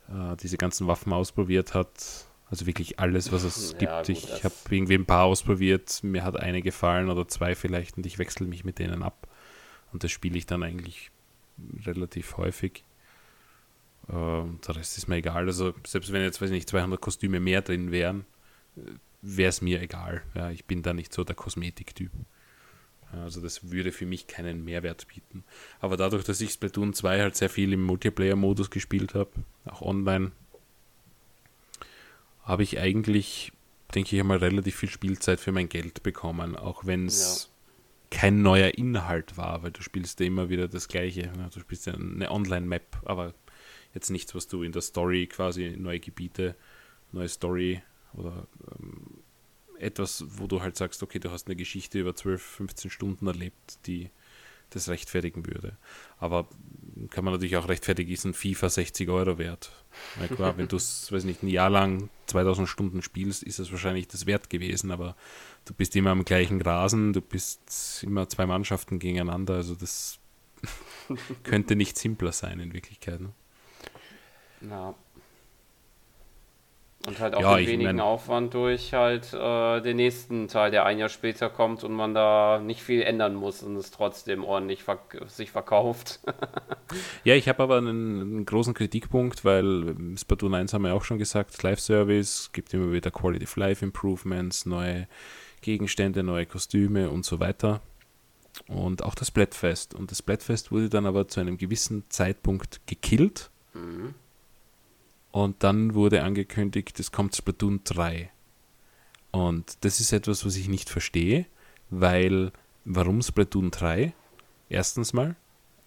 [0.08, 2.27] äh, diese ganzen Waffen ausprobiert hat.
[2.50, 4.06] Also wirklich alles, was es ja, gibt.
[4.06, 8.06] Gut, ich habe irgendwie ein paar ausprobiert, mir hat eine gefallen oder zwei vielleicht und
[8.06, 9.28] ich wechsle mich mit denen ab.
[9.92, 11.10] Und das spiele ich dann eigentlich
[11.84, 12.84] relativ häufig.
[14.08, 15.46] Äh, der Rest ist mir egal.
[15.46, 18.24] Also selbst wenn jetzt, weiß ich nicht, 200 Kostüme mehr drin wären,
[19.20, 20.22] wäre es mir egal.
[20.34, 22.10] Ja, ich bin da nicht so der Kosmetiktyp.
[23.10, 25.44] Also das würde für mich keinen Mehrwert bieten.
[25.80, 29.30] Aber dadurch, dass ich Splatoon 2 halt sehr viel im Multiplayer-Modus gespielt habe,
[29.64, 30.32] auch online,
[32.48, 33.52] habe ich eigentlich,
[33.94, 37.50] denke ich einmal, relativ viel Spielzeit für mein Geld bekommen, auch wenn es
[38.10, 38.18] ja.
[38.18, 41.30] kein neuer Inhalt war, weil du spielst ja immer wieder das Gleiche.
[41.52, 43.34] Du spielst ja eine Online-Map, aber
[43.92, 46.56] jetzt nichts, was du in der Story quasi neue Gebiete,
[47.12, 47.82] neue Story
[48.14, 48.48] oder
[48.80, 49.22] ähm,
[49.78, 53.78] etwas, wo du halt sagst, okay, du hast eine Geschichte über 12, 15 Stunden erlebt,
[53.86, 54.08] die
[54.70, 55.76] das rechtfertigen würde.
[56.18, 56.48] Aber
[57.10, 59.70] kann man natürlich auch rechtfertigen, ist ein FIFA 60 Euro wert.
[60.20, 63.70] Na klar, wenn du es, weiß nicht, ein Jahr lang 2000 Stunden spielst, ist es
[63.70, 65.16] wahrscheinlich das wert gewesen, aber
[65.64, 70.18] du bist immer am gleichen Grasen, du bist immer zwei Mannschaften gegeneinander, also das
[71.44, 73.20] könnte nicht simpler sein in Wirklichkeit.
[73.20, 73.32] Ne?
[74.68, 74.94] Ja,
[77.06, 78.00] und halt auch ja, den wenigen mein...
[78.00, 82.60] Aufwand durch halt äh, den nächsten Teil, der ein Jahr später kommt und man da
[82.62, 86.20] nicht viel ändern muss und es trotzdem ordentlich verk sich verkauft.
[87.24, 91.18] ja, ich habe aber einen, einen, großen Kritikpunkt, weil Splatoon 1 haben wir auch schon
[91.18, 95.06] gesagt, Live-Service, gibt immer wieder Quality of Life Improvements, neue
[95.62, 97.80] Gegenstände, neue Kostüme und so weiter.
[98.66, 99.94] Und auch das Splatfest.
[99.94, 103.50] Und das Splatfest wurde dann aber zu einem gewissen Zeitpunkt gekillt.
[103.72, 104.14] Mhm
[105.30, 108.30] und dann wurde angekündigt, es kommt Splatoon 3.
[109.30, 111.46] Und das ist etwas, was ich nicht verstehe,
[111.90, 112.52] weil
[112.84, 114.12] warum Splatoon 3?
[114.68, 115.36] Erstens mal,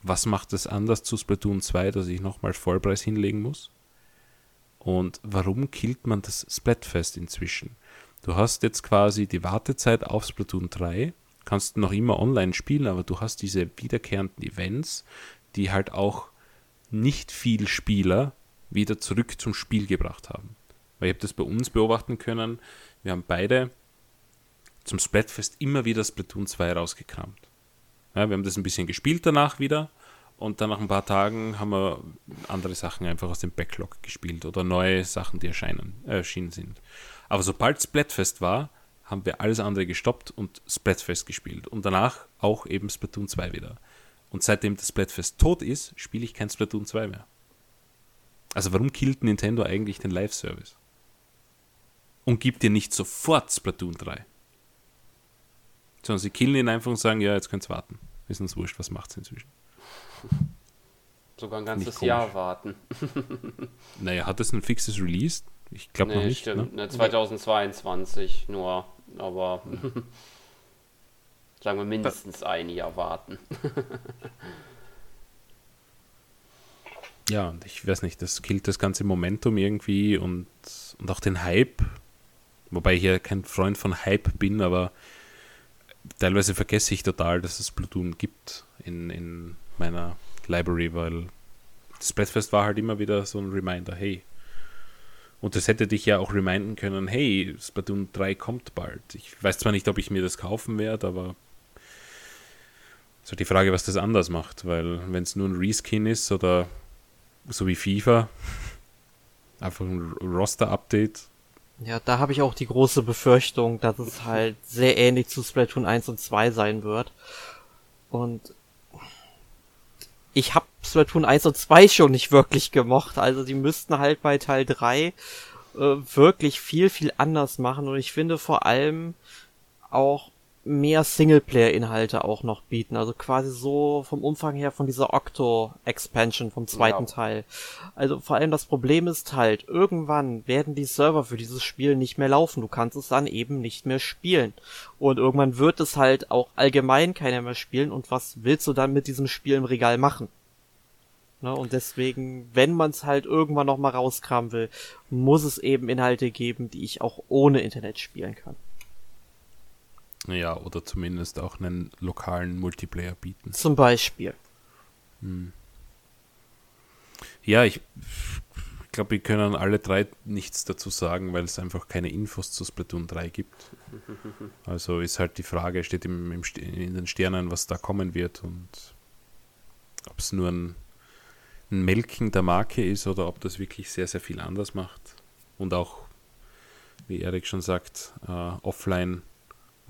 [0.04, 3.72] was macht es anders zu Splatoon 2, dass ich nochmal Vollpreis hinlegen muss?
[4.80, 7.76] Und warum killt man das Splatfest inzwischen?
[8.24, 11.14] Du hast jetzt quasi die Wartezeit auf Splatoon 3,
[11.46, 15.06] kannst noch immer online spielen, aber du hast diese wiederkehrenden Events,
[15.56, 16.30] die halt auch
[16.92, 18.34] nicht viel Spieler
[18.72, 20.56] wieder zurück zum Spiel gebracht haben.
[21.00, 22.60] Weil ich habe das bei uns beobachten können.
[23.04, 23.70] Wir haben beide
[24.84, 27.40] zum Splatfest immer wieder Splatoon 2 rausgekramt.
[28.16, 29.90] Ja, wir haben das ein bisschen gespielt danach wieder
[30.38, 32.04] und dann nach ein paar Tagen haben wir
[32.48, 36.82] andere Sachen einfach aus dem Backlog gespielt oder neue Sachen, die erscheinen, äh, erschienen sind.
[37.30, 38.72] Aber sobald Splatfest war,
[39.04, 43.78] haben wir alles andere gestoppt und Splatfest gespielt und danach auch eben Splatoon 2 wieder.
[44.32, 47.28] Und seitdem das Splatfest tot ist, spiele ich kein Splatoon 2 mehr.
[48.54, 50.76] Also warum killt Nintendo eigentlich den Live-Service?
[52.26, 54.26] Und gibt dir nicht sofort Splatoon 3?
[56.04, 58.00] Sondern sie killen ihn einfach und sagen, ja, jetzt könnt ihr warten.
[58.28, 59.50] Ist uns wurscht, was macht's inzwischen?
[61.38, 62.76] Sogar ein ganzes Jahr warten.
[64.00, 65.44] naja, hat das ein fixes Release?
[65.72, 66.42] Ich glaube nee, noch nicht.
[66.42, 66.88] Stimmt, ne?
[66.88, 68.86] 2022 nur,
[69.18, 69.64] aber
[71.64, 73.40] sagen wir mindestens ein Jahr warten.
[77.32, 80.48] Ja, und ich weiß nicht, das killt das ganze Momentum irgendwie und,
[81.00, 81.82] und auch den Hype.
[82.70, 84.92] Wobei ich ja kein Freund von Hype bin, aber
[86.20, 90.18] teilweise vergesse ich total, dass es Platoon gibt in, in meiner
[90.48, 91.28] Library, weil
[91.98, 94.24] das Splatfest war halt immer wieder so ein Reminder, hey.
[95.40, 99.02] Und das hätte dich ja auch reminden können, hey, Splatoon 3 kommt bald.
[99.14, 101.36] Ich weiß zwar nicht, ob ich mir das kaufen werde, aber
[103.24, 106.68] so die Frage, was das anders macht, weil wenn es nur ein Reskin ist oder
[107.50, 108.30] so wie FIFA,
[109.60, 111.22] einfach ein Roster-Update.
[111.84, 115.86] Ja, da habe ich auch die große Befürchtung, dass es halt sehr ähnlich zu Splatoon
[115.86, 117.12] 1 und 2 sein wird.
[118.12, 118.54] Und
[120.34, 123.18] ich habe Splatoon 1 und 2 schon nicht wirklich gemocht.
[123.18, 125.14] Also die müssten halt bei Teil 3 äh,
[125.76, 127.88] wirklich viel, viel anders machen.
[127.88, 129.16] Und ich finde vor allem
[129.90, 130.31] auch
[130.64, 132.96] mehr Singleplayer-Inhalte auch noch bieten.
[132.96, 137.10] Also quasi so vom Umfang her von dieser Octo-Expansion vom zweiten ja.
[137.10, 137.44] Teil.
[137.96, 142.18] Also vor allem das Problem ist halt, irgendwann werden die Server für dieses Spiel nicht
[142.18, 142.62] mehr laufen.
[142.62, 144.54] Du kannst es dann eben nicht mehr spielen.
[145.00, 147.92] Und irgendwann wird es halt auch allgemein keiner mehr spielen.
[147.92, 150.28] Und was willst du dann mit diesem Spiel im Regal machen?
[151.42, 154.70] Ne, und deswegen, wenn man es halt irgendwann noch mal rauskramen will,
[155.10, 158.56] muss es eben Inhalte geben, die ich auch ohne Internet spielen kann.
[160.28, 163.54] Ja, oder zumindest auch einen lokalen Multiplayer bieten.
[163.54, 164.34] Zum Beispiel.
[165.22, 165.52] Hm.
[167.44, 167.82] Ja, ich
[168.92, 173.08] glaube, wir können alle drei nichts dazu sagen, weil es einfach keine Infos zu Splatoon
[173.08, 173.72] 3 gibt.
[174.66, 178.44] Also ist halt die Frage, steht im, im, in den Sternen, was da kommen wird
[178.44, 178.70] und
[180.10, 180.76] ob es nur ein,
[181.72, 185.16] ein Melken der Marke ist oder ob das wirklich sehr, sehr viel anders macht.
[185.58, 186.04] Und auch,
[187.08, 189.24] wie Erik schon sagt, äh, offline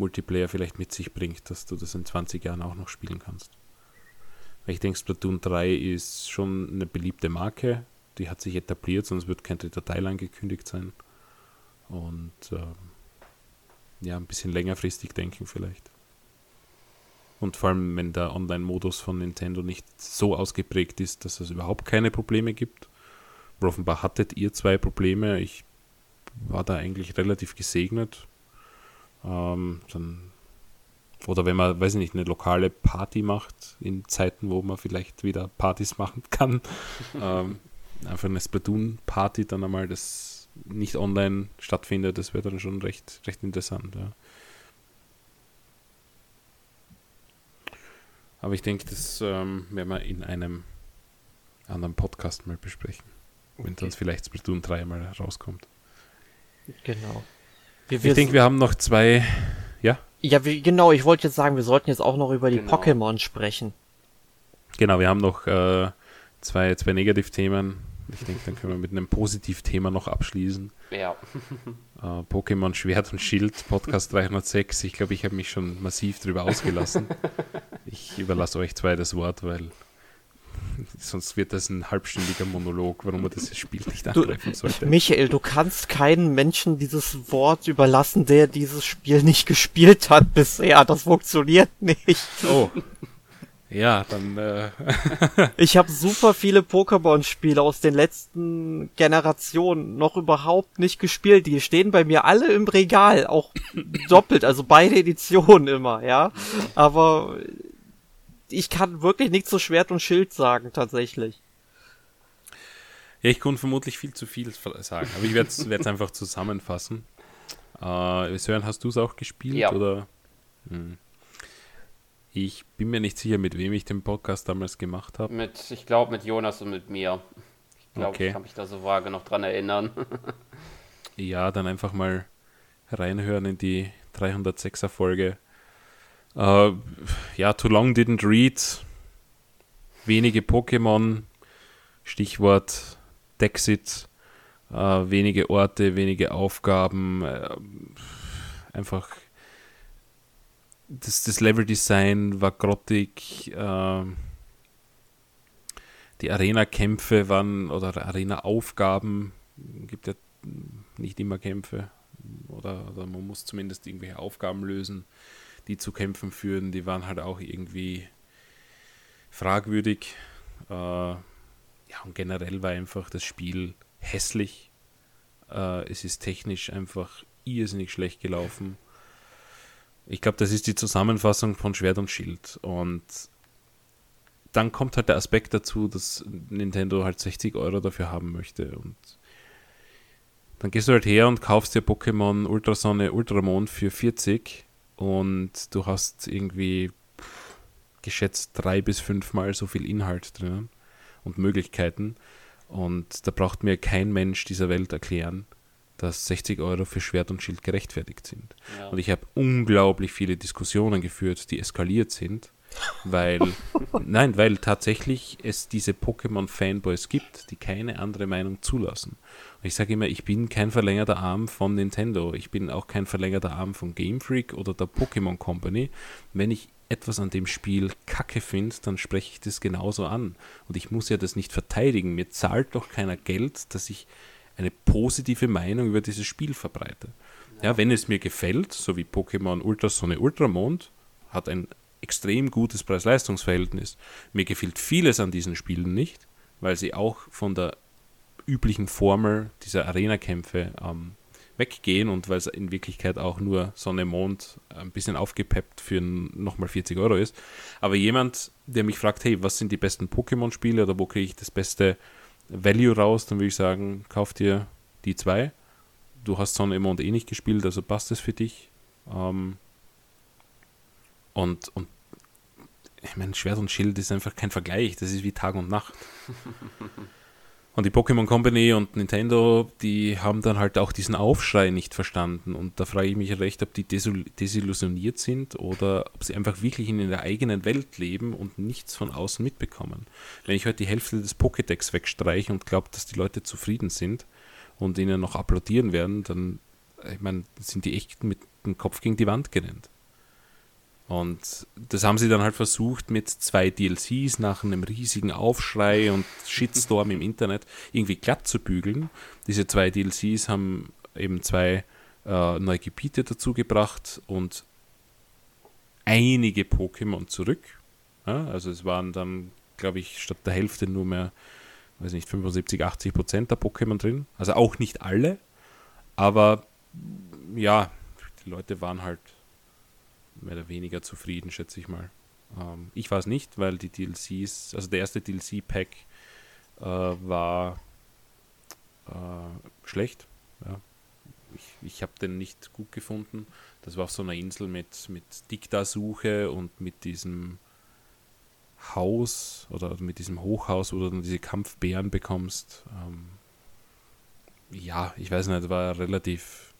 [0.02, 3.52] Multiplayer vielleicht mit sich bringt, dass du das in 20 Jahren auch noch spielen kannst.
[4.66, 7.86] Ich denke, Splatoon 3 ist schon eine beliebte Marke,
[8.18, 10.92] die hat sich etabliert, sonst wird kein dritter Teil angekündigt sein.
[11.88, 12.76] Und ähm,
[14.02, 15.92] ja, ein bisschen längerfristig denken vielleicht.
[17.40, 21.86] Und vor allem, wenn der Online-Modus von Nintendo nicht so ausgeprägt ist, dass es überhaupt
[21.86, 22.88] keine Probleme gibt.
[23.60, 25.40] Offenbar hattet ihr zwei Probleme.
[25.40, 25.64] Ich
[26.48, 28.28] war da eigentlich relativ gesegnet.
[29.24, 30.32] Ähm, dann,
[31.28, 35.24] oder wenn man, weiß ich nicht, eine lokale Party macht, in Zeiten, wo man vielleicht
[35.24, 36.62] wieder Partys machen kann.
[37.22, 37.60] ähm,
[38.06, 43.44] einfach eine Splatoon-Party dann einmal, das nicht online stattfindet, das wäre dann schon recht, recht
[43.44, 43.96] interessant.
[43.96, 44.12] Ja.
[48.42, 50.64] Aber ich denke, das ähm, werden wir in einem
[51.68, 53.06] anderen Podcast mal besprechen.
[53.58, 53.68] Okay.
[53.68, 55.68] Wenn dann vielleicht Splatoon 3 mal rauskommt.
[56.84, 57.24] Genau.
[57.92, 59.22] Wir, wir ich denke, wir haben noch zwei.
[59.82, 60.00] Ja?
[60.22, 62.74] Ja, wir, genau, ich wollte jetzt sagen, wir sollten jetzt auch noch über die genau.
[62.74, 63.74] Pokémon sprechen.
[64.78, 65.92] Genau, wir haben noch äh,
[66.40, 67.76] zwei, zwei Negativthemen.
[68.14, 70.72] Ich denke, dann können wir mit einem Positivthema noch abschließen.
[70.92, 71.18] Ja.
[72.02, 74.86] äh, Pokémon Schwert und Schild, Podcast 306.
[74.86, 77.08] Ich glaube, ich habe mich schon massiv drüber ausgelassen.
[77.86, 79.70] ich überlasse euch zwei das Wort, weil
[80.98, 84.86] Sonst wird das ein halbstündiger Monolog, warum man das Spiel nicht angreifen sollte.
[84.86, 90.86] Michael, du kannst keinen Menschen dieses Wort überlassen, der dieses Spiel nicht gespielt hat bisher.
[90.86, 92.28] Das funktioniert nicht.
[92.48, 92.70] Oh.
[93.72, 94.38] Ja, dann.
[94.38, 94.70] Äh
[95.58, 101.46] ich habe super viele Pokémon-Spiele aus den letzten Generationen noch überhaupt nicht gespielt.
[101.46, 103.52] Die stehen bei mir alle im Regal, auch
[104.10, 106.34] doppelt, also beide Editionen immer, ja.
[106.76, 107.38] Aber
[108.52, 111.42] ich kann wirklich nichts zu Schwert und Schild sagen, tatsächlich.
[113.22, 117.06] Ja, ich konnte vermutlich viel zu viel sagen, aber ich werde es einfach zusammenfassen.
[117.80, 119.56] Äh, Sören, hast du es auch gespielt?
[119.56, 119.72] Ja.
[119.72, 120.08] Oder?
[120.70, 120.98] Hm.
[122.34, 125.34] Ich bin mir nicht sicher, mit wem ich den Podcast damals gemacht habe.
[125.34, 127.22] Mit, ich glaube, mit Jonas und mit mir.
[127.78, 128.28] Ich glaube, okay.
[128.28, 129.92] ich kann mich da so vage noch dran erinnern.
[131.18, 132.26] ja, dann einfach mal
[132.90, 135.38] reinhören in die 306er Folge.
[136.36, 136.78] Uh,
[137.36, 138.86] ja, Too Long Didn't Read.
[140.06, 141.24] Wenige Pokémon.
[142.04, 142.98] Stichwort
[143.40, 144.08] Dexit.
[144.72, 147.24] Uh, wenige Orte, wenige Aufgaben.
[147.24, 147.58] Uh,
[148.72, 149.10] einfach.
[150.88, 153.54] Das, das Level-Design war grottig.
[156.22, 157.70] die Arena-Kämpfe waren.
[157.72, 159.32] Oder Arena-Aufgaben.
[159.88, 160.14] Gibt ja
[160.98, 161.90] nicht immer Kämpfe.
[162.50, 165.06] Oder, oder man muss zumindest irgendwelche Aufgaben lösen
[165.68, 168.08] die zu Kämpfen führen, die waren halt auch irgendwie
[169.30, 170.16] fragwürdig.
[170.70, 171.22] Äh, ja,
[172.06, 174.72] und generell war einfach das Spiel hässlich.
[175.50, 178.78] Äh, es ist technisch einfach irrsinnig schlecht gelaufen.
[180.08, 182.60] Ich glaube, das ist die Zusammenfassung von Schwert und Schild.
[182.62, 183.04] Und
[184.52, 188.78] dann kommt halt der Aspekt dazu, dass Nintendo halt 60 Euro dafür haben möchte.
[188.78, 188.96] Und
[190.60, 194.66] dann gehst du halt her und kaufst dir Pokémon Ultrasonne, Ultramond für 40
[195.02, 196.92] und du hast irgendwie
[198.04, 200.70] geschätzt drei bis fünfmal so viel Inhalt drinnen
[201.24, 202.16] und Möglichkeiten.
[202.68, 205.46] Und da braucht mir kein Mensch dieser Welt erklären,
[205.98, 208.56] dass 60 Euro für Schwert und Schild gerechtfertigt sind.
[208.78, 208.90] Ja.
[208.90, 212.52] Und ich habe unglaublich viele Diskussionen geführt, die eskaliert sind,
[213.04, 213.40] weil,
[214.06, 219.18] nein, weil tatsächlich es diese Pokémon-Fanboys gibt, die keine andere Meinung zulassen.
[219.64, 222.34] Ich sage immer, ich bin kein verlängerter Arm von Nintendo.
[222.34, 225.92] Ich bin auch kein verlängerter Arm von Game Freak oder der Pokémon Company.
[226.34, 230.36] Wenn ich etwas an dem Spiel kacke finde, dann spreche ich das genauso an.
[230.68, 232.16] Und ich muss ja das nicht verteidigen.
[232.16, 234.08] Mir zahlt doch keiner Geld, dass ich
[234.58, 237.10] eine positive Meinung über dieses Spiel verbreite.
[237.58, 240.92] Ja, ja wenn es mir gefällt, so wie Pokémon Ultrasonne Ultramond,
[241.30, 241.68] hat ein
[242.02, 243.96] extrem gutes Preis-Leistungs-Verhältnis.
[244.34, 246.28] Mir gefällt vieles an diesen Spielen nicht,
[246.60, 247.78] weil sie auch von der
[248.46, 251.14] üblichen Formel dieser Arena-Kämpfe ähm,
[251.58, 256.70] weggehen und weil es in Wirklichkeit auch nur Sonne, Mond ein bisschen aufgepeppt für nochmal
[256.70, 257.36] 40 Euro ist.
[257.82, 261.36] Aber jemand, der mich fragt, hey, was sind die besten Pokémon-Spiele oder wo kriege ich
[261.36, 261.98] das beste
[262.50, 264.68] Value raus, dann würde ich sagen, kauf dir
[265.06, 265.52] die zwei.
[266.24, 268.70] Du hast Sonne, Mond eh nicht gespielt, also passt es für dich.
[269.12, 269.58] Ähm,
[271.34, 271.88] und, und
[273.02, 275.94] ich meine, Schwert und Schild ist einfach kein Vergleich, das ist wie Tag und Nacht.
[277.74, 282.54] Und die Pokémon Company und Nintendo, die haben dann halt auch diesen Aufschrei nicht verstanden.
[282.54, 286.90] Und da frage ich mich recht, ob die desillusioniert sind oder ob sie einfach wirklich
[286.90, 290.06] in der eigenen Welt leben und nichts von außen mitbekommen.
[290.46, 294.26] Wenn ich heute die Hälfte des Pokédex wegstreiche und glaube, dass die Leute zufrieden sind
[294.78, 296.60] und ihnen noch applaudieren werden, dann,
[297.10, 299.90] ich meine, sind die echt mit dem Kopf gegen die Wand gerannt.
[301.12, 306.24] Und das haben sie dann halt versucht mit zwei DLCs nach einem riesigen Aufschrei und
[306.48, 309.10] Shitstorm im Internet irgendwie glatt zu bügeln.
[309.46, 311.84] Diese zwei DLCs haben eben zwei
[312.26, 314.64] äh, neue Gebiete dazu gebracht und
[316.06, 317.82] einige Pokémon zurück.
[318.26, 321.34] Ja, also es waren dann, glaube ich, statt der Hälfte nur mehr,
[322.00, 324.28] weiß nicht, 75, 80 Prozent der Pokémon drin.
[324.38, 325.40] Also auch nicht alle,
[326.16, 326.66] aber
[327.54, 327.92] ja,
[328.46, 329.20] die Leute waren halt
[330.42, 332.10] mehr oder weniger zufrieden, schätze ich mal.
[332.60, 335.88] Ähm, ich war es nicht, weil die DLCs, also der erste DLC-Pack
[336.80, 337.80] äh, war
[339.08, 340.28] äh, schlecht.
[340.66, 340.80] Ja.
[341.56, 343.46] Ich, ich habe den nicht gut gefunden.
[343.82, 347.60] Das war auf so einer Insel mit, mit Dikta-Suche und mit diesem
[348.96, 352.84] Haus oder mit diesem Hochhaus, wo du dann diese Kampfbären bekommst.
[352.90, 353.26] Ähm,
[354.72, 356.71] ja, ich weiß nicht, war relativ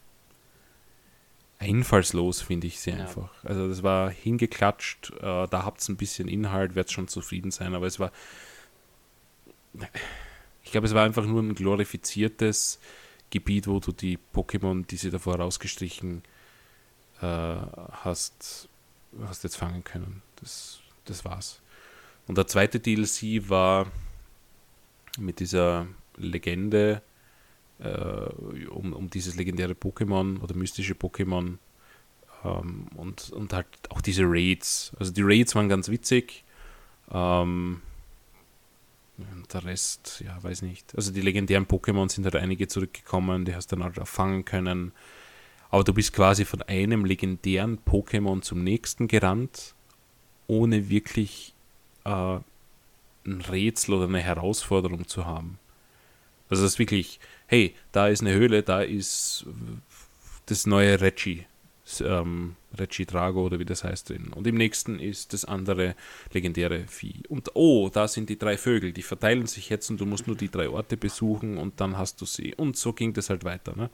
[1.62, 3.32] einfallslos, finde ich sie einfach.
[3.44, 3.50] Ja.
[3.50, 7.76] Also das war hingeklatscht, äh, da habt ihr ein bisschen Inhalt, werdet schon zufrieden sein,
[7.76, 8.12] aber es war,
[10.64, 12.80] ich glaube, es war einfach nur ein glorifiziertes
[13.30, 16.24] Gebiet, wo du die Pokémon, die sie davor rausgestrichen
[17.22, 18.68] äh, hast,
[19.26, 20.24] hast jetzt fangen können.
[20.38, 21.62] Das, das war's.
[22.28, 23.92] Und der zweite DLC war
[25.20, 27.02] mit dieser Legende,
[27.82, 31.58] äh, um, um dieses legendäre Pokémon oder mystische Pokémon
[32.44, 34.92] ähm, und, und halt auch diese Raids.
[35.00, 36.44] Also die Raids waren ganz witzig.
[37.12, 37.82] Ähm,
[39.18, 40.96] und der Rest, ja, weiß nicht.
[40.96, 44.92] Also die legendären Pokémon sind halt einige zurückgekommen, die hast du dann halt fangen können.
[45.70, 49.74] Aber du bist quasi von einem legendären Pokémon zum nächsten gerannt,
[50.48, 51.54] ohne wirklich
[52.04, 52.40] äh,
[53.26, 55.60] ein Rätsel oder eine Herausforderung zu haben.
[56.50, 57.20] Also das ist wirklich,
[57.52, 59.46] hey, da ist eine Höhle, da ist
[60.46, 61.46] das neue Reggie,
[62.00, 64.32] ähm, Reggie Drago oder wie das heißt drin.
[64.34, 65.96] Und im nächsten ist das andere
[66.32, 67.24] legendäre Vieh.
[67.28, 70.38] Und oh, da sind die drei Vögel, die verteilen sich jetzt und du musst nur
[70.38, 72.56] die drei Orte besuchen und dann hast du sie.
[72.56, 73.76] Und so ging das halt weiter.
[73.76, 73.90] Ne?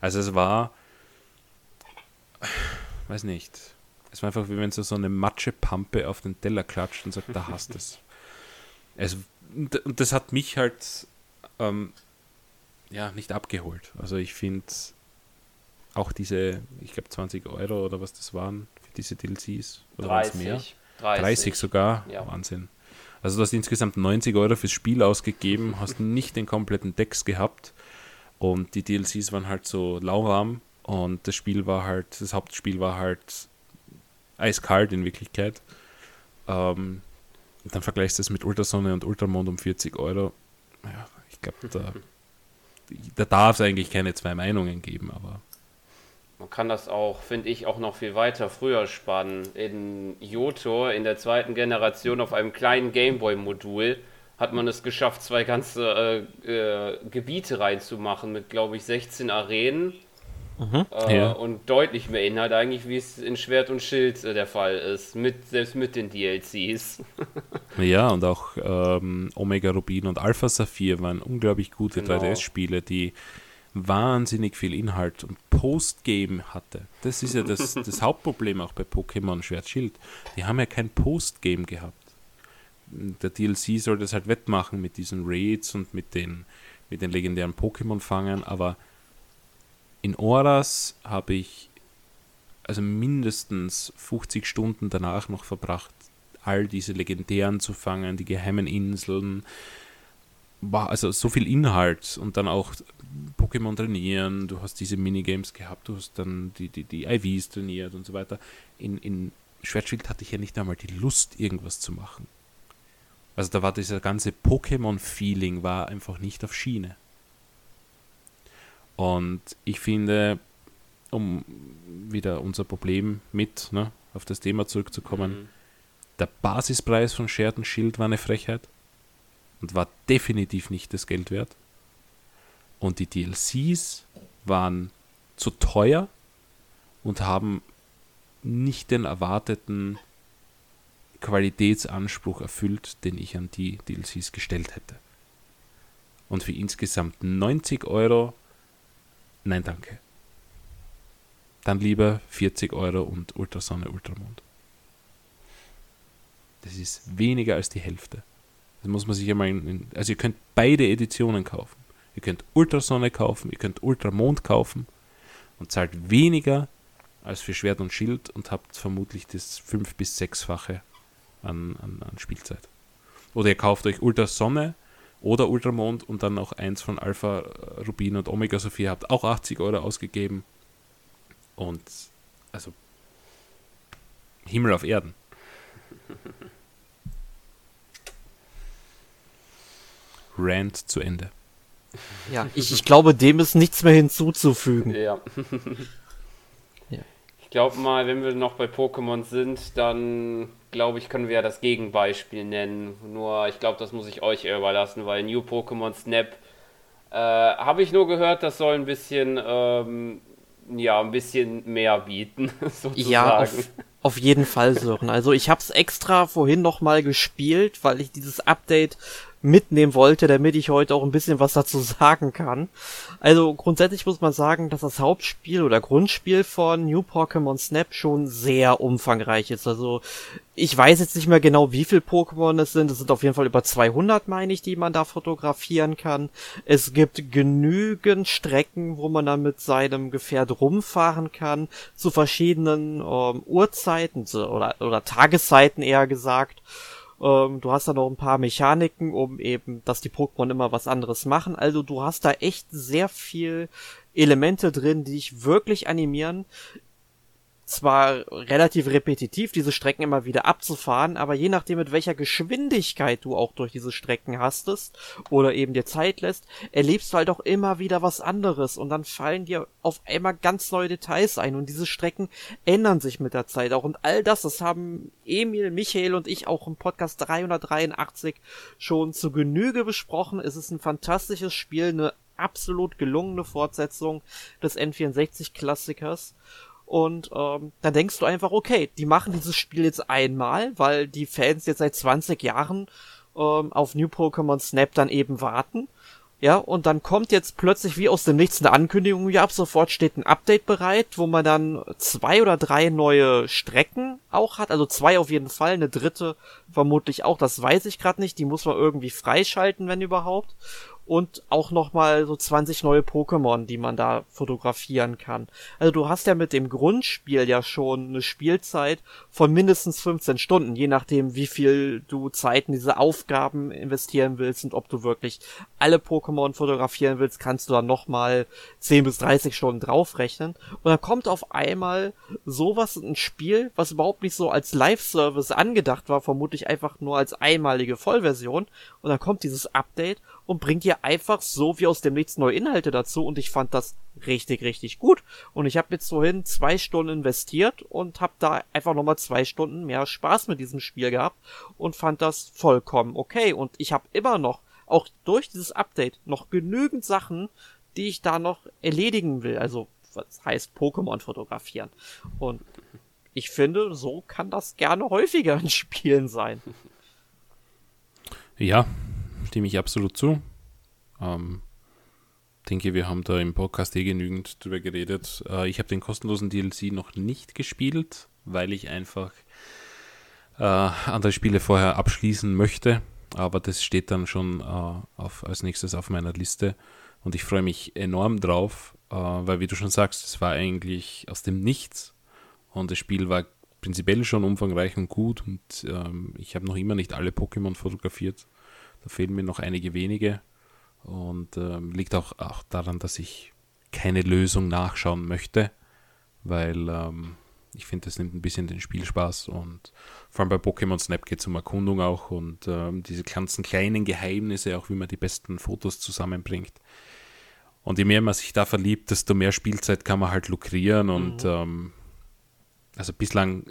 [0.00, 0.72] Also es war,
[3.08, 3.74] weiß nicht,
[4.12, 7.36] es war einfach wie wenn so, so eine Matschepampe auf den Teller klatscht und sagt,
[7.36, 7.98] da hast es.
[8.96, 9.18] es
[9.54, 11.06] und das hat mich halt
[11.58, 11.92] ähm,
[12.94, 13.92] ja, nicht abgeholt.
[13.98, 14.64] Also ich finde
[15.94, 20.34] auch diese, ich glaube 20 Euro oder was das waren für diese DLCs oder 30,
[20.36, 20.62] mehr?
[20.98, 21.22] 30.
[21.22, 22.26] 30 sogar, ja.
[22.26, 22.68] Wahnsinn.
[23.20, 27.72] Also du hast insgesamt 90 Euro fürs Spiel ausgegeben, hast nicht den kompletten Decks gehabt
[28.38, 32.96] und die DLCs waren halt so lauwarm und das Spiel war halt, das Hauptspiel war
[32.96, 33.48] halt
[34.36, 35.62] eiskalt in Wirklichkeit.
[36.46, 37.00] Ähm,
[37.64, 40.32] dann vergleichst du es mit Ultrasonne und Ultramond um 40 Euro.
[40.84, 41.92] Ja, ich glaube, da,
[43.16, 45.40] da darf es eigentlich keine zwei Meinungen geben, aber.
[46.38, 49.48] Man kann das auch, finde ich, auch noch viel weiter früher spannen.
[49.54, 53.98] In Yoto, in der zweiten Generation, auf einem kleinen Gameboy-Modul,
[54.36, 59.94] hat man es geschafft, zwei ganze äh, äh, Gebiete reinzumachen mit, glaube ich, 16 Arenen.
[60.58, 60.86] Mhm.
[61.08, 61.32] Äh, ja.
[61.32, 65.16] Und deutlich mehr Inhalt eigentlich, wie es in Schwert und Schild äh, der Fall ist,
[65.16, 67.02] mit, selbst mit den DLCs.
[67.78, 72.18] ja, und auch ähm, Omega Rubin und Alpha Saphir waren unglaublich gute genau.
[72.18, 73.12] 3DS-Spiele, die
[73.74, 76.82] wahnsinnig viel Inhalt und Postgame hatte.
[77.02, 79.98] Das ist ja das, das Hauptproblem auch bei Pokémon Schwert Schild.
[80.36, 82.14] Die haben ja kein Postgame gehabt.
[82.86, 86.46] Der DLC soll das halt wettmachen mit diesen Raids und mit den,
[86.90, 88.76] mit den legendären Pokémon-Fangern, aber
[90.04, 91.70] in Oras habe ich
[92.62, 95.94] also mindestens 50 Stunden danach noch verbracht,
[96.42, 99.44] all diese legendären zu fangen, die geheimen Inseln.
[100.60, 102.74] War also so viel Inhalt und dann auch
[103.38, 107.94] Pokémon trainieren, du hast diese Minigames gehabt, du hast dann die, die, die IVs trainiert
[107.94, 108.38] und so weiter.
[108.78, 109.32] In, in
[109.62, 112.26] Schwertschild hatte ich ja nicht einmal die Lust, irgendwas zu machen.
[113.36, 116.94] Also da war dieser ganze Pokémon-Feeling war einfach nicht auf Schiene.
[118.96, 120.38] Und ich finde,
[121.10, 121.44] um
[121.86, 125.48] wieder unser Problem mit ne, auf das Thema zurückzukommen, mhm.
[126.18, 128.68] der Basispreis von Shared Shield war eine Frechheit
[129.60, 131.56] und war definitiv nicht das Geld wert.
[132.80, 134.04] Und die DLCs
[134.44, 134.90] waren
[135.36, 136.08] zu teuer
[137.02, 137.62] und haben
[138.42, 139.98] nicht den erwarteten
[141.20, 144.96] Qualitätsanspruch erfüllt, den ich an die DLCs gestellt hätte.
[146.28, 148.34] Und für insgesamt 90 Euro
[149.44, 149.98] Nein, danke.
[151.64, 154.42] Dann lieber 40 Euro und Ultrasonne, Ultramond.
[156.62, 158.22] Das ist weniger als die Hälfte.
[158.82, 161.76] Das muss man sich einmal in, also ihr könnt beide Editionen kaufen.
[162.16, 164.86] Ihr könnt Ultrasonne kaufen, ihr könnt Ultramond kaufen
[165.58, 166.68] und zahlt weniger
[167.22, 170.82] als für Schwert und Schild und habt vermutlich das fünf- bis sechsfache
[171.42, 172.68] an, an, an Spielzeit.
[173.32, 174.74] Oder ihr kauft euch Ultrasonne
[175.24, 177.44] oder Ultramond und dann noch eins von Alpha
[177.86, 180.44] Rubin und Omega Sophia habt auch 80 Euro ausgegeben.
[181.56, 181.80] Und
[182.52, 182.74] also
[184.46, 185.14] Himmel auf Erden.
[190.36, 191.30] Rant zu Ende.
[192.30, 194.94] Ja, ich, ich glaube, dem ist nichts mehr hinzuzufügen.
[194.94, 195.00] Ja.
[195.00, 195.20] ja.
[197.54, 201.60] Glaube mal, wenn wir noch bei Pokémon sind, dann glaube ich, können wir ja das
[201.60, 202.96] Gegenbeispiel nennen.
[203.12, 206.36] Nur, ich glaube, das muss ich euch überlassen, weil New Pokémon Snap
[207.12, 210.20] äh, habe ich nur gehört, das soll ein bisschen, ähm,
[210.76, 213.08] ja, ein bisschen mehr bieten, sozusagen.
[213.08, 213.70] Ja, auf,
[214.02, 215.08] auf jeden Fall, Sören.
[215.08, 218.98] Also ich habe es extra vorhin nochmal gespielt, weil ich dieses Update
[219.44, 222.68] mitnehmen wollte, damit ich heute auch ein bisschen was dazu sagen kann.
[223.20, 228.26] Also grundsätzlich muss man sagen, dass das Hauptspiel oder Grundspiel von New Pokémon Snap schon
[228.26, 229.66] sehr umfangreich ist.
[229.66, 230.00] Also
[230.54, 232.90] ich weiß jetzt nicht mehr genau, wie viel Pokémon es sind.
[232.90, 236.30] Es sind auf jeden Fall über 200, meine ich, die man da fotografieren kann.
[236.64, 243.42] Es gibt genügend Strecken, wo man dann mit seinem Gefährt rumfahren kann, zu verschiedenen ähm,
[243.44, 246.62] Uhrzeiten oder, oder Tageszeiten eher gesagt.
[247.24, 250.86] Ähm, du hast da noch ein paar Mechaniken, um eben, dass die Pokémon immer was
[250.86, 251.56] anderes machen.
[251.56, 253.70] Also du hast da echt sehr viel
[254.12, 256.44] Elemente drin, die dich wirklich animieren
[257.64, 263.36] zwar relativ repetitiv, diese Strecken immer wieder abzufahren, aber je nachdem, mit welcher Geschwindigkeit du
[263.36, 264.98] auch durch diese Strecken hastest
[265.30, 269.04] oder eben dir Zeit lässt, erlebst du halt auch immer wieder was anderes und dann
[269.04, 272.28] fallen dir auf einmal ganz neue Details ein und diese Strecken
[272.64, 276.46] ändern sich mit der Zeit auch und all das, das haben Emil, Michael und ich
[276.46, 278.36] auch im Podcast 383
[278.78, 280.40] schon zu Genüge besprochen.
[280.40, 284.22] Es ist ein fantastisches Spiel, eine absolut gelungene Fortsetzung
[284.62, 286.34] des N64-Klassikers
[286.86, 291.26] und ähm, dann denkst du einfach, okay, die machen dieses Spiel jetzt einmal, weil die
[291.26, 292.86] Fans jetzt seit 20 Jahren
[293.36, 295.88] ähm, auf New Pokémon Snap dann eben warten.
[296.40, 299.90] Ja, und dann kommt jetzt plötzlich wie aus dem Nichts eine Ankündigung, ja, ab sofort
[299.90, 304.84] steht ein Update bereit, wo man dann zwei oder drei neue Strecken auch hat, also
[304.84, 306.36] zwei auf jeden Fall, eine dritte
[306.70, 310.54] vermutlich auch, das weiß ich gerade nicht, die muss man irgendwie freischalten, wenn überhaupt
[311.06, 315.48] und auch nochmal so 20 neue Pokémon, die man da fotografieren kann.
[315.78, 319.00] Also du hast ja mit dem Grundspiel ja schon eine Spielzeit
[319.30, 324.64] von mindestens 15 Stunden, je nachdem, wie viel du Zeit in diese Aufgaben investieren willst
[324.64, 325.40] und ob du wirklich
[325.78, 328.46] alle Pokémon fotografieren willst, kannst du dann nochmal
[328.80, 330.54] 10 bis 30 Stunden draufrechnen.
[330.82, 332.14] Und dann kommt auf einmal
[332.46, 337.34] sowas, ein Spiel, was überhaupt nicht so als Live-Service angedacht war, vermutlich einfach nur als
[337.34, 338.66] einmalige Vollversion.
[339.02, 342.56] Und dann kommt dieses Update und bringt dir einfach so wie aus dem Nichts neue
[342.56, 343.96] Inhalte dazu und ich fand das
[344.26, 345.22] richtig, richtig gut.
[345.52, 349.84] Und ich habe jetzt vorhin zwei Stunden investiert und habe da einfach nochmal zwei Stunden
[349.84, 351.36] mehr Spaß mit diesem Spiel gehabt
[351.78, 353.52] und fand das vollkommen okay.
[353.52, 357.48] Und ich habe immer noch, auch durch dieses Update, noch genügend Sachen,
[357.96, 359.58] die ich da noch erledigen will.
[359.58, 361.88] Also, was heißt Pokémon fotografieren.
[362.38, 362.60] Und
[363.32, 366.60] ich finde, so kann das gerne häufiger in Spielen sein.
[368.58, 368.86] Ja,
[369.54, 370.42] stimme ich absolut zu.
[371.20, 371.62] Ähm,
[372.68, 375.44] denke, wir haben da im Podcast eh genügend drüber geredet.
[375.48, 379.32] Äh, ich habe den kostenlosen DLC noch nicht gespielt, weil ich einfach
[380.58, 383.00] äh, andere Spiele vorher abschließen möchte.
[383.36, 386.74] Aber das steht dann schon äh, auf, als nächstes auf meiner Liste.
[387.22, 391.26] Und ich freue mich enorm drauf, äh, weil, wie du schon sagst, es war eigentlich
[391.28, 392.12] aus dem Nichts.
[392.72, 393.46] Und das Spiel war
[393.80, 395.44] prinzipiell schon umfangreich und gut.
[395.46, 398.48] Und ähm, ich habe noch immer nicht alle Pokémon fotografiert.
[399.04, 400.40] Da fehlen mir noch einige wenige.
[401.04, 403.52] Und ähm, liegt auch, auch daran, dass ich
[403.92, 405.70] keine Lösung nachschauen möchte,
[406.42, 407.36] weil ähm,
[407.74, 409.92] ich finde, das nimmt ein bisschen den Spielspaß und
[410.30, 414.06] vor allem bei Pokémon Snap geht es um Erkundung auch und ähm, diese ganzen kleinen
[414.06, 416.72] Geheimnisse, auch wie man die besten Fotos zusammenbringt.
[417.82, 421.44] Und je mehr man sich da verliebt, desto mehr Spielzeit kann man halt lukrieren und
[421.44, 421.50] mhm.
[421.50, 421.92] ähm,
[422.96, 423.66] also bislang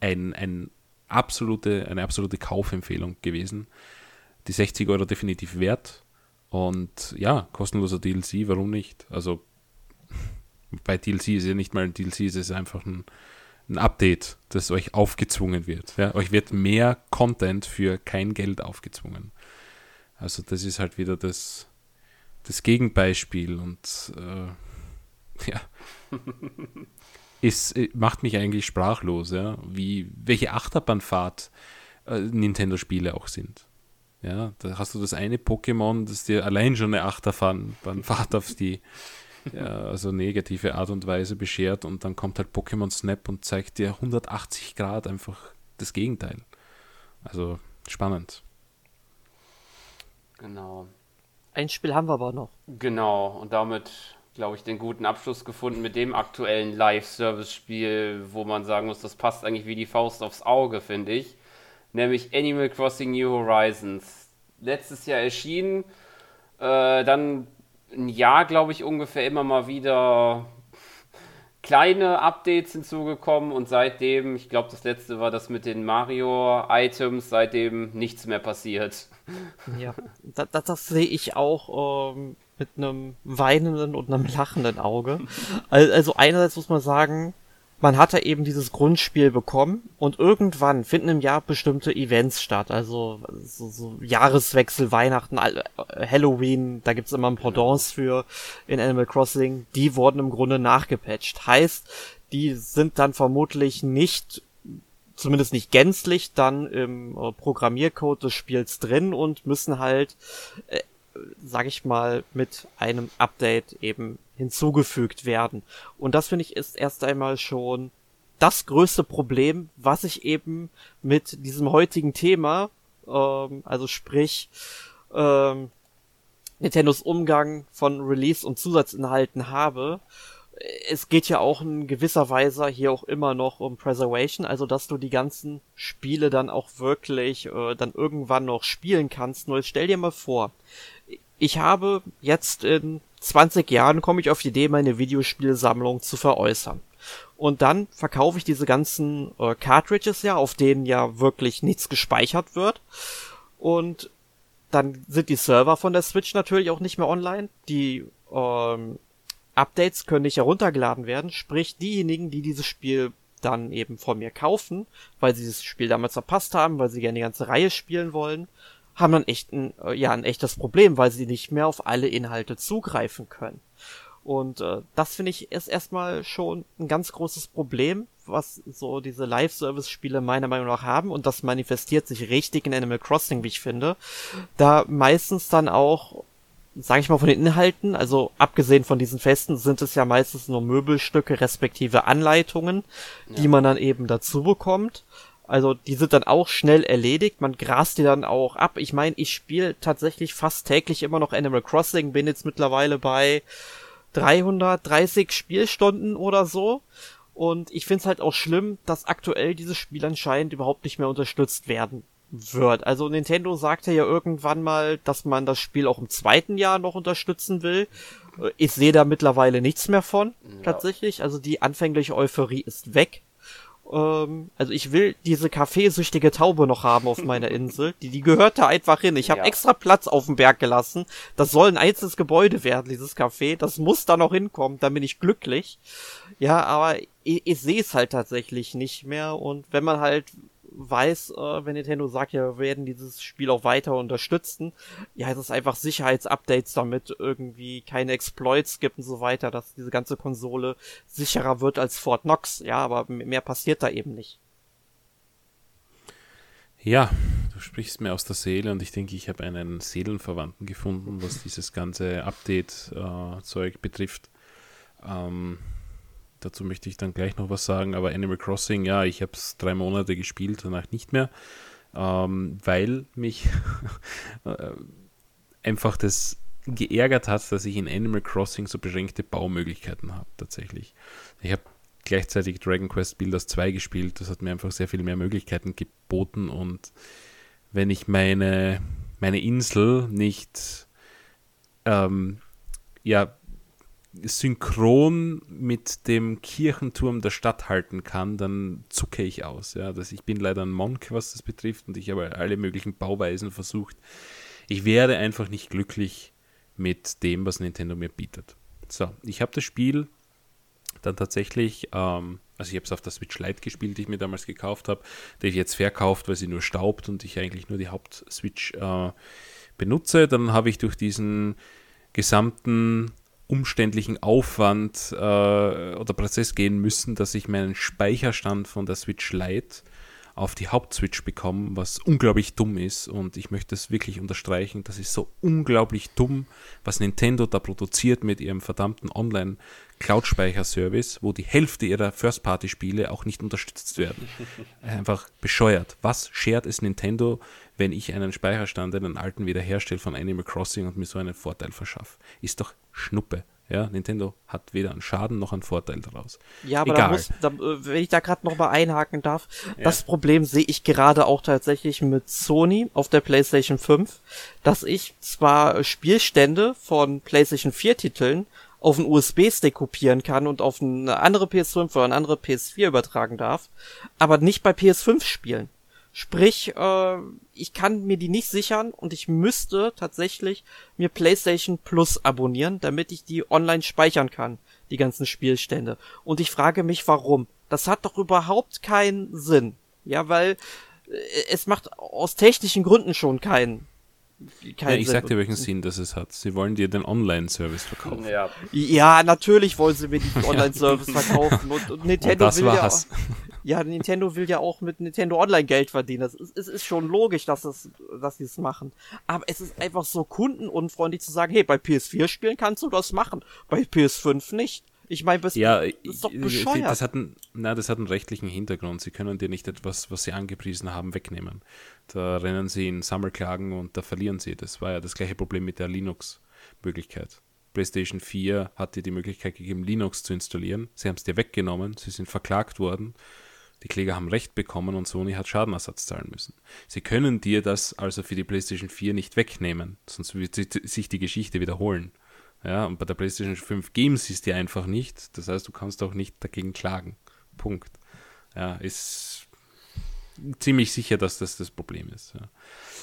[0.00, 0.70] ein, ein
[1.06, 3.68] absolute, eine absolute Kaufempfehlung gewesen.
[4.46, 6.04] Die 60 Euro definitiv wert
[6.50, 9.06] und ja, kostenloser DLC, warum nicht?
[9.10, 9.44] Also
[10.84, 13.04] bei DLC ist ja nicht mal ein DLC, es ist einfach ein,
[13.68, 15.96] ein Update, das euch aufgezwungen wird.
[15.96, 16.14] Ja?
[16.14, 19.32] Euch wird mehr Content für kein Geld aufgezwungen.
[20.16, 21.68] Also das ist halt wieder das,
[22.44, 24.46] das Gegenbeispiel und äh,
[25.50, 25.60] ja,
[27.40, 31.50] ist, macht mich eigentlich sprachlos, ja, wie welche Achterbahnfahrt
[32.06, 33.66] äh, Nintendo-Spiele auch sind.
[34.24, 38.80] Ja, da hast du das eine Pokémon, das dir allein schon eine Achterbahnfahrt auf die
[39.52, 43.76] ja, also negative Art und Weise beschert und dann kommt halt Pokémon Snap und zeigt
[43.76, 46.38] dir 180 Grad einfach das Gegenteil.
[47.22, 48.42] Also spannend.
[50.38, 50.88] Genau.
[51.52, 52.48] Ein Spiel haben wir aber noch.
[52.66, 58.64] Genau, und damit, glaube ich, den guten Abschluss gefunden mit dem aktuellen Live-Service-Spiel, wo man
[58.64, 61.36] sagen muss, das passt eigentlich wie die Faust aufs Auge, finde ich
[61.94, 64.28] nämlich Animal Crossing New Horizons.
[64.60, 65.84] Letztes Jahr erschienen,
[66.58, 67.46] äh, dann
[67.92, 70.46] ein Jahr, glaube ich, ungefähr immer mal wieder
[71.62, 77.90] kleine Updates hinzugekommen und seitdem, ich glaube, das letzte war das mit den Mario-Items, seitdem
[77.92, 79.08] nichts mehr passiert.
[79.78, 85.20] Ja, das, das, das sehe ich auch ähm, mit einem weinenden und einem lachenden Auge.
[85.70, 87.32] Also einerseits muss man sagen,
[87.84, 92.70] man hatte eben dieses Grundspiel bekommen und irgendwann finden im Jahr bestimmte Events statt.
[92.70, 98.24] Also so, so Jahreswechsel, Weihnachten, Halloween, da gibt's immer ein Pendants für
[98.66, 99.66] in Animal Crossing.
[99.74, 101.46] Die wurden im Grunde nachgepatcht.
[101.46, 101.86] Heißt,
[102.32, 104.40] die sind dann vermutlich nicht
[105.14, 110.16] zumindest nicht gänzlich dann im äh, Programmiercode des Spiels drin und müssen halt,
[111.44, 115.62] sag ich mal, mit einem Update eben hinzugefügt werden.
[115.98, 117.90] Und das finde ich ist erst einmal schon
[118.38, 120.70] das größte Problem, was ich eben
[121.02, 122.70] mit diesem heutigen Thema,
[123.06, 124.48] ähm, also sprich
[125.14, 125.70] ähm,
[126.58, 130.00] Nintendos Umgang von Release und Zusatzinhalten habe.
[130.88, 134.86] Es geht ja auch in gewisser Weise hier auch immer noch um Preservation, also dass
[134.86, 139.48] du die ganzen Spiele dann auch wirklich äh, dann irgendwann noch spielen kannst.
[139.48, 140.52] Nur stell dir mal vor,
[141.38, 146.80] ich habe jetzt in 20 Jahren komme ich auf die Idee, meine Videospielsammlung zu veräußern.
[147.36, 152.54] Und dann verkaufe ich diese ganzen äh, Cartridges ja, auf denen ja wirklich nichts gespeichert
[152.54, 152.80] wird.
[153.58, 154.10] Und
[154.70, 157.48] dann sind die Server von der Switch natürlich auch nicht mehr online.
[157.68, 158.98] Die ähm,
[159.54, 161.30] Updates können nicht heruntergeladen werden.
[161.30, 164.86] Sprich, diejenigen, die dieses Spiel dann eben von mir kaufen,
[165.20, 168.48] weil sie dieses Spiel damals verpasst haben, weil sie gerne die ganze Reihe spielen wollen,
[168.94, 172.08] haben dann echt ein, äh, ja, ein echtes Problem, weil sie nicht mehr auf alle
[172.08, 173.60] Inhalte zugreifen können.
[174.22, 179.26] Und äh, das finde ich ist erstmal schon ein ganz großes Problem, was so diese
[179.26, 181.10] Live-Service-Spiele meiner Meinung nach haben.
[181.10, 183.96] Und das manifestiert sich richtig in Animal Crossing, wie ich finde.
[184.56, 186.24] Da meistens dann auch,
[186.76, 190.48] sage ich mal, von den Inhalten, also abgesehen von diesen Festen, sind es ja meistens
[190.48, 192.84] nur Möbelstücke respektive Anleitungen,
[193.28, 193.36] ja.
[193.36, 195.04] die man dann eben dazu bekommt.
[195.46, 198.78] Also die sind dann auch schnell erledigt, man grast die dann auch ab.
[198.78, 203.42] Ich meine, ich spiele tatsächlich fast täglich immer noch Animal Crossing, bin jetzt mittlerweile bei
[204.14, 206.80] 330 Spielstunden oder so.
[207.34, 211.08] Und ich finde es halt auch schlimm, dass aktuell dieses Spiel anscheinend überhaupt nicht mehr
[211.08, 212.04] unterstützt werden
[212.34, 212.86] wird.
[212.86, 216.94] Also Nintendo sagte ja irgendwann mal, dass man das Spiel auch im zweiten Jahr noch
[216.94, 217.88] unterstützen will.
[218.38, 220.62] Äh, ich sehe da mittlerweile nichts mehr von, ja.
[220.62, 221.22] tatsächlich.
[221.22, 223.22] Also die anfängliche Euphorie ist weg.
[223.92, 227.94] Ähm, also ich will diese kaffeesüchtige Taube noch haben auf meiner Insel.
[228.02, 229.16] Die, die gehört da einfach hin.
[229.16, 229.46] Ich habe ja.
[229.46, 231.06] extra Platz auf dem Berg gelassen.
[231.36, 233.56] Das soll ein einzelnes Gebäude werden, dieses Café.
[233.56, 235.78] Das muss da noch hinkommen, dann bin ich glücklich.
[236.38, 239.36] Ja, aber ich, ich sehe es halt tatsächlich nicht mehr.
[239.36, 240.26] Und wenn man halt
[240.76, 244.72] weiß, äh, wenn Nintendo sagt, ja, wir werden dieses Spiel auch weiter unterstützen,
[245.14, 249.90] ja, es ist einfach Sicherheitsupdates damit irgendwie keine Exploits gibt und so weiter, dass diese
[249.90, 250.76] ganze Konsole
[251.06, 254.38] sicherer wird als Fort Knox, ja, aber mehr passiert da eben nicht.
[256.82, 257.10] Ja,
[257.54, 261.42] du sprichst mir aus der Seele und ich denke, ich habe einen Seelenverwandten gefunden, was
[261.42, 264.28] dieses ganze Update-Zeug äh, betrifft.
[265.02, 265.58] Ähm,
[266.44, 267.94] Dazu möchte ich dann gleich noch was sagen.
[267.94, 271.30] Aber Animal Crossing, ja, ich habe es drei Monate gespielt, danach nicht mehr,
[271.94, 273.48] ähm, weil mich
[274.44, 274.72] äh,
[275.62, 280.94] einfach das geärgert hat, dass ich in Animal Crossing so beschränkte Baumöglichkeiten habe, tatsächlich.
[281.40, 281.62] Ich habe
[282.04, 286.48] gleichzeitig Dragon Quest Builders 2 gespielt, das hat mir einfach sehr viel mehr Möglichkeiten geboten
[286.48, 286.92] und
[287.72, 288.80] wenn ich meine,
[289.20, 290.86] meine Insel nicht
[291.84, 292.38] ähm,
[293.02, 293.36] ja,
[294.22, 299.74] synchron mit dem Kirchenturm der Stadt halten kann, dann zucke ich aus.
[299.74, 302.94] Ja, dass ich bin leider ein Monk, was das betrifft, und ich habe alle möglichen
[302.94, 303.96] Bauweisen versucht.
[304.68, 306.32] Ich werde einfach nicht glücklich
[306.76, 308.56] mit dem, was Nintendo mir bietet.
[308.88, 310.08] So, ich habe das Spiel
[311.02, 314.18] dann tatsächlich, ähm, also ich habe es auf der Switch Lite gespielt, die ich mir
[314.18, 315.02] damals gekauft habe,
[315.42, 319.12] die ich jetzt verkauft, weil sie nur staubt und ich eigentlich nur die Haupt-Switch äh,
[319.76, 320.28] benutze.
[320.28, 321.56] Dann habe ich durch diesen
[322.12, 323.10] gesamten
[323.46, 329.82] umständlichen Aufwand äh, oder Prozess gehen müssen, dass ich meinen Speicherstand von der Switch Lite
[330.34, 334.98] auf die Hauptswitch bekomme, was unglaublich dumm ist und ich möchte es wirklich unterstreichen, das
[334.98, 336.46] ist so unglaublich dumm,
[336.82, 339.56] was Nintendo da produziert mit ihrem verdammten Online
[340.00, 344.28] Cloud-Speicher-Service, wo die Hälfte ihrer First-Party-Spiele auch nicht unterstützt werden.
[344.82, 345.96] Einfach bescheuert.
[346.02, 347.38] Was schert es Nintendo,
[347.76, 351.70] wenn ich einen Speicherstand, einen alten wiederherstelle von Animal Crossing und mir so einen Vorteil
[351.70, 352.18] verschaffe?
[352.40, 353.44] Ist doch Schnuppe.
[353.68, 356.38] Ja, Nintendo hat weder einen Schaden noch einen Vorteil daraus.
[356.64, 359.48] Ja, aber da muss, da, äh, wenn ich da gerade noch mal einhaken darf,
[359.78, 359.84] ja.
[359.84, 364.20] das Problem sehe ich gerade auch tatsächlich mit Sony auf der PlayStation 5,
[364.62, 368.46] dass ich zwar Spielstände von PlayStation 4 Titeln
[368.80, 373.38] auf einen USB-Stick kopieren kann und auf eine andere PS5 oder eine andere PS4 übertragen
[373.38, 373.70] darf,
[374.18, 375.70] aber nicht bei PS5 spielen.
[376.16, 377.18] Sprich, äh,
[377.54, 380.62] ich kann mir die nicht sichern und ich müsste tatsächlich
[380.96, 384.58] mir PlayStation Plus abonnieren, damit ich die online speichern kann,
[384.92, 385.98] die ganzen Spielstände.
[386.22, 387.48] Und ich frage mich, warum?
[387.68, 389.74] Das hat doch überhaupt keinen Sinn.
[390.04, 390.56] Ja, weil
[391.08, 391.16] äh,
[391.50, 393.84] es macht aus technischen Gründen schon keinen
[394.78, 396.32] ja, ich sag dir, welchen Sinn das es hat.
[396.32, 398.24] Sie wollen dir den Online-Service verkaufen.
[398.28, 398.50] Ja.
[398.72, 401.70] ja, natürlich wollen sie mir den Online-Service verkaufen.
[401.70, 403.08] Und, und Nintendo und will war's.
[403.10, 403.20] ja auch,
[403.64, 406.20] ja, Nintendo will ja auch mit Nintendo Online Geld verdienen.
[406.20, 407.90] Das ist, es ist schon logisch, dass, es,
[408.20, 408.92] dass sie es machen.
[409.26, 413.12] Aber es ist einfach so kundenunfreundlich zu sagen, hey, bei PS4 spielen kannst du das
[413.12, 414.84] machen, bei PS5 nicht.
[415.08, 416.84] Ich meine, das ja, ist doch bescheuert.
[416.84, 419.00] Das hat, einen, na, das hat einen rechtlichen Hintergrund.
[419.00, 421.60] Sie können dir nicht etwas, was sie angepriesen haben, wegnehmen.
[422.08, 424.56] Da rennen sie in Sammelklagen und da verlieren sie.
[424.56, 427.40] Das war ja das gleiche Problem mit der Linux-Möglichkeit.
[427.72, 430.88] PlayStation 4 hat dir die Möglichkeit gegeben, Linux zu installieren.
[430.94, 433.14] Sie haben es dir weggenommen, sie sind verklagt worden.
[433.82, 436.54] Die Kläger haben Recht bekommen und Sony hat Schadenersatz zahlen müssen.
[436.88, 441.18] Sie können dir das also für die PlayStation 4 nicht wegnehmen, sonst wird sich die
[441.18, 442.12] Geschichte wiederholen.
[442.62, 445.36] Ja, und bei der PlayStation 5 geben sie es dir einfach nicht.
[445.36, 447.16] Das heißt, du kannst auch nicht dagegen klagen.
[447.58, 447.92] Punkt.
[448.56, 449.43] Ja, ist
[450.58, 452.34] ziemlich sicher, dass das das Problem ist.
[452.34, 452.48] Ja.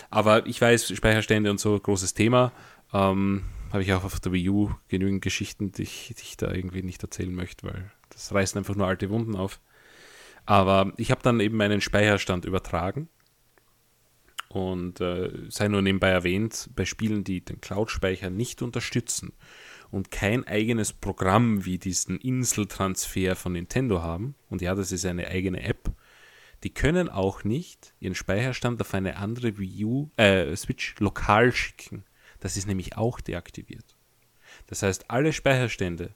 [0.10, 2.52] Aber ich weiß, Speicherstände und so, großes Thema.
[2.94, 6.52] Ähm, Habe ich auch auf der Wii U genügend Geschichten, die ich, die ich da
[6.52, 9.62] irgendwie nicht erzählen möchte, weil das reißen einfach nur alte Wunden auf.
[10.46, 13.08] Aber ich habe dann eben meinen Speicherstand übertragen
[14.50, 19.32] und äh, sei nur nebenbei erwähnt, bei Spielen, die den Cloud-Speicher nicht unterstützen
[19.92, 25.28] und kein eigenes Programm wie diesen Inseltransfer von Nintendo haben, und ja, das ist eine
[25.28, 25.92] eigene App,
[26.64, 32.04] die können auch nicht ihren Speicherstand auf eine andere Wii U, äh, Switch lokal schicken.
[32.40, 33.96] Das ist nämlich auch deaktiviert.
[34.68, 36.14] Das heißt, alle Speicherstände,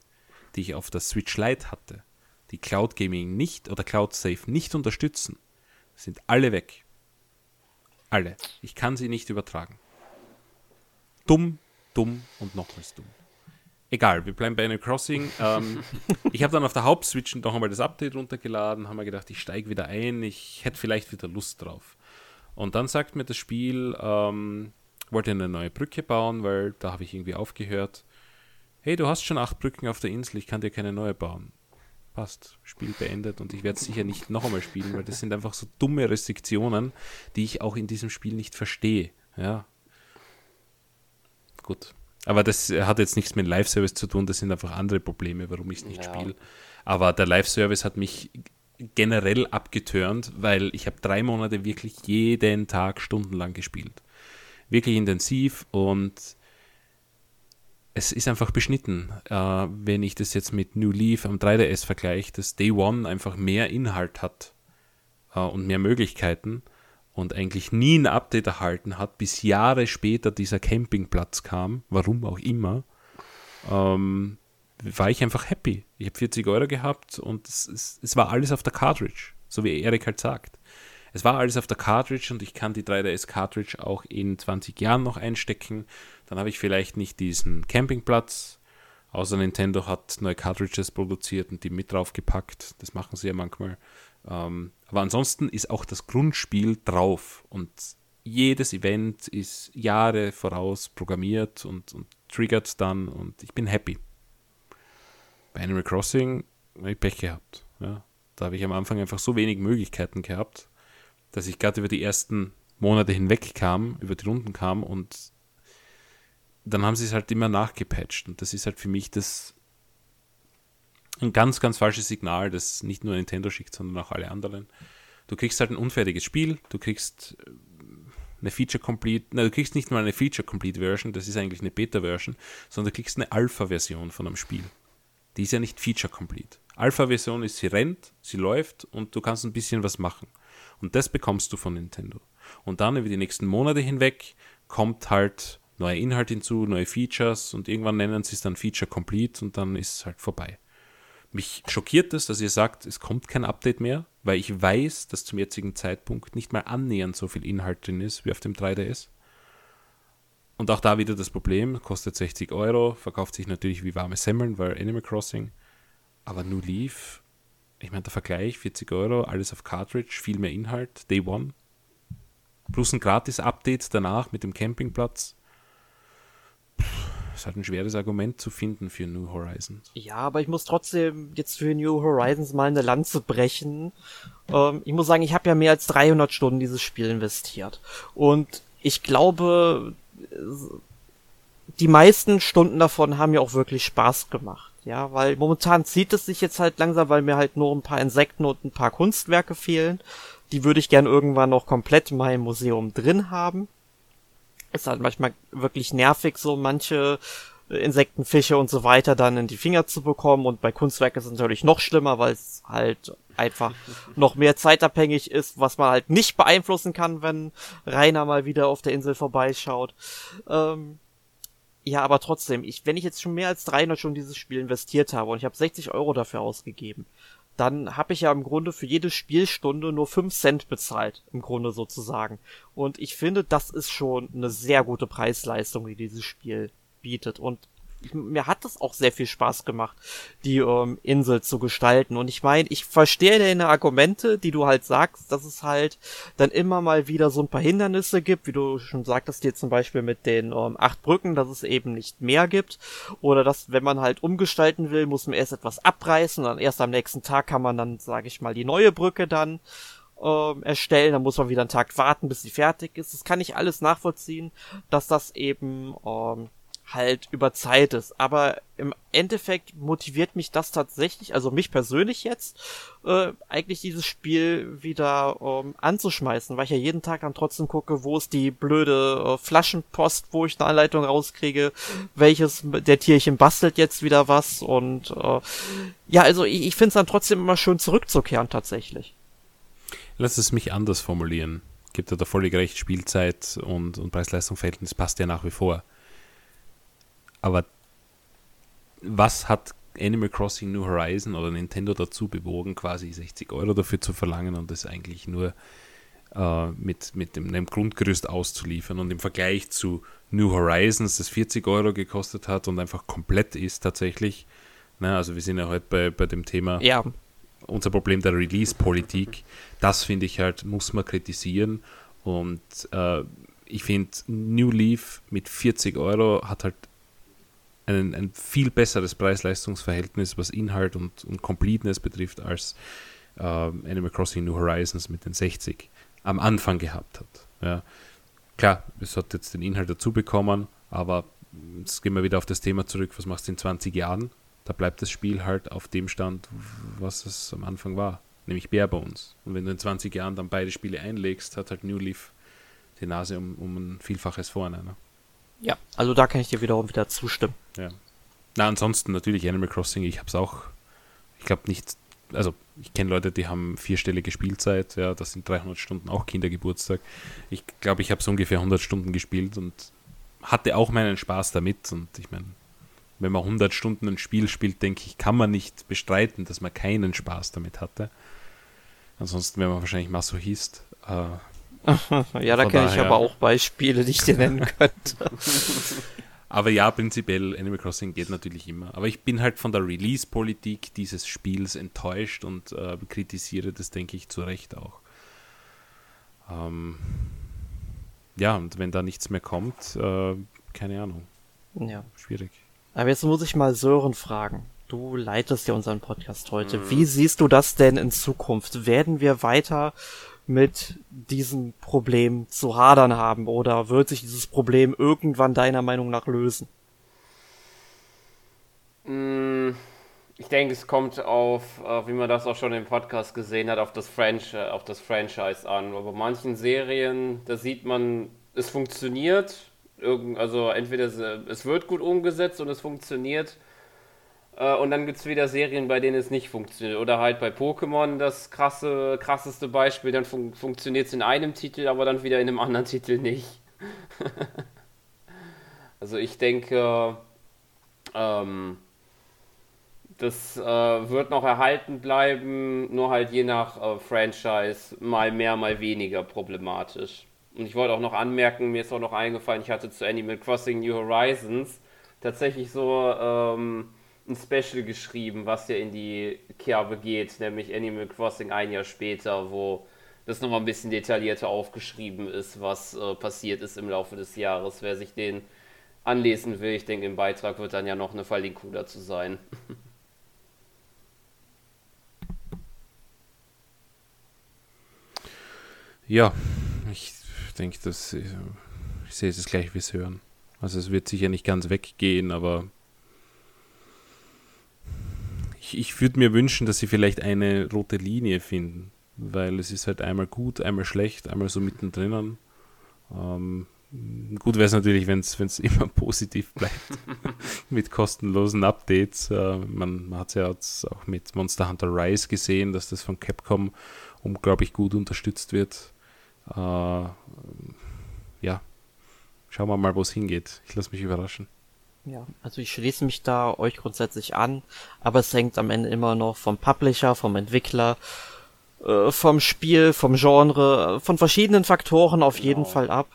[0.54, 2.04] die ich auf der Switch Lite hatte,
[2.50, 5.38] die Cloud Gaming nicht oder Cloud Safe nicht unterstützen,
[5.96, 6.84] sind alle weg.
[8.10, 8.36] Alle.
[8.62, 9.78] Ich kann sie nicht übertragen.
[11.26, 11.58] Dumm,
[11.92, 13.06] dumm und nochmals dumm.
[13.90, 15.30] Egal, wir bleiben bei Animal Crossing.
[15.40, 15.82] Ähm,
[16.32, 19.40] ich habe dann auf der Hauptswitch noch einmal das Update runtergeladen, haben mir gedacht, ich
[19.40, 21.96] steige wieder ein, ich hätte vielleicht wieder Lust drauf.
[22.54, 24.72] Und dann sagt mir das Spiel, ähm,
[25.10, 28.04] wollte eine neue Brücke bauen, weil da habe ich irgendwie aufgehört.
[28.80, 31.52] Hey, du hast schon acht Brücken auf der Insel, ich kann dir keine neue bauen.
[32.14, 35.32] Passt, Spiel beendet und ich werde es sicher nicht noch einmal spielen, weil das sind
[35.34, 36.92] einfach so dumme Restriktionen,
[37.36, 39.10] die ich auch in diesem Spiel nicht verstehe.
[39.36, 39.66] Ja.
[41.62, 41.94] Gut.
[42.26, 45.70] Aber das hat jetzt nichts mit Live-Service zu tun, das sind einfach andere Probleme, warum
[45.70, 46.12] ich es nicht ja.
[46.12, 46.34] spiele.
[46.84, 48.30] Aber der Live-Service hat mich
[48.96, 54.02] generell abgeturnt, weil ich habe drei Monate wirklich jeden Tag stundenlang gespielt.
[54.68, 56.36] Wirklich intensiv und
[57.94, 59.12] es ist einfach beschnitten.
[59.30, 63.36] Äh, wenn ich das jetzt mit New Leaf am 3DS vergleiche, dass Day One einfach
[63.36, 64.52] mehr Inhalt hat
[65.32, 66.62] äh, und mehr Möglichkeiten
[67.16, 72.38] und eigentlich nie ein Update erhalten hat, bis Jahre später dieser Campingplatz kam, warum auch
[72.38, 72.84] immer,
[73.70, 74.36] ähm,
[74.82, 75.86] war ich einfach happy.
[75.96, 79.64] Ich habe 40 Euro gehabt und es, es, es, war alles auf der Cartridge, so
[79.64, 80.58] wie Erik halt sagt.
[81.14, 84.78] Es war alles auf der Cartridge und ich kann die 3DS Cartridge auch in 20
[84.78, 85.86] Jahren noch einstecken.
[86.26, 88.55] Dann habe ich vielleicht nicht diesen Campingplatz,
[89.16, 92.74] außer Nintendo hat neue Cartridges produziert und die mit draufgepackt.
[92.82, 93.78] Das machen sie ja manchmal.
[94.28, 97.70] Ähm, aber ansonsten ist auch das Grundspiel drauf und
[98.24, 103.98] jedes Event ist Jahre voraus programmiert und, und triggert dann und ich bin happy.
[105.54, 106.44] Bei Animal Crossing
[106.76, 107.64] habe ich Pech gehabt.
[107.80, 108.04] Ja.
[108.34, 110.68] Da habe ich am Anfang einfach so wenig Möglichkeiten gehabt,
[111.30, 115.32] dass ich gerade über die ersten Monate hinweg kam, über die Runden kam und
[116.66, 118.28] dann haben sie es halt immer nachgepatcht.
[118.28, 119.54] Und das ist halt für mich das
[121.20, 124.66] ein ganz, ganz falsches Signal, das nicht nur Nintendo schickt, sondern auch alle anderen.
[125.28, 127.50] Du kriegst halt ein unfertiges Spiel, du kriegst äh,
[128.40, 131.60] eine Feature Complete, na, du kriegst nicht mal eine Feature Complete Version, das ist eigentlich
[131.60, 132.36] eine Beta Version,
[132.68, 134.64] sondern du kriegst eine Alpha Version von einem Spiel.
[135.36, 136.58] Die ist ja nicht Feature Complete.
[136.74, 140.28] Alpha Version ist, sie rennt, sie läuft und du kannst ein bisschen was machen.
[140.80, 142.20] Und das bekommst du von Nintendo.
[142.64, 144.34] Und dann über die nächsten Monate hinweg
[144.68, 149.44] kommt halt neue Inhalt hinzu, neue Features und irgendwann nennen sie es dann Feature Complete
[149.44, 150.58] und dann ist es halt vorbei.
[151.32, 155.24] Mich schockiert es, dass ihr sagt, es kommt kein Update mehr, weil ich weiß, dass
[155.24, 159.08] zum jetzigen Zeitpunkt nicht mal annähernd so viel Inhalt drin ist wie auf dem 3DS.
[160.56, 164.56] Und auch da wieder das Problem, kostet 60 Euro, verkauft sich natürlich wie warme Semmeln,
[164.56, 165.50] weil Animal Crossing.
[166.24, 167.22] Aber New Leaf,
[167.78, 171.50] ich meine, der Vergleich, 40 Euro, alles auf Cartridge, viel mehr Inhalt, Day One.
[172.72, 175.36] Plus ein Gratis-Update danach mit dem Campingplatz.
[176.78, 179.90] Es ist halt ein schweres Argument zu finden für New Horizons.
[179.92, 183.92] Ja, aber ich muss trotzdem jetzt für New Horizons mal eine Lanze brechen.
[184.48, 187.82] Ähm, ich muss sagen, ich habe ja mehr als 300 Stunden dieses Spiel investiert.
[188.14, 189.92] Und ich glaube,
[191.78, 194.72] die meisten Stunden davon haben mir auch wirklich Spaß gemacht.
[194.86, 198.00] Ja, weil momentan zieht es sich jetzt halt langsam, weil mir halt nur ein paar
[198.00, 200.00] Insekten und ein paar Kunstwerke fehlen.
[200.52, 203.68] Die würde ich gern irgendwann noch komplett in meinem Museum drin haben
[204.76, 207.18] ist halt manchmal wirklich nervig, so manche
[207.68, 210.46] Insekten, Fische und so weiter dann in die Finger zu bekommen.
[210.46, 213.74] Und bei Kunstwerken ist es natürlich noch schlimmer, weil es halt einfach
[214.14, 217.52] noch mehr zeitabhängig ist, was man halt nicht beeinflussen kann, wenn
[217.84, 219.94] Rainer mal wieder auf der Insel vorbeischaut.
[220.48, 220.98] Ähm,
[221.88, 225.12] ja, aber trotzdem, ich, wenn ich jetzt schon mehr als 300 schon dieses Spiel investiert
[225.12, 227.06] habe und ich habe 60 Euro dafür ausgegeben,
[227.56, 231.72] dann habe ich ja im Grunde für jede Spielstunde nur 5 Cent bezahlt, im Grunde
[231.72, 232.38] sozusagen.
[232.74, 236.70] Und ich finde, das ist schon eine sehr gute Preisleistung, die dieses Spiel
[237.00, 237.38] bietet.
[237.38, 237.68] Und
[238.12, 239.96] mir hat das auch sehr viel Spaß gemacht,
[240.44, 242.16] die ähm, Insel zu gestalten.
[242.16, 245.98] Und ich meine, ich verstehe deine Argumente, die du halt sagst, dass es halt
[246.36, 249.68] dann immer mal wieder so ein paar Hindernisse gibt, wie du schon sagtest, dir zum
[249.68, 252.78] Beispiel mit den ähm, acht Brücken, dass es eben nicht mehr gibt.
[253.20, 256.90] Oder dass, wenn man halt umgestalten will, muss man erst etwas abreißen dann erst am
[256.90, 259.60] nächsten Tag kann man dann, sage ich mal, die neue Brücke dann
[260.22, 263.12] ähm, erstellen, dann muss man wieder einen Tag warten, bis sie fertig ist.
[263.12, 264.52] Das kann ich alles nachvollziehen,
[264.90, 266.48] dass das eben ähm,
[266.86, 268.18] halt über Zeit ist.
[268.20, 272.58] Aber im Endeffekt motiviert mich das tatsächlich, also mich persönlich jetzt,
[273.04, 278.04] äh, eigentlich dieses Spiel wieder ähm, anzuschmeißen, weil ich ja jeden Tag dann trotzdem gucke,
[278.04, 281.72] wo ist die blöde äh, Flaschenpost, wo ich eine Anleitung rauskriege,
[282.14, 285.40] welches der Tierchen bastelt jetzt wieder was und äh,
[286.08, 289.14] ja, also ich, ich finde es dann trotzdem immer schön zurückzukehren tatsächlich.
[290.18, 291.62] Lass es mich anders formulieren.
[291.92, 295.82] Gibt ja da völlig recht, Spielzeit und, und Preis-Leistung-Verhältnis passt ja nach wie vor.
[297.40, 297.64] Aber
[299.02, 304.12] was hat Animal Crossing New Horizon oder Nintendo dazu bewogen, quasi 60 Euro dafür zu
[304.12, 305.54] verlangen und das eigentlich nur
[306.34, 311.66] äh, mit, mit dem, einem Grundgerüst auszuliefern und im Vergleich zu New Horizons, das 40
[311.66, 314.46] Euro gekostet hat und einfach komplett ist tatsächlich.
[314.98, 317.04] Ne, also wir sind ja heute bei, bei dem Thema ja.
[317.66, 319.44] unser Problem der Release-Politik.
[319.80, 321.82] Das finde ich halt, muss man kritisieren
[322.24, 322.60] Und
[322.92, 323.22] äh,
[323.66, 326.74] ich finde, New Leaf mit 40 Euro hat halt
[327.86, 332.74] ein, ein viel besseres Preis-Leistungs-Verhältnis, was Inhalt und, und Completeness betrifft, als
[333.36, 335.88] äh, Animal Crossing New Horizons mit den 60
[336.24, 337.46] am Anfang gehabt hat.
[337.60, 337.82] Ja.
[338.56, 341.24] Klar, es hat jetzt den Inhalt dazu bekommen, aber
[341.78, 344.30] jetzt gehen wir wieder auf das Thema zurück, was machst du in 20 Jahren?
[344.64, 346.48] Da bleibt das Spiel halt auf dem Stand,
[346.98, 349.36] was es am Anfang war, nämlich Bare Bones.
[349.44, 352.32] Und wenn du in 20 Jahren dann beide Spiele einlegst, hat halt New Leaf
[353.00, 354.82] die Nase um, um ein Vielfaches vorne.
[354.82, 354.96] Ne?
[355.60, 357.54] Ja, also da kann ich dir wiederum wieder zustimmen.
[357.76, 357.88] Ja.
[358.56, 360.64] Na, ansonsten natürlich Animal Crossing, ich habe es auch,
[361.38, 361.96] ich glaube nicht,
[362.32, 367.00] also ich kenne Leute, die haben vierstellige Spielzeit, ja, das sind 300 Stunden, auch Kindergeburtstag.
[367.50, 369.72] Ich glaube, ich habe so ungefähr 100 Stunden gespielt und
[370.42, 372.44] hatte auch meinen Spaß damit und ich meine,
[373.18, 376.72] wenn man 100 Stunden ein Spiel spielt, denke ich, kann man nicht bestreiten, dass man
[376.72, 378.10] keinen Spaß damit hatte.
[379.18, 380.84] Ansonsten wäre man wahrscheinlich Masochist.
[381.06, 381.28] Äh,
[382.40, 385.30] ja, da kenne ich aber auch Beispiele, die ich dir nennen könnte.
[386.48, 388.94] aber ja, prinzipiell, Animal Crossing geht natürlich immer.
[388.94, 394.16] Aber ich bin halt von der Release-Politik dieses Spiels enttäuscht und äh, kritisiere das, denke
[394.16, 395.00] ich, zu Recht auch.
[396.50, 396.96] Ähm,
[398.36, 400.34] ja, und wenn da nichts mehr kommt, äh,
[400.72, 401.26] keine Ahnung.
[401.74, 402.04] Ja.
[402.16, 402.50] Schwierig.
[402.94, 404.64] Aber jetzt muss ich mal Sören fragen.
[404.88, 406.78] Du leitest ja unseren Podcast heute.
[406.78, 406.90] Mhm.
[406.90, 408.86] Wie siehst du das denn in Zukunft?
[408.86, 409.92] Werden wir weiter
[410.46, 416.26] mit diesem Problem zu hadern haben oder wird sich dieses Problem irgendwann deiner Meinung nach
[416.26, 416.68] lösen?
[419.04, 419.70] Mm,
[420.36, 423.92] ich denke, es kommt auf, wie man das auch schon im Podcast gesehen hat, auf
[423.92, 425.88] das, Franchise, auf das Franchise an.
[425.88, 429.70] Aber bei manchen Serien, da sieht man, es funktioniert.
[430.36, 431.06] Also entweder
[431.48, 433.65] es wird gut umgesetzt und es funktioniert äh,
[434.56, 436.98] und dann gibt es wieder Serien, bei denen es nicht funktioniert.
[436.98, 441.88] Oder halt bei Pokémon das krasse, krasseste Beispiel, dann fun funktioniert es in einem Titel,
[441.88, 443.60] aber dann wieder in einem anderen Titel nicht.
[446.00, 447.18] also ich denke,
[448.14, 448.78] ähm,
[450.18, 455.80] das äh, wird noch erhalten bleiben, nur halt je nach äh, Franchise mal mehr, mal
[455.80, 457.26] weniger problematisch.
[457.54, 460.38] Und ich wollte auch noch anmerken, mir ist auch noch eingefallen, ich hatte zu Animal
[460.38, 461.80] Crossing New Horizons
[462.20, 463.90] tatsächlich so ähm,
[464.28, 469.50] ein Special geschrieben, was ja in die Kerbe geht, nämlich Animal Crossing ein Jahr später,
[469.50, 469.86] wo
[470.26, 474.82] das nochmal ein bisschen detaillierter aufgeschrieben ist, was äh, passiert ist im Laufe des Jahres.
[474.82, 475.42] Wer sich den
[476.04, 479.38] anlesen will, ich denke, im Beitrag wird dann ja noch eine Verlinkung dazu sein.
[486.08, 486.32] Ja,
[486.92, 487.12] ich
[487.58, 488.14] denke, ich,
[489.08, 490.20] ich sehe es gleich, wie es hören.
[490.60, 492.68] Also es wird sicher nicht ganz weggehen, aber
[495.66, 499.86] ich, ich würde mir wünschen, dass sie vielleicht eine rote Linie finden, weil es ist
[499.86, 502.38] halt einmal gut, einmal schlecht, einmal so mittendrin.
[503.12, 503.66] Ähm,
[504.38, 506.98] gut wäre es natürlich, wenn es immer positiv bleibt
[507.70, 509.30] mit kostenlosen Updates.
[509.30, 510.48] Äh, man, man hat es ja
[510.90, 513.72] auch mit Monster Hunter Rise gesehen, dass das von Capcom
[514.22, 515.92] unglaublich gut unterstützt wird.
[516.54, 517.08] Äh,
[518.42, 518.60] ja,
[519.48, 520.62] schauen wir mal, wo es hingeht.
[520.68, 521.48] Ich lasse mich überraschen.
[522.06, 524.62] Ja, also ich schließe mich da euch grundsätzlich an,
[525.00, 527.96] aber es hängt am Ende immer noch vom Publisher, vom Entwickler,
[528.84, 532.72] äh, vom Spiel, vom Genre, von verschiedenen Faktoren auf jeden genau.
[532.72, 533.08] Fall ab.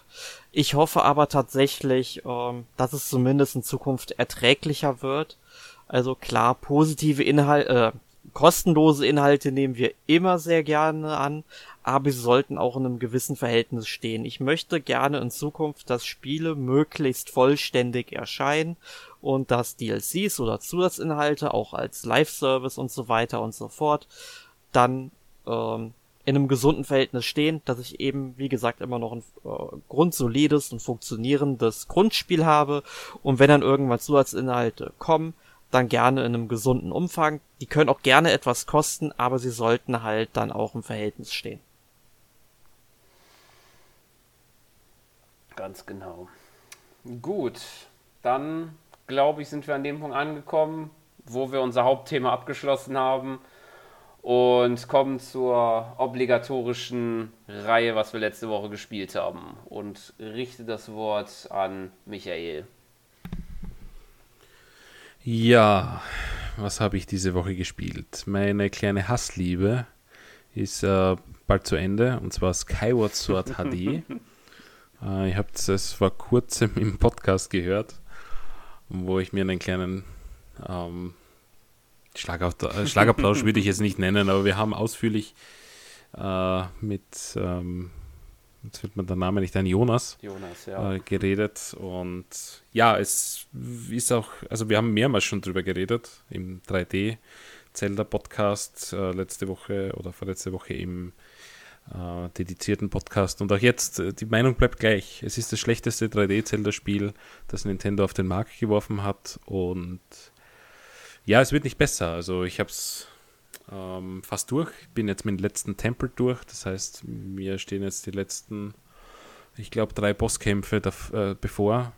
[0.51, 5.38] Ich hoffe aber tatsächlich, ähm, dass es zumindest in Zukunft erträglicher wird.
[5.88, 7.91] Also klar, positive Inhalte, äh,
[8.34, 11.45] kostenlose Inhalte nehmen wir immer sehr gerne an,
[11.84, 14.26] aber sie sollten auch in einem gewissen Verhältnis stehen.
[14.26, 18.78] Ich möchte gerne in Zukunft, dass Spiele möglichst vollständig erscheinen
[19.22, 24.08] und dass DLCs oder Zusatzinhalte auch als Live-Service und so weiter und so fort
[24.72, 25.12] dann
[25.48, 25.94] ähm,
[26.24, 30.72] in einem gesunden Verhältnis stehen, dass ich eben, wie gesagt, immer noch ein äh, grundsolides
[30.72, 32.84] und funktionierendes Grundspiel habe
[33.24, 35.34] und wenn dann irgendwann Zusatzinhalte kommen,
[35.72, 37.40] dann gerne in einem gesunden Umfang.
[37.62, 41.60] Die können auch gerne etwas kosten, aber sie sollten halt dann auch im Verhältnis stehen.
[45.61, 46.27] Ganz genau.
[47.21, 47.61] Gut,
[48.23, 48.75] dann
[49.05, 50.89] glaube ich, sind wir an dem Punkt angekommen,
[51.23, 53.38] wo wir unser Hauptthema abgeschlossen haben
[54.23, 59.55] und kommen zur obligatorischen Reihe, was wir letzte Woche gespielt haben.
[59.65, 62.65] Und richte das Wort an Michael.
[65.23, 66.01] Ja,
[66.57, 68.23] was habe ich diese Woche gespielt?
[68.25, 69.85] Meine kleine Hassliebe
[70.55, 71.15] ist äh,
[71.45, 74.01] bald zu Ende und zwar Skyward Sword HD.
[75.03, 77.95] äh, ihr habt es vor kurzem im Podcast gehört,
[78.90, 80.03] wo ich mir einen kleinen
[80.68, 81.14] ähm,
[82.15, 85.34] äh, Schlagapplausch würde ich jetzt nicht nennen, aber wir haben ausführlich
[86.18, 87.91] äh, mit ähm,
[88.64, 90.94] jetzt wird mir der Name nicht ein, Jonas, Jonas ja.
[90.94, 91.76] äh, geredet.
[91.80, 92.26] Und
[92.73, 93.48] ja, es
[93.90, 97.18] ist auch, also wir haben mehrmals schon drüber geredet im 3D
[97.73, 101.14] Zelda Podcast äh, letzte Woche oder vorletzte Woche im
[101.90, 103.41] äh, dedizierten Podcast.
[103.41, 105.24] Und auch jetzt, äh, die Meinung bleibt gleich.
[105.24, 107.14] Es ist das schlechteste 3D-Zelda-Spiel,
[107.48, 109.40] das Nintendo auf den Markt geworfen hat.
[109.45, 109.99] Und
[111.26, 112.12] ja, es wird nicht besser.
[112.12, 113.08] Also ich habe es
[113.72, 114.72] ähm, fast durch.
[114.94, 116.44] Bin jetzt mit dem letzten Tempel durch.
[116.45, 118.74] Das heißt, mir stehen jetzt die letzten,
[119.58, 120.82] ich glaube, drei Bosskämpfe
[121.14, 121.94] äh, bevor.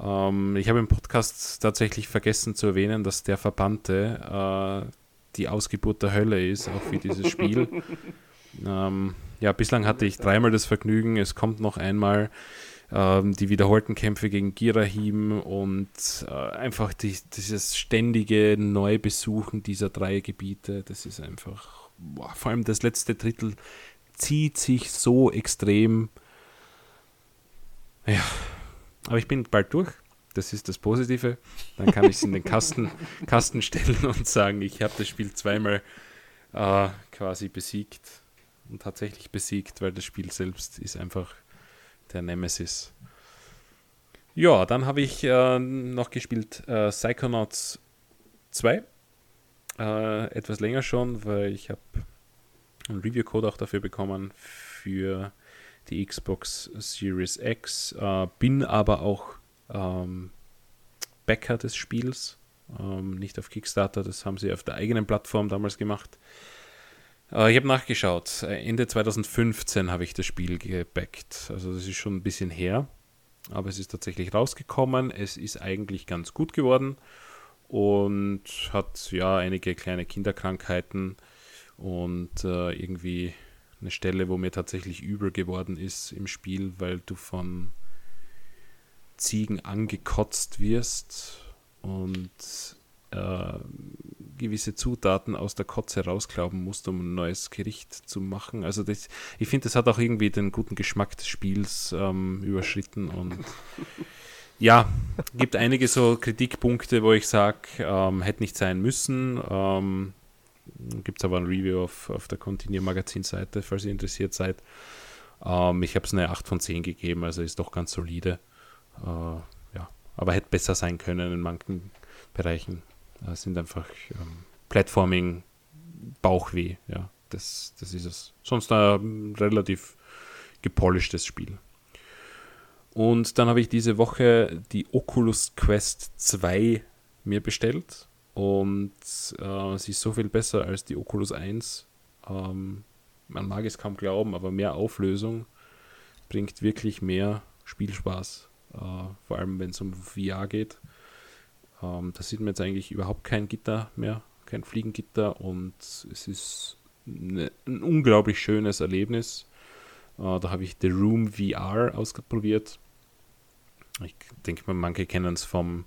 [0.00, 4.90] Ähm, ich habe im Podcast tatsächlich vergessen zu erwähnen, dass der Verbannte äh,
[5.36, 7.68] die Ausgeburt der Hölle ist, auch für dieses Spiel.
[8.66, 11.16] ähm, ja, bislang hatte ich dreimal das Vergnügen.
[11.16, 12.30] Es kommt noch einmal
[12.92, 15.88] ähm, die wiederholten Kämpfe gegen Girahim und
[16.28, 20.82] äh, einfach die, dieses ständige Neubesuchen dieser drei Gebiete.
[20.84, 23.56] Das ist einfach, boah, vor allem das letzte Drittel
[24.14, 26.10] zieht sich so extrem.
[28.06, 28.22] Ja,
[29.06, 29.90] aber ich bin bald durch.
[30.34, 31.36] Das ist das Positive.
[31.76, 32.90] Dann kann ich es in den Kasten,
[33.26, 35.82] Kasten stellen und sagen, ich habe das Spiel zweimal
[36.52, 38.21] äh, quasi besiegt
[38.78, 41.34] tatsächlich besiegt, weil das Spiel selbst ist einfach
[42.12, 42.92] der Nemesis.
[44.34, 47.80] Ja, dann habe ich äh, noch gespielt äh, Psychonauts
[48.50, 48.82] 2.
[49.78, 51.80] Äh, etwas länger schon, weil ich habe
[52.88, 55.32] einen Review-Code auch dafür bekommen für
[55.88, 57.92] die Xbox Series X.
[57.92, 59.34] Äh, bin aber auch
[59.70, 60.30] ähm,
[61.26, 62.38] Backer des Spiels.
[62.78, 66.18] Ähm, nicht auf Kickstarter, das haben sie auf der eigenen Plattform damals gemacht.
[67.32, 68.42] Äh, ich habe nachgeschaut.
[68.42, 71.50] Äh, Ende 2015 habe ich das Spiel gebackt.
[71.50, 72.88] Also das ist schon ein bisschen her.
[73.50, 75.10] Aber es ist tatsächlich rausgekommen.
[75.10, 76.96] Es ist eigentlich ganz gut geworden
[77.68, 81.16] und hat ja einige kleine Kinderkrankheiten
[81.76, 83.34] und äh, irgendwie
[83.80, 87.72] eine Stelle, wo mir tatsächlich übel geworden ist im Spiel, weil du von
[89.16, 91.40] Ziegen angekotzt wirst
[91.80, 92.30] und
[93.10, 93.58] äh,
[94.42, 98.64] gewisse Zutaten aus der Kotze rausklauben musst, um ein neues Gericht zu machen.
[98.64, 99.08] Also das,
[99.38, 103.38] ich finde, das hat auch irgendwie den guten Geschmack des Spiels ähm, überschritten und
[104.58, 104.88] ja,
[105.34, 109.40] gibt einige so Kritikpunkte, wo ich sage, ähm, hätte nicht sein müssen.
[109.50, 110.12] Ähm,
[111.04, 114.62] gibt es aber ein Review auf, auf der Continue Magazin Seite, falls ihr interessiert seid.
[115.44, 118.38] Ähm, ich habe es eine 8 von 10 gegeben, also ist doch ganz solide.
[119.04, 119.06] Äh,
[119.76, 121.90] ja, aber hätte besser sein können in manchen
[122.34, 122.82] Bereichen.
[123.26, 125.42] Äh, sind einfach ähm, Platforming,
[126.20, 127.10] Bauchweh, ja.
[127.30, 128.34] Das, das ist es.
[128.42, 129.96] Sonst ein relativ
[130.60, 131.58] gepolischtes Spiel.
[132.94, 136.84] Und dann habe ich diese Woche die Oculus Quest 2
[137.24, 138.06] mir bestellt.
[138.34, 138.92] Und
[139.38, 141.86] äh, sie ist so viel besser als die Oculus 1.
[142.28, 142.84] Ähm,
[143.28, 145.46] man mag es kaum glauben, aber mehr Auflösung
[146.28, 148.48] bringt wirklich mehr Spielspaß.
[148.74, 148.78] Äh,
[149.26, 150.78] vor allem wenn es um VR geht.
[151.82, 156.76] Ähm, da sieht man jetzt eigentlich überhaupt kein Gitter mehr, kein Fliegengitter und es ist
[157.06, 159.46] eine, ein unglaublich schönes Erlebnis.
[160.18, 162.78] Äh, da habe ich The Room VR ausprobiert.
[164.04, 164.14] Ich
[164.46, 165.84] denke mal, manche kennen es vom,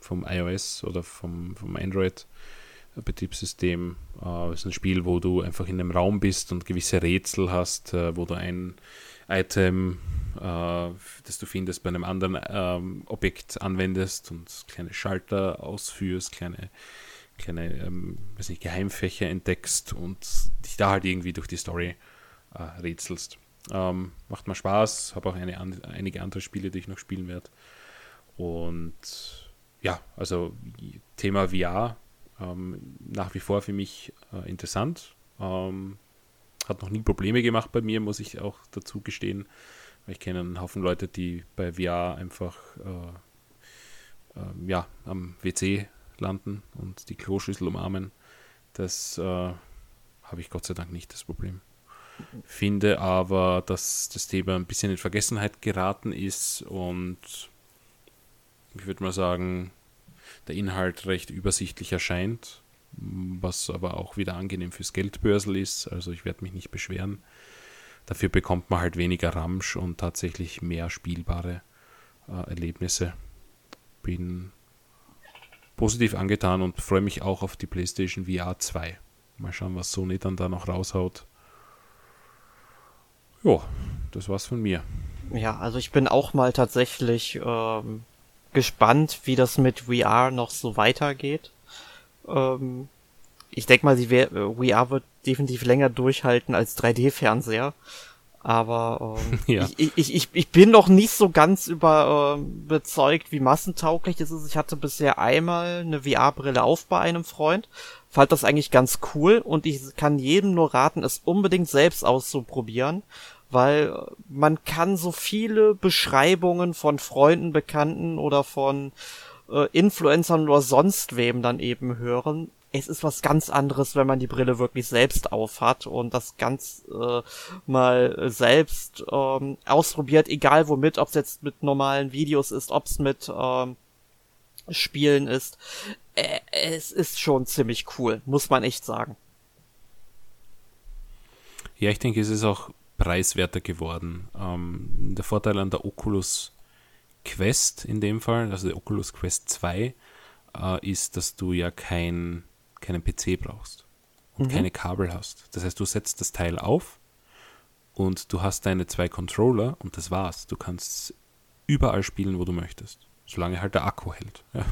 [0.00, 2.26] vom iOS oder vom, vom Android.
[3.00, 3.96] Betriebssystem.
[4.22, 7.94] Äh, ist ein Spiel, wo du einfach in einem Raum bist und gewisse Rätsel hast,
[7.94, 8.74] äh, wo du ein
[9.32, 9.98] Item
[10.36, 10.90] äh,
[11.24, 16.70] das du findest, bei einem anderen ähm, Objekt anwendest und kleine Schalter ausführst, kleine,
[17.38, 20.26] kleine ähm, weiß nicht, Geheimfächer entdeckst und
[20.64, 21.96] dich da halt irgendwie durch die Story
[22.54, 23.38] äh, rätselst.
[23.70, 27.28] Ähm, macht mal Spaß, habe auch eine, an, einige andere Spiele, die ich noch spielen
[27.28, 27.50] werde.
[28.36, 29.50] Und
[29.82, 30.56] ja, also
[31.16, 31.96] Thema VR
[32.40, 35.14] ähm, nach wie vor für mich äh, interessant.
[35.38, 35.98] Ähm,
[36.68, 39.46] hat noch nie Probleme gemacht bei mir, muss ich auch dazu gestehen.
[40.06, 46.62] Ich kenne einen Haufen Leute, die bei VR einfach äh, äh, ja, am WC landen
[46.74, 48.10] und die Kloschüssel umarmen.
[48.72, 51.60] Das äh, habe ich Gott sei Dank nicht das Problem.
[52.44, 57.18] Finde aber, dass das Thema ein bisschen in Vergessenheit geraten ist und
[58.74, 59.72] ich würde mal sagen,
[60.46, 62.61] der Inhalt recht übersichtlich erscheint,
[62.92, 65.88] was aber auch wieder angenehm fürs Geldbörsel ist.
[65.88, 67.22] Also ich werde mich nicht beschweren.
[68.06, 71.62] Dafür bekommt man halt weniger Ramsch und tatsächlich mehr spielbare
[72.28, 73.14] äh, Erlebnisse.
[74.02, 74.52] Bin
[75.76, 78.98] positiv angetan und freue mich auch auf die PlayStation VR 2.
[79.38, 81.26] Mal schauen, was Sony dann da noch raushaut.
[83.42, 83.60] Ja,
[84.10, 84.82] das war's von mir.
[85.32, 88.04] Ja, also ich bin auch mal tatsächlich ähm,
[88.52, 91.50] gespannt, wie das mit VR noch so weitergeht.
[92.28, 92.88] Ähm,
[93.50, 97.74] ich denke mal, die VR wird definitiv länger durchhalten als 3D-Fernseher.
[98.44, 99.68] Aber ähm, ja.
[99.76, 104.46] ich, ich, ich, ich bin noch nicht so ganz überzeugt, äh, wie massentauglich es ist.
[104.48, 107.68] Ich hatte bisher einmal eine VR-Brille auf bei einem Freund,
[108.10, 113.04] fand das eigentlich ganz cool und ich kann jedem nur raten, es unbedingt selbst auszuprobieren,
[113.50, 118.90] weil man kann so viele Beschreibungen von Freunden, Bekannten oder von
[119.52, 124.18] äh, Influencern oder sonst wem dann eben hören es ist was ganz anderes, wenn man
[124.18, 127.22] die Brille wirklich selbst aufhat und das ganz äh,
[127.66, 132.98] mal selbst ähm, ausprobiert, egal womit, ob es jetzt mit normalen Videos ist, ob es
[132.98, 133.76] mit ähm,
[134.70, 135.58] Spielen ist.
[136.14, 139.16] Äh, es ist schon ziemlich cool, muss man echt sagen.
[141.78, 144.28] Ja, ich denke, es ist auch preiswerter geworden.
[144.38, 146.52] Ähm, der Vorteil an der Oculus
[147.24, 149.94] Quest in dem Fall, also der Oculus Quest 2,
[150.56, 152.44] äh, ist, dass du ja kein
[152.80, 153.86] keinen PC brauchst
[154.36, 154.50] und mhm.
[154.50, 155.48] keine Kabel hast.
[155.52, 156.98] Das heißt, du setzt das Teil auf
[157.94, 160.46] und du hast deine zwei Controller und das war's.
[160.46, 161.14] Du kannst
[161.66, 163.06] überall spielen, wo du möchtest.
[163.24, 164.44] Solange halt der Akku hält.
[164.52, 164.64] Ja.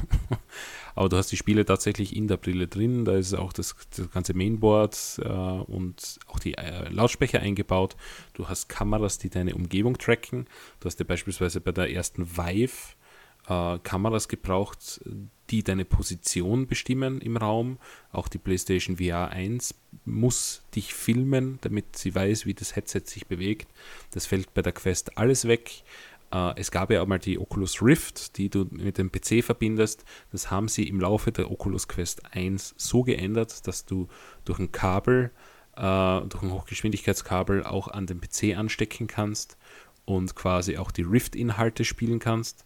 [0.95, 3.05] Aber du hast die Spiele tatsächlich in der Brille drin.
[3.05, 7.95] Da ist auch das, das ganze Mainboard äh, und auch die äh, Lautsprecher eingebaut.
[8.33, 10.47] Du hast Kameras, die deine Umgebung tracken.
[10.79, 12.95] Du hast ja beispielsweise bei der ersten Vive
[13.47, 15.01] äh, Kameras gebraucht,
[15.49, 17.77] die deine Position bestimmen im Raum.
[18.11, 23.27] Auch die PlayStation VR 1 muss dich filmen, damit sie weiß, wie das Headset sich
[23.27, 23.67] bewegt.
[24.11, 25.83] Das fällt bei der Quest alles weg.
[26.33, 30.05] Uh, es gab ja auch mal die Oculus Rift, die du mit dem PC verbindest.
[30.31, 34.07] Das haben sie im Laufe der Oculus Quest 1 so geändert, dass du
[34.45, 35.31] durch ein Kabel,
[35.77, 39.57] uh, durch ein Hochgeschwindigkeitskabel auch an den PC anstecken kannst
[40.05, 42.65] und quasi auch die Rift-Inhalte spielen kannst.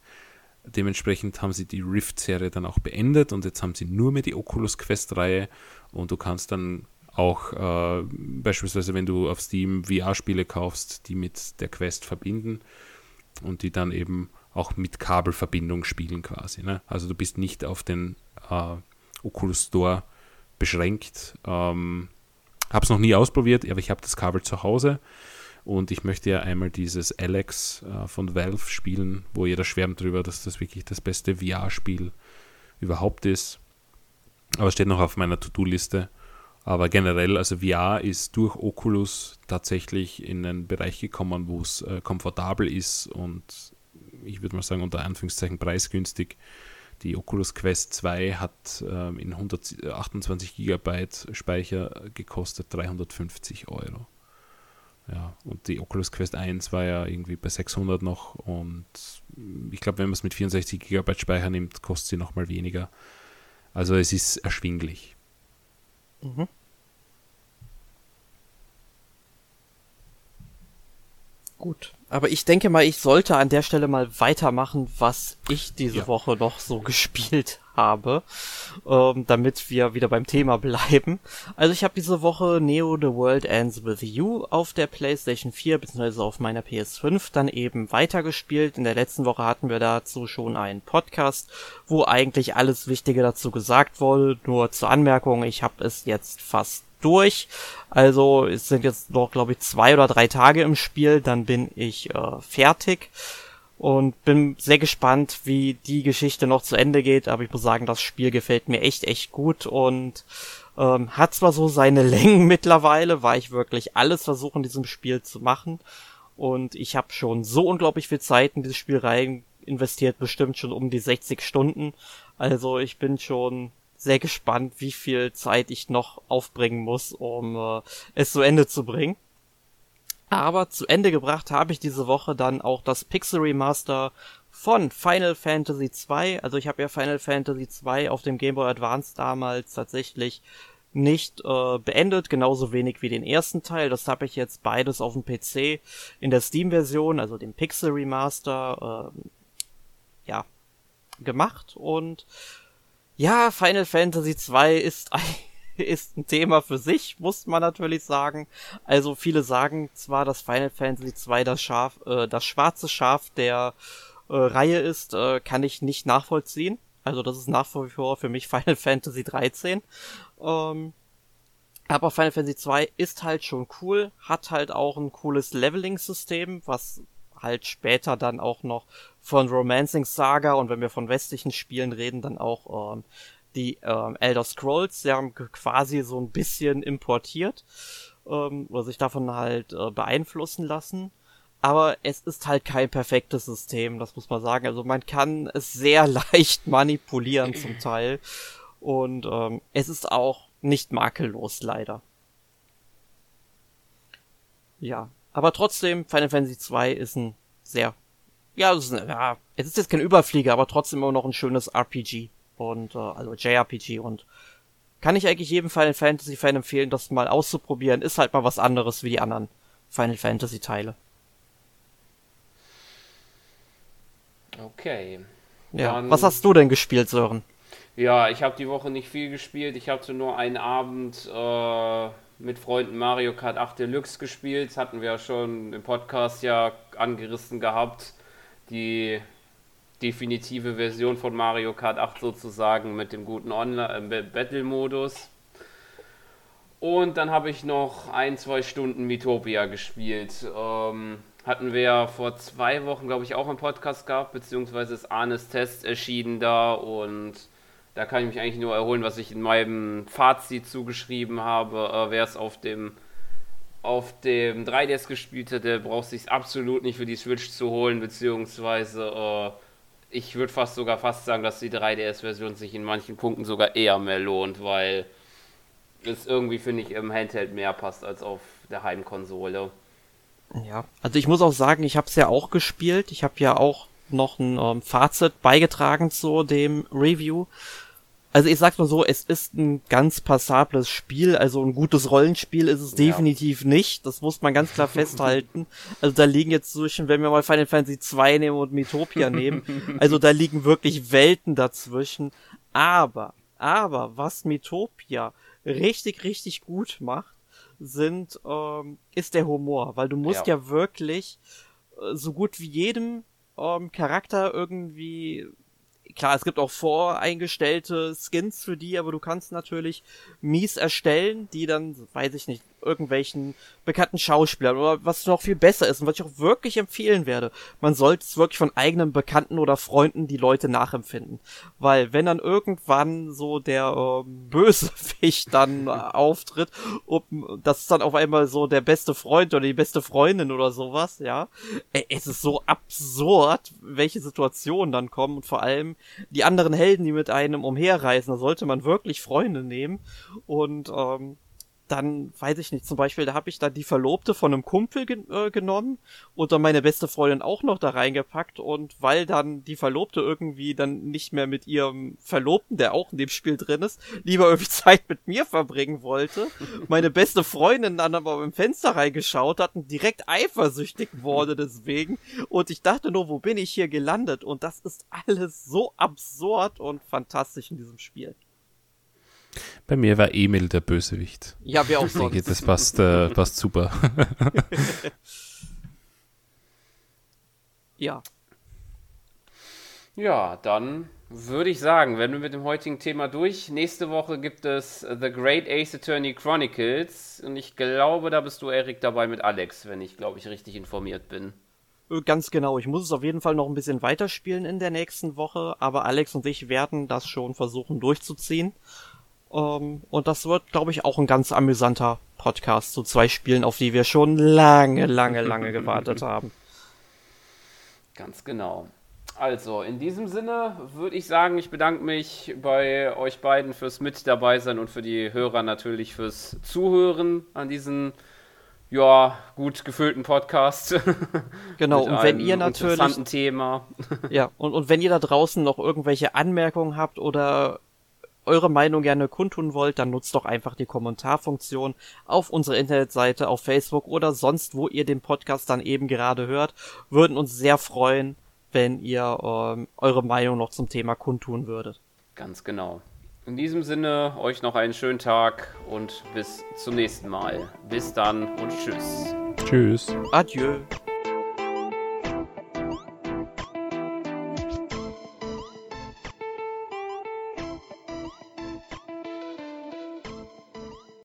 [0.64, 4.36] Dementsprechend haben sie die Rift-Serie dann auch beendet und jetzt haben sie nur mehr die
[4.36, 5.50] Oculus Quest-Reihe
[5.92, 6.86] und du kannst dann
[7.16, 12.60] auch äh, beispielsweise, wenn du auf Steam VR-Spiele kaufst, die mit der Quest verbinden
[13.42, 16.64] und die dann eben auch mit Kabelverbindung spielen quasi.
[16.64, 16.82] Ne?
[16.88, 18.16] Also du bist nicht auf den
[18.50, 18.76] äh,
[19.24, 20.04] Oculus Store
[20.60, 21.38] beschränkt.
[21.46, 22.10] Ähm,
[22.72, 25.00] habe es noch nie ausprobiert, aber ich habe das Kabel zu Hause
[25.66, 30.24] und ich möchte ja einmal dieses Alex äh, von Valve spielen, wo jeder schwärmt drüber,
[30.24, 32.12] dass das wirklich das beste VR-Spiel
[32.80, 33.60] überhaupt ist.
[34.58, 36.10] Aber steht noch auf meiner To-Do-Liste.
[36.66, 42.02] Aber generell, also VR ist durch Oculus tatsächlich in einen Bereich gekommen, wo es äh,
[42.02, 43.76] komfortabel ist und
[44.24, 46.38] ich würde mal sagen, unter Anführungszeichen preisgünstig.
[47.04, 54.08] Die Oculus Quest 2 hat äh, in 128 GB Speicher gekostet 350 Euro.
[55.12, 58.88] Ja, und die Oculus Quest 1 war ja irgendwie bei 600 noch und
[59.70, 62.90] ich glaube, wenn man es mit 64 GB Speicher nimmt, kostet sie nochmal weniger.
[63.72, 65.15] Also es ist erschwinglich.
[66.24, 66.48] Mhm.
[71.66, 71.94] Gut.
[72.12, 76.08] Aber ich denke mal, ich sollte an der Stelle mal weitermachen, was ich diese ja.
[76.08, 78.22] Woche noch so gespielt habe,
[78.88, 81.20] ähm, damit wir wieder beim Thema bleiben.
[81.56, 85.80] Also ich habe diese Woche Neo The World Ends With You auf der PlayStation 4
[85.80, 86.22] bzw.
[86.22, 88.78] auf meiner PS5 dann eben weitergespielt.
[88.78, 91.50] In der letzten Woche hatten wir dazu schon einen Podcast,
[91.88, 94.38] wo eigentlich alles Wichtige dazu gesagt wurde.
[94.46, 97.48] Nur zur Anmerkung, ich habe es jetzt fast durch.
[97.90, 101.72] Also es sind jetzt noch, glaube ich, zwei oder drei Tage im Spiel, dann bin
[101.76, 103.10] ich äh, fertig
[103.78, 107.28] und bin sehr gespannt, wie die Geschichte noch zu Ende geht.
[107.28, 110.24] Aber ich muss sagen, das Spiel gefällt mir echt, echt gut und
[110.78, 115.22] ähm, hat zwar so seine Längen mittlerweile, weil ich wirklich alles versuche in diesem Spiel
[115.22, 115.80] zu machen.
[116.38, 120.72] Und ich habe schon so unglaublich viel Zeit in dieses Spiel rein investiert, bestimmt schon
[120.72, 121.94] um die 60 Stunden.
[122.38, 123.72] Also ich bin schon
[124.06, 127.82] sehr gespannt, wie viel Zeit ich noch aufbringen muss, um äh,
[128.14, 129.18] es zu Ende zu bringen.
[130.30, 134.12] Aber zu Ende gebracht habe ich diese Woche dann auch das Pixel Remaster
[134.50, 136.42] von Final Fantasy 2.
[136.42, 140.42] Also ich habe ja Final Fantasy 2 auf dem Game Boy Advance damals tatsächlich
[140.94, 143.90] nicht äh, beendet, genauso wenig wie den ersten Teil.
[143.90, 145.82] Das habe ich jetzt beides auf dem PC
[146.22, 150.46] in der Steam-Version, also dem Pixel Remaster, äh, ja,
[151.20, 151.76] gemacht.
[151.76, 152.26] Und
[153.18, 155.10] ja, Final Fantasy 2 ist
[155.78, 158.48] ist ein Thema für sich, muss man natürlich sagen.
[158.86, 163.74] Also viele sagen zwar, dass Final Fantasy 2 das Schaf, äh, das schwarze Schaf der
[164.30, 166.80] äh, Reihe ist, äh, kann ich nicht nachvollziehen.
[167.04, 169.82] Also das ist nach wie vor für mich Final Fantasy 13.
[170.42, 170.94] Ähm,
[171.88, 177.02] aber Final Fantasy 2 ist halt schon cool, hat halt auch ein cooles Leveling-System, was
[177.42, 178.86] halt später dann auch noch
[179.22, 183.04] von Romancing Saga und wenn wir von westlichen Spielen reden, dann auch ähm,
[183.56, 187.64] die ähm, Elder Scrolls, sie haben quasi so ein bisschen importiert.
[188.28, 191.12] ähm, oder sich davon halt äh, beeinflussen lassen.
[191.62, 194.68] Aber es ist halt kein perfektes System, das muss man sagen.
[194.68, 198.20] Also man kann es sehr leicht manipulieren zum Teil.
[198.80, 202.02] Und ähm, es ist auch nicht makellos, leider.
[204.80, 207.94] Ja, aber trotzdem, Final Fantasy 2 ist ein sehr,
[208.56, 211.34] ja, es ist, ein, ja, es ist jetzt kein Überflieger, aber trotzdem immer noch ein
[211.34, 214.26] schönes RPG und äh, also JRPG und
[215.02, 218.02] kann ich eigentlich jedem Final Fantasy Fan empfehlen, das mal auszuprobieren.
[218.02, 219.50] Ist halt mal was anderes wie die anderen
[219.90, 220.96] Final Fantasy Teile.
[224.58, 225.20] Okay.
[225.74, 225.96] Ja.
[225.96, 227.44] Dann, was hast du denn gespielt, Sören?
[227.98, 229.76] Ja, ich habe die Woche nicht viel gespielt.
[229.76, 232.10] Ich hatte nur einen Abend äh,
[232.40, 234.76] mit Freunden Mario Kart 8 Deluxe gespielt.
[234.78, 238.14] Hatten wir ja schon im Podcast ja angerissen gehabt.
[238.70, 239.22] Die
[240.02, 245.30] definitive Version von Mario Kart 8 sozusagen mit dem guten Online-Battle-Modus.
[246.80, 250.46] Und dann habe ich noch ein, zwei Stunden Mitopia gespielt.
[250.56, 255.12] Ähm, hatten wir ja vor zwei Wochen, glaube ich, auch einen Podcast gehabt, beziehungsweise ist
[255.12, 257.34] Arnes Test erschienen da und
[257.96, 261.90] da kann ich mich eigentlich nur erholen, was ich in meinem Fazit zugeschrieben habe.
[261.92, 262.92] Äh, Wer es auf dem
[263.82, 268.00] auf dem 3DS gespielt hat, der braucht sich absolut nicht für die Switch zu holen,
[268.00, 269.52] beziehungsweise äh,
[270.10, 274.00] ich würde fast sogar fast sagen, dass die 3DS-Version sich in manchen Punkten sogar eher
[274.00, 275.06] mehr lohnt, weil
[276.04, 278.42] es irgendwie, finde ich, im Handheld mehr passt als auf
[278.72, 279.70] der Heimkonsole.
[280.68, 283.12] Ja, also ich muss auch sagen, ich habe es ja auch gespielt.
[283.12, 287.46] Ich habe ja auch noch ein ähm, Fazit beigetragen zu dem Review.
[288.36, 292.68] Also ich sag mal so, es ist ein ganz passables Spiel, also ein gutes Rollenspiel
[292.68, 292.98] ist es ja.
[292.98, 294.06] definitiv nicht.
[294.06, 295.68] Das muss man ganz klar festhalten.
[296.02, 299.62] Also da liegen jetzt zwischen, wenn wir mal Final Fantasy 2 nehmen und Metopia nehmen,
[300.02, 302.32] also da liegen wirklich Welten dazwischen.
[302.74, 305.32] Aber, aber was Metopia
[305.66, 307.34] richtig, richtig gut macht,
[307.80, 311.40] sind, ähm, ist der Humor, weil du musst ja, ja wirklich
[311.96, 313.24] äh, so gut wie jedem
[313.58, 315.48] ähm, Charakter irgendwie
[316.16, 320.04] klar, es gibt auch voreingestellte Skins für die, aber du kannst natürlich
[320.42, 325.88] mies erstellen, die dann, weiß ich nicht, irgendwelchen bekannten Schauspielern oder was noch viel besser
[325.88, 327.52] ist und was ich auch wirklich empfehlen werde.
[327.82, 331.40] Man sollte es wirklich von eigenen Bekannten oder Freunden die Leute nachempfinden.
[331.80, 336.70] Weil wenn dann irgendwann so der äh, Bösewicht dann äh, auftritt,
[337.06, 340.72] um, das ist dann auf einmal so der beste Freund oder die beste Freundin oder
[340.72, 341.50] sowas, ja.
[342.10, 345.96] Es ist so absurd, welche Situationen dann kommen und vor allem
[346.30, 350.00] die anderen Helden, die mit einem umherreisen, da sollte man wirklich Freunde nehmen
[350.46, 351.38] und ähm,
[351.88, 355.06] dann weiß ich nicht, zum Beispiel, da habe ich dann die Verlobte von einem Kumpel
[355.06, 356.00] gen äh, genommen
[356.36, 360.74] und dann meine beste Freundin auch noch da reingepackt und weil dann die Verlobte irgendwie
[360.74, 364.66] dann nicht mehr mit ihrem Verlobten, der auch in dem Spiel drin ist, lieber irgendwie
[364.70, 366.48] Zeit mit mir verbringen wollte,
[366.88, 372.18] meine beste Freundin dann aber im Fenster reingeschaut hat und direkt eifersüchtig wurde deswegen
[372.50, 376.80] und ich dachte nur, wo bin ich hier gelandet und das ist alles so absurd
[376.80, 378.36] und fantastisch in diesem Spiel.
[379.88, 381.56] Bei mir war Emil der Bösewicht.
[381.64, 382.34] Ja, wir auch sonst.
[382.34, 383.92] Denke, das passt, äh, passt super.
[387.98, 388.22] ja.
[390.16, 393.70] Ja, dann würde ich sagen, wenn wir mit dem heutigen Thema durch.
[393.70, 398.70] Nächste Woche gibt es The Great Ace Attorney Chronicles und ich glaube, da bist du,
[398.70, 401.54] Erik, dabei mit Alex, wenn ich, glaube ich, richtig informiert bin.
[402.10, 402.78] Äh, ganz genau.
[402.78, 406.06] Ich muss es auf jeden Fall noch ein bisschen weiterspielen in der nächsten Woche, aber
[406.06, 408.74] Alex und ich werden das schon versuchen durchzuziehen.
[409.56, 413.78] Ähm, und das wird, glaube ich, auch ein ganz amüsanter Podcast zu zwei Spielen, auf
[413.78, 416.52] die wir schon lange, lange, lange gewartet haben.
[418.16, 418.88] Ganz genau.
[419.38, 424.28] Also, in diesem Sinne würde ich sagen, ich bedanke mich bei euch beiden fürs Mit
[424.28, 428.14] dabei sein und für die Hörer natürlich fürs Zuhören an diesem
[428.90, 431.00] ja, gut gefüllten Podcast.
[431.78, 433.16] Genau, und wenn ihr natürlich.
[433.26, 433.86] Thema.
[434.30, 437.82] ja, und, und wenn ihr da draußen noch irgendwelche Anmerkungen habt oder
[438.46, 441.96] eure Meinung gerne kundtun wollt, dann nutzt doch einfach die Kommentarfunktion
[442.26, 446.74] auf unserer Internetseite, auf Facebook oder sonst, wo ihr den Podcast dann eben gerade hört.
[447.10, 448.36] Würden uns sehr freuen,
[448.72, 452.02] wenn ihr ähm, eure Meinung noch zum Thema kundtun würdet.
[452.36, 453.02] Ganz genau.
[453.46, 457.70] In diesem Sinne, euch noch einen schönen Tag und bis zum nächsten Mal.
[457.90, 459.36] Bis dann und tschüss.
[459.66, 460.16] Tschüss.
[460.32, 460.80] Adieu.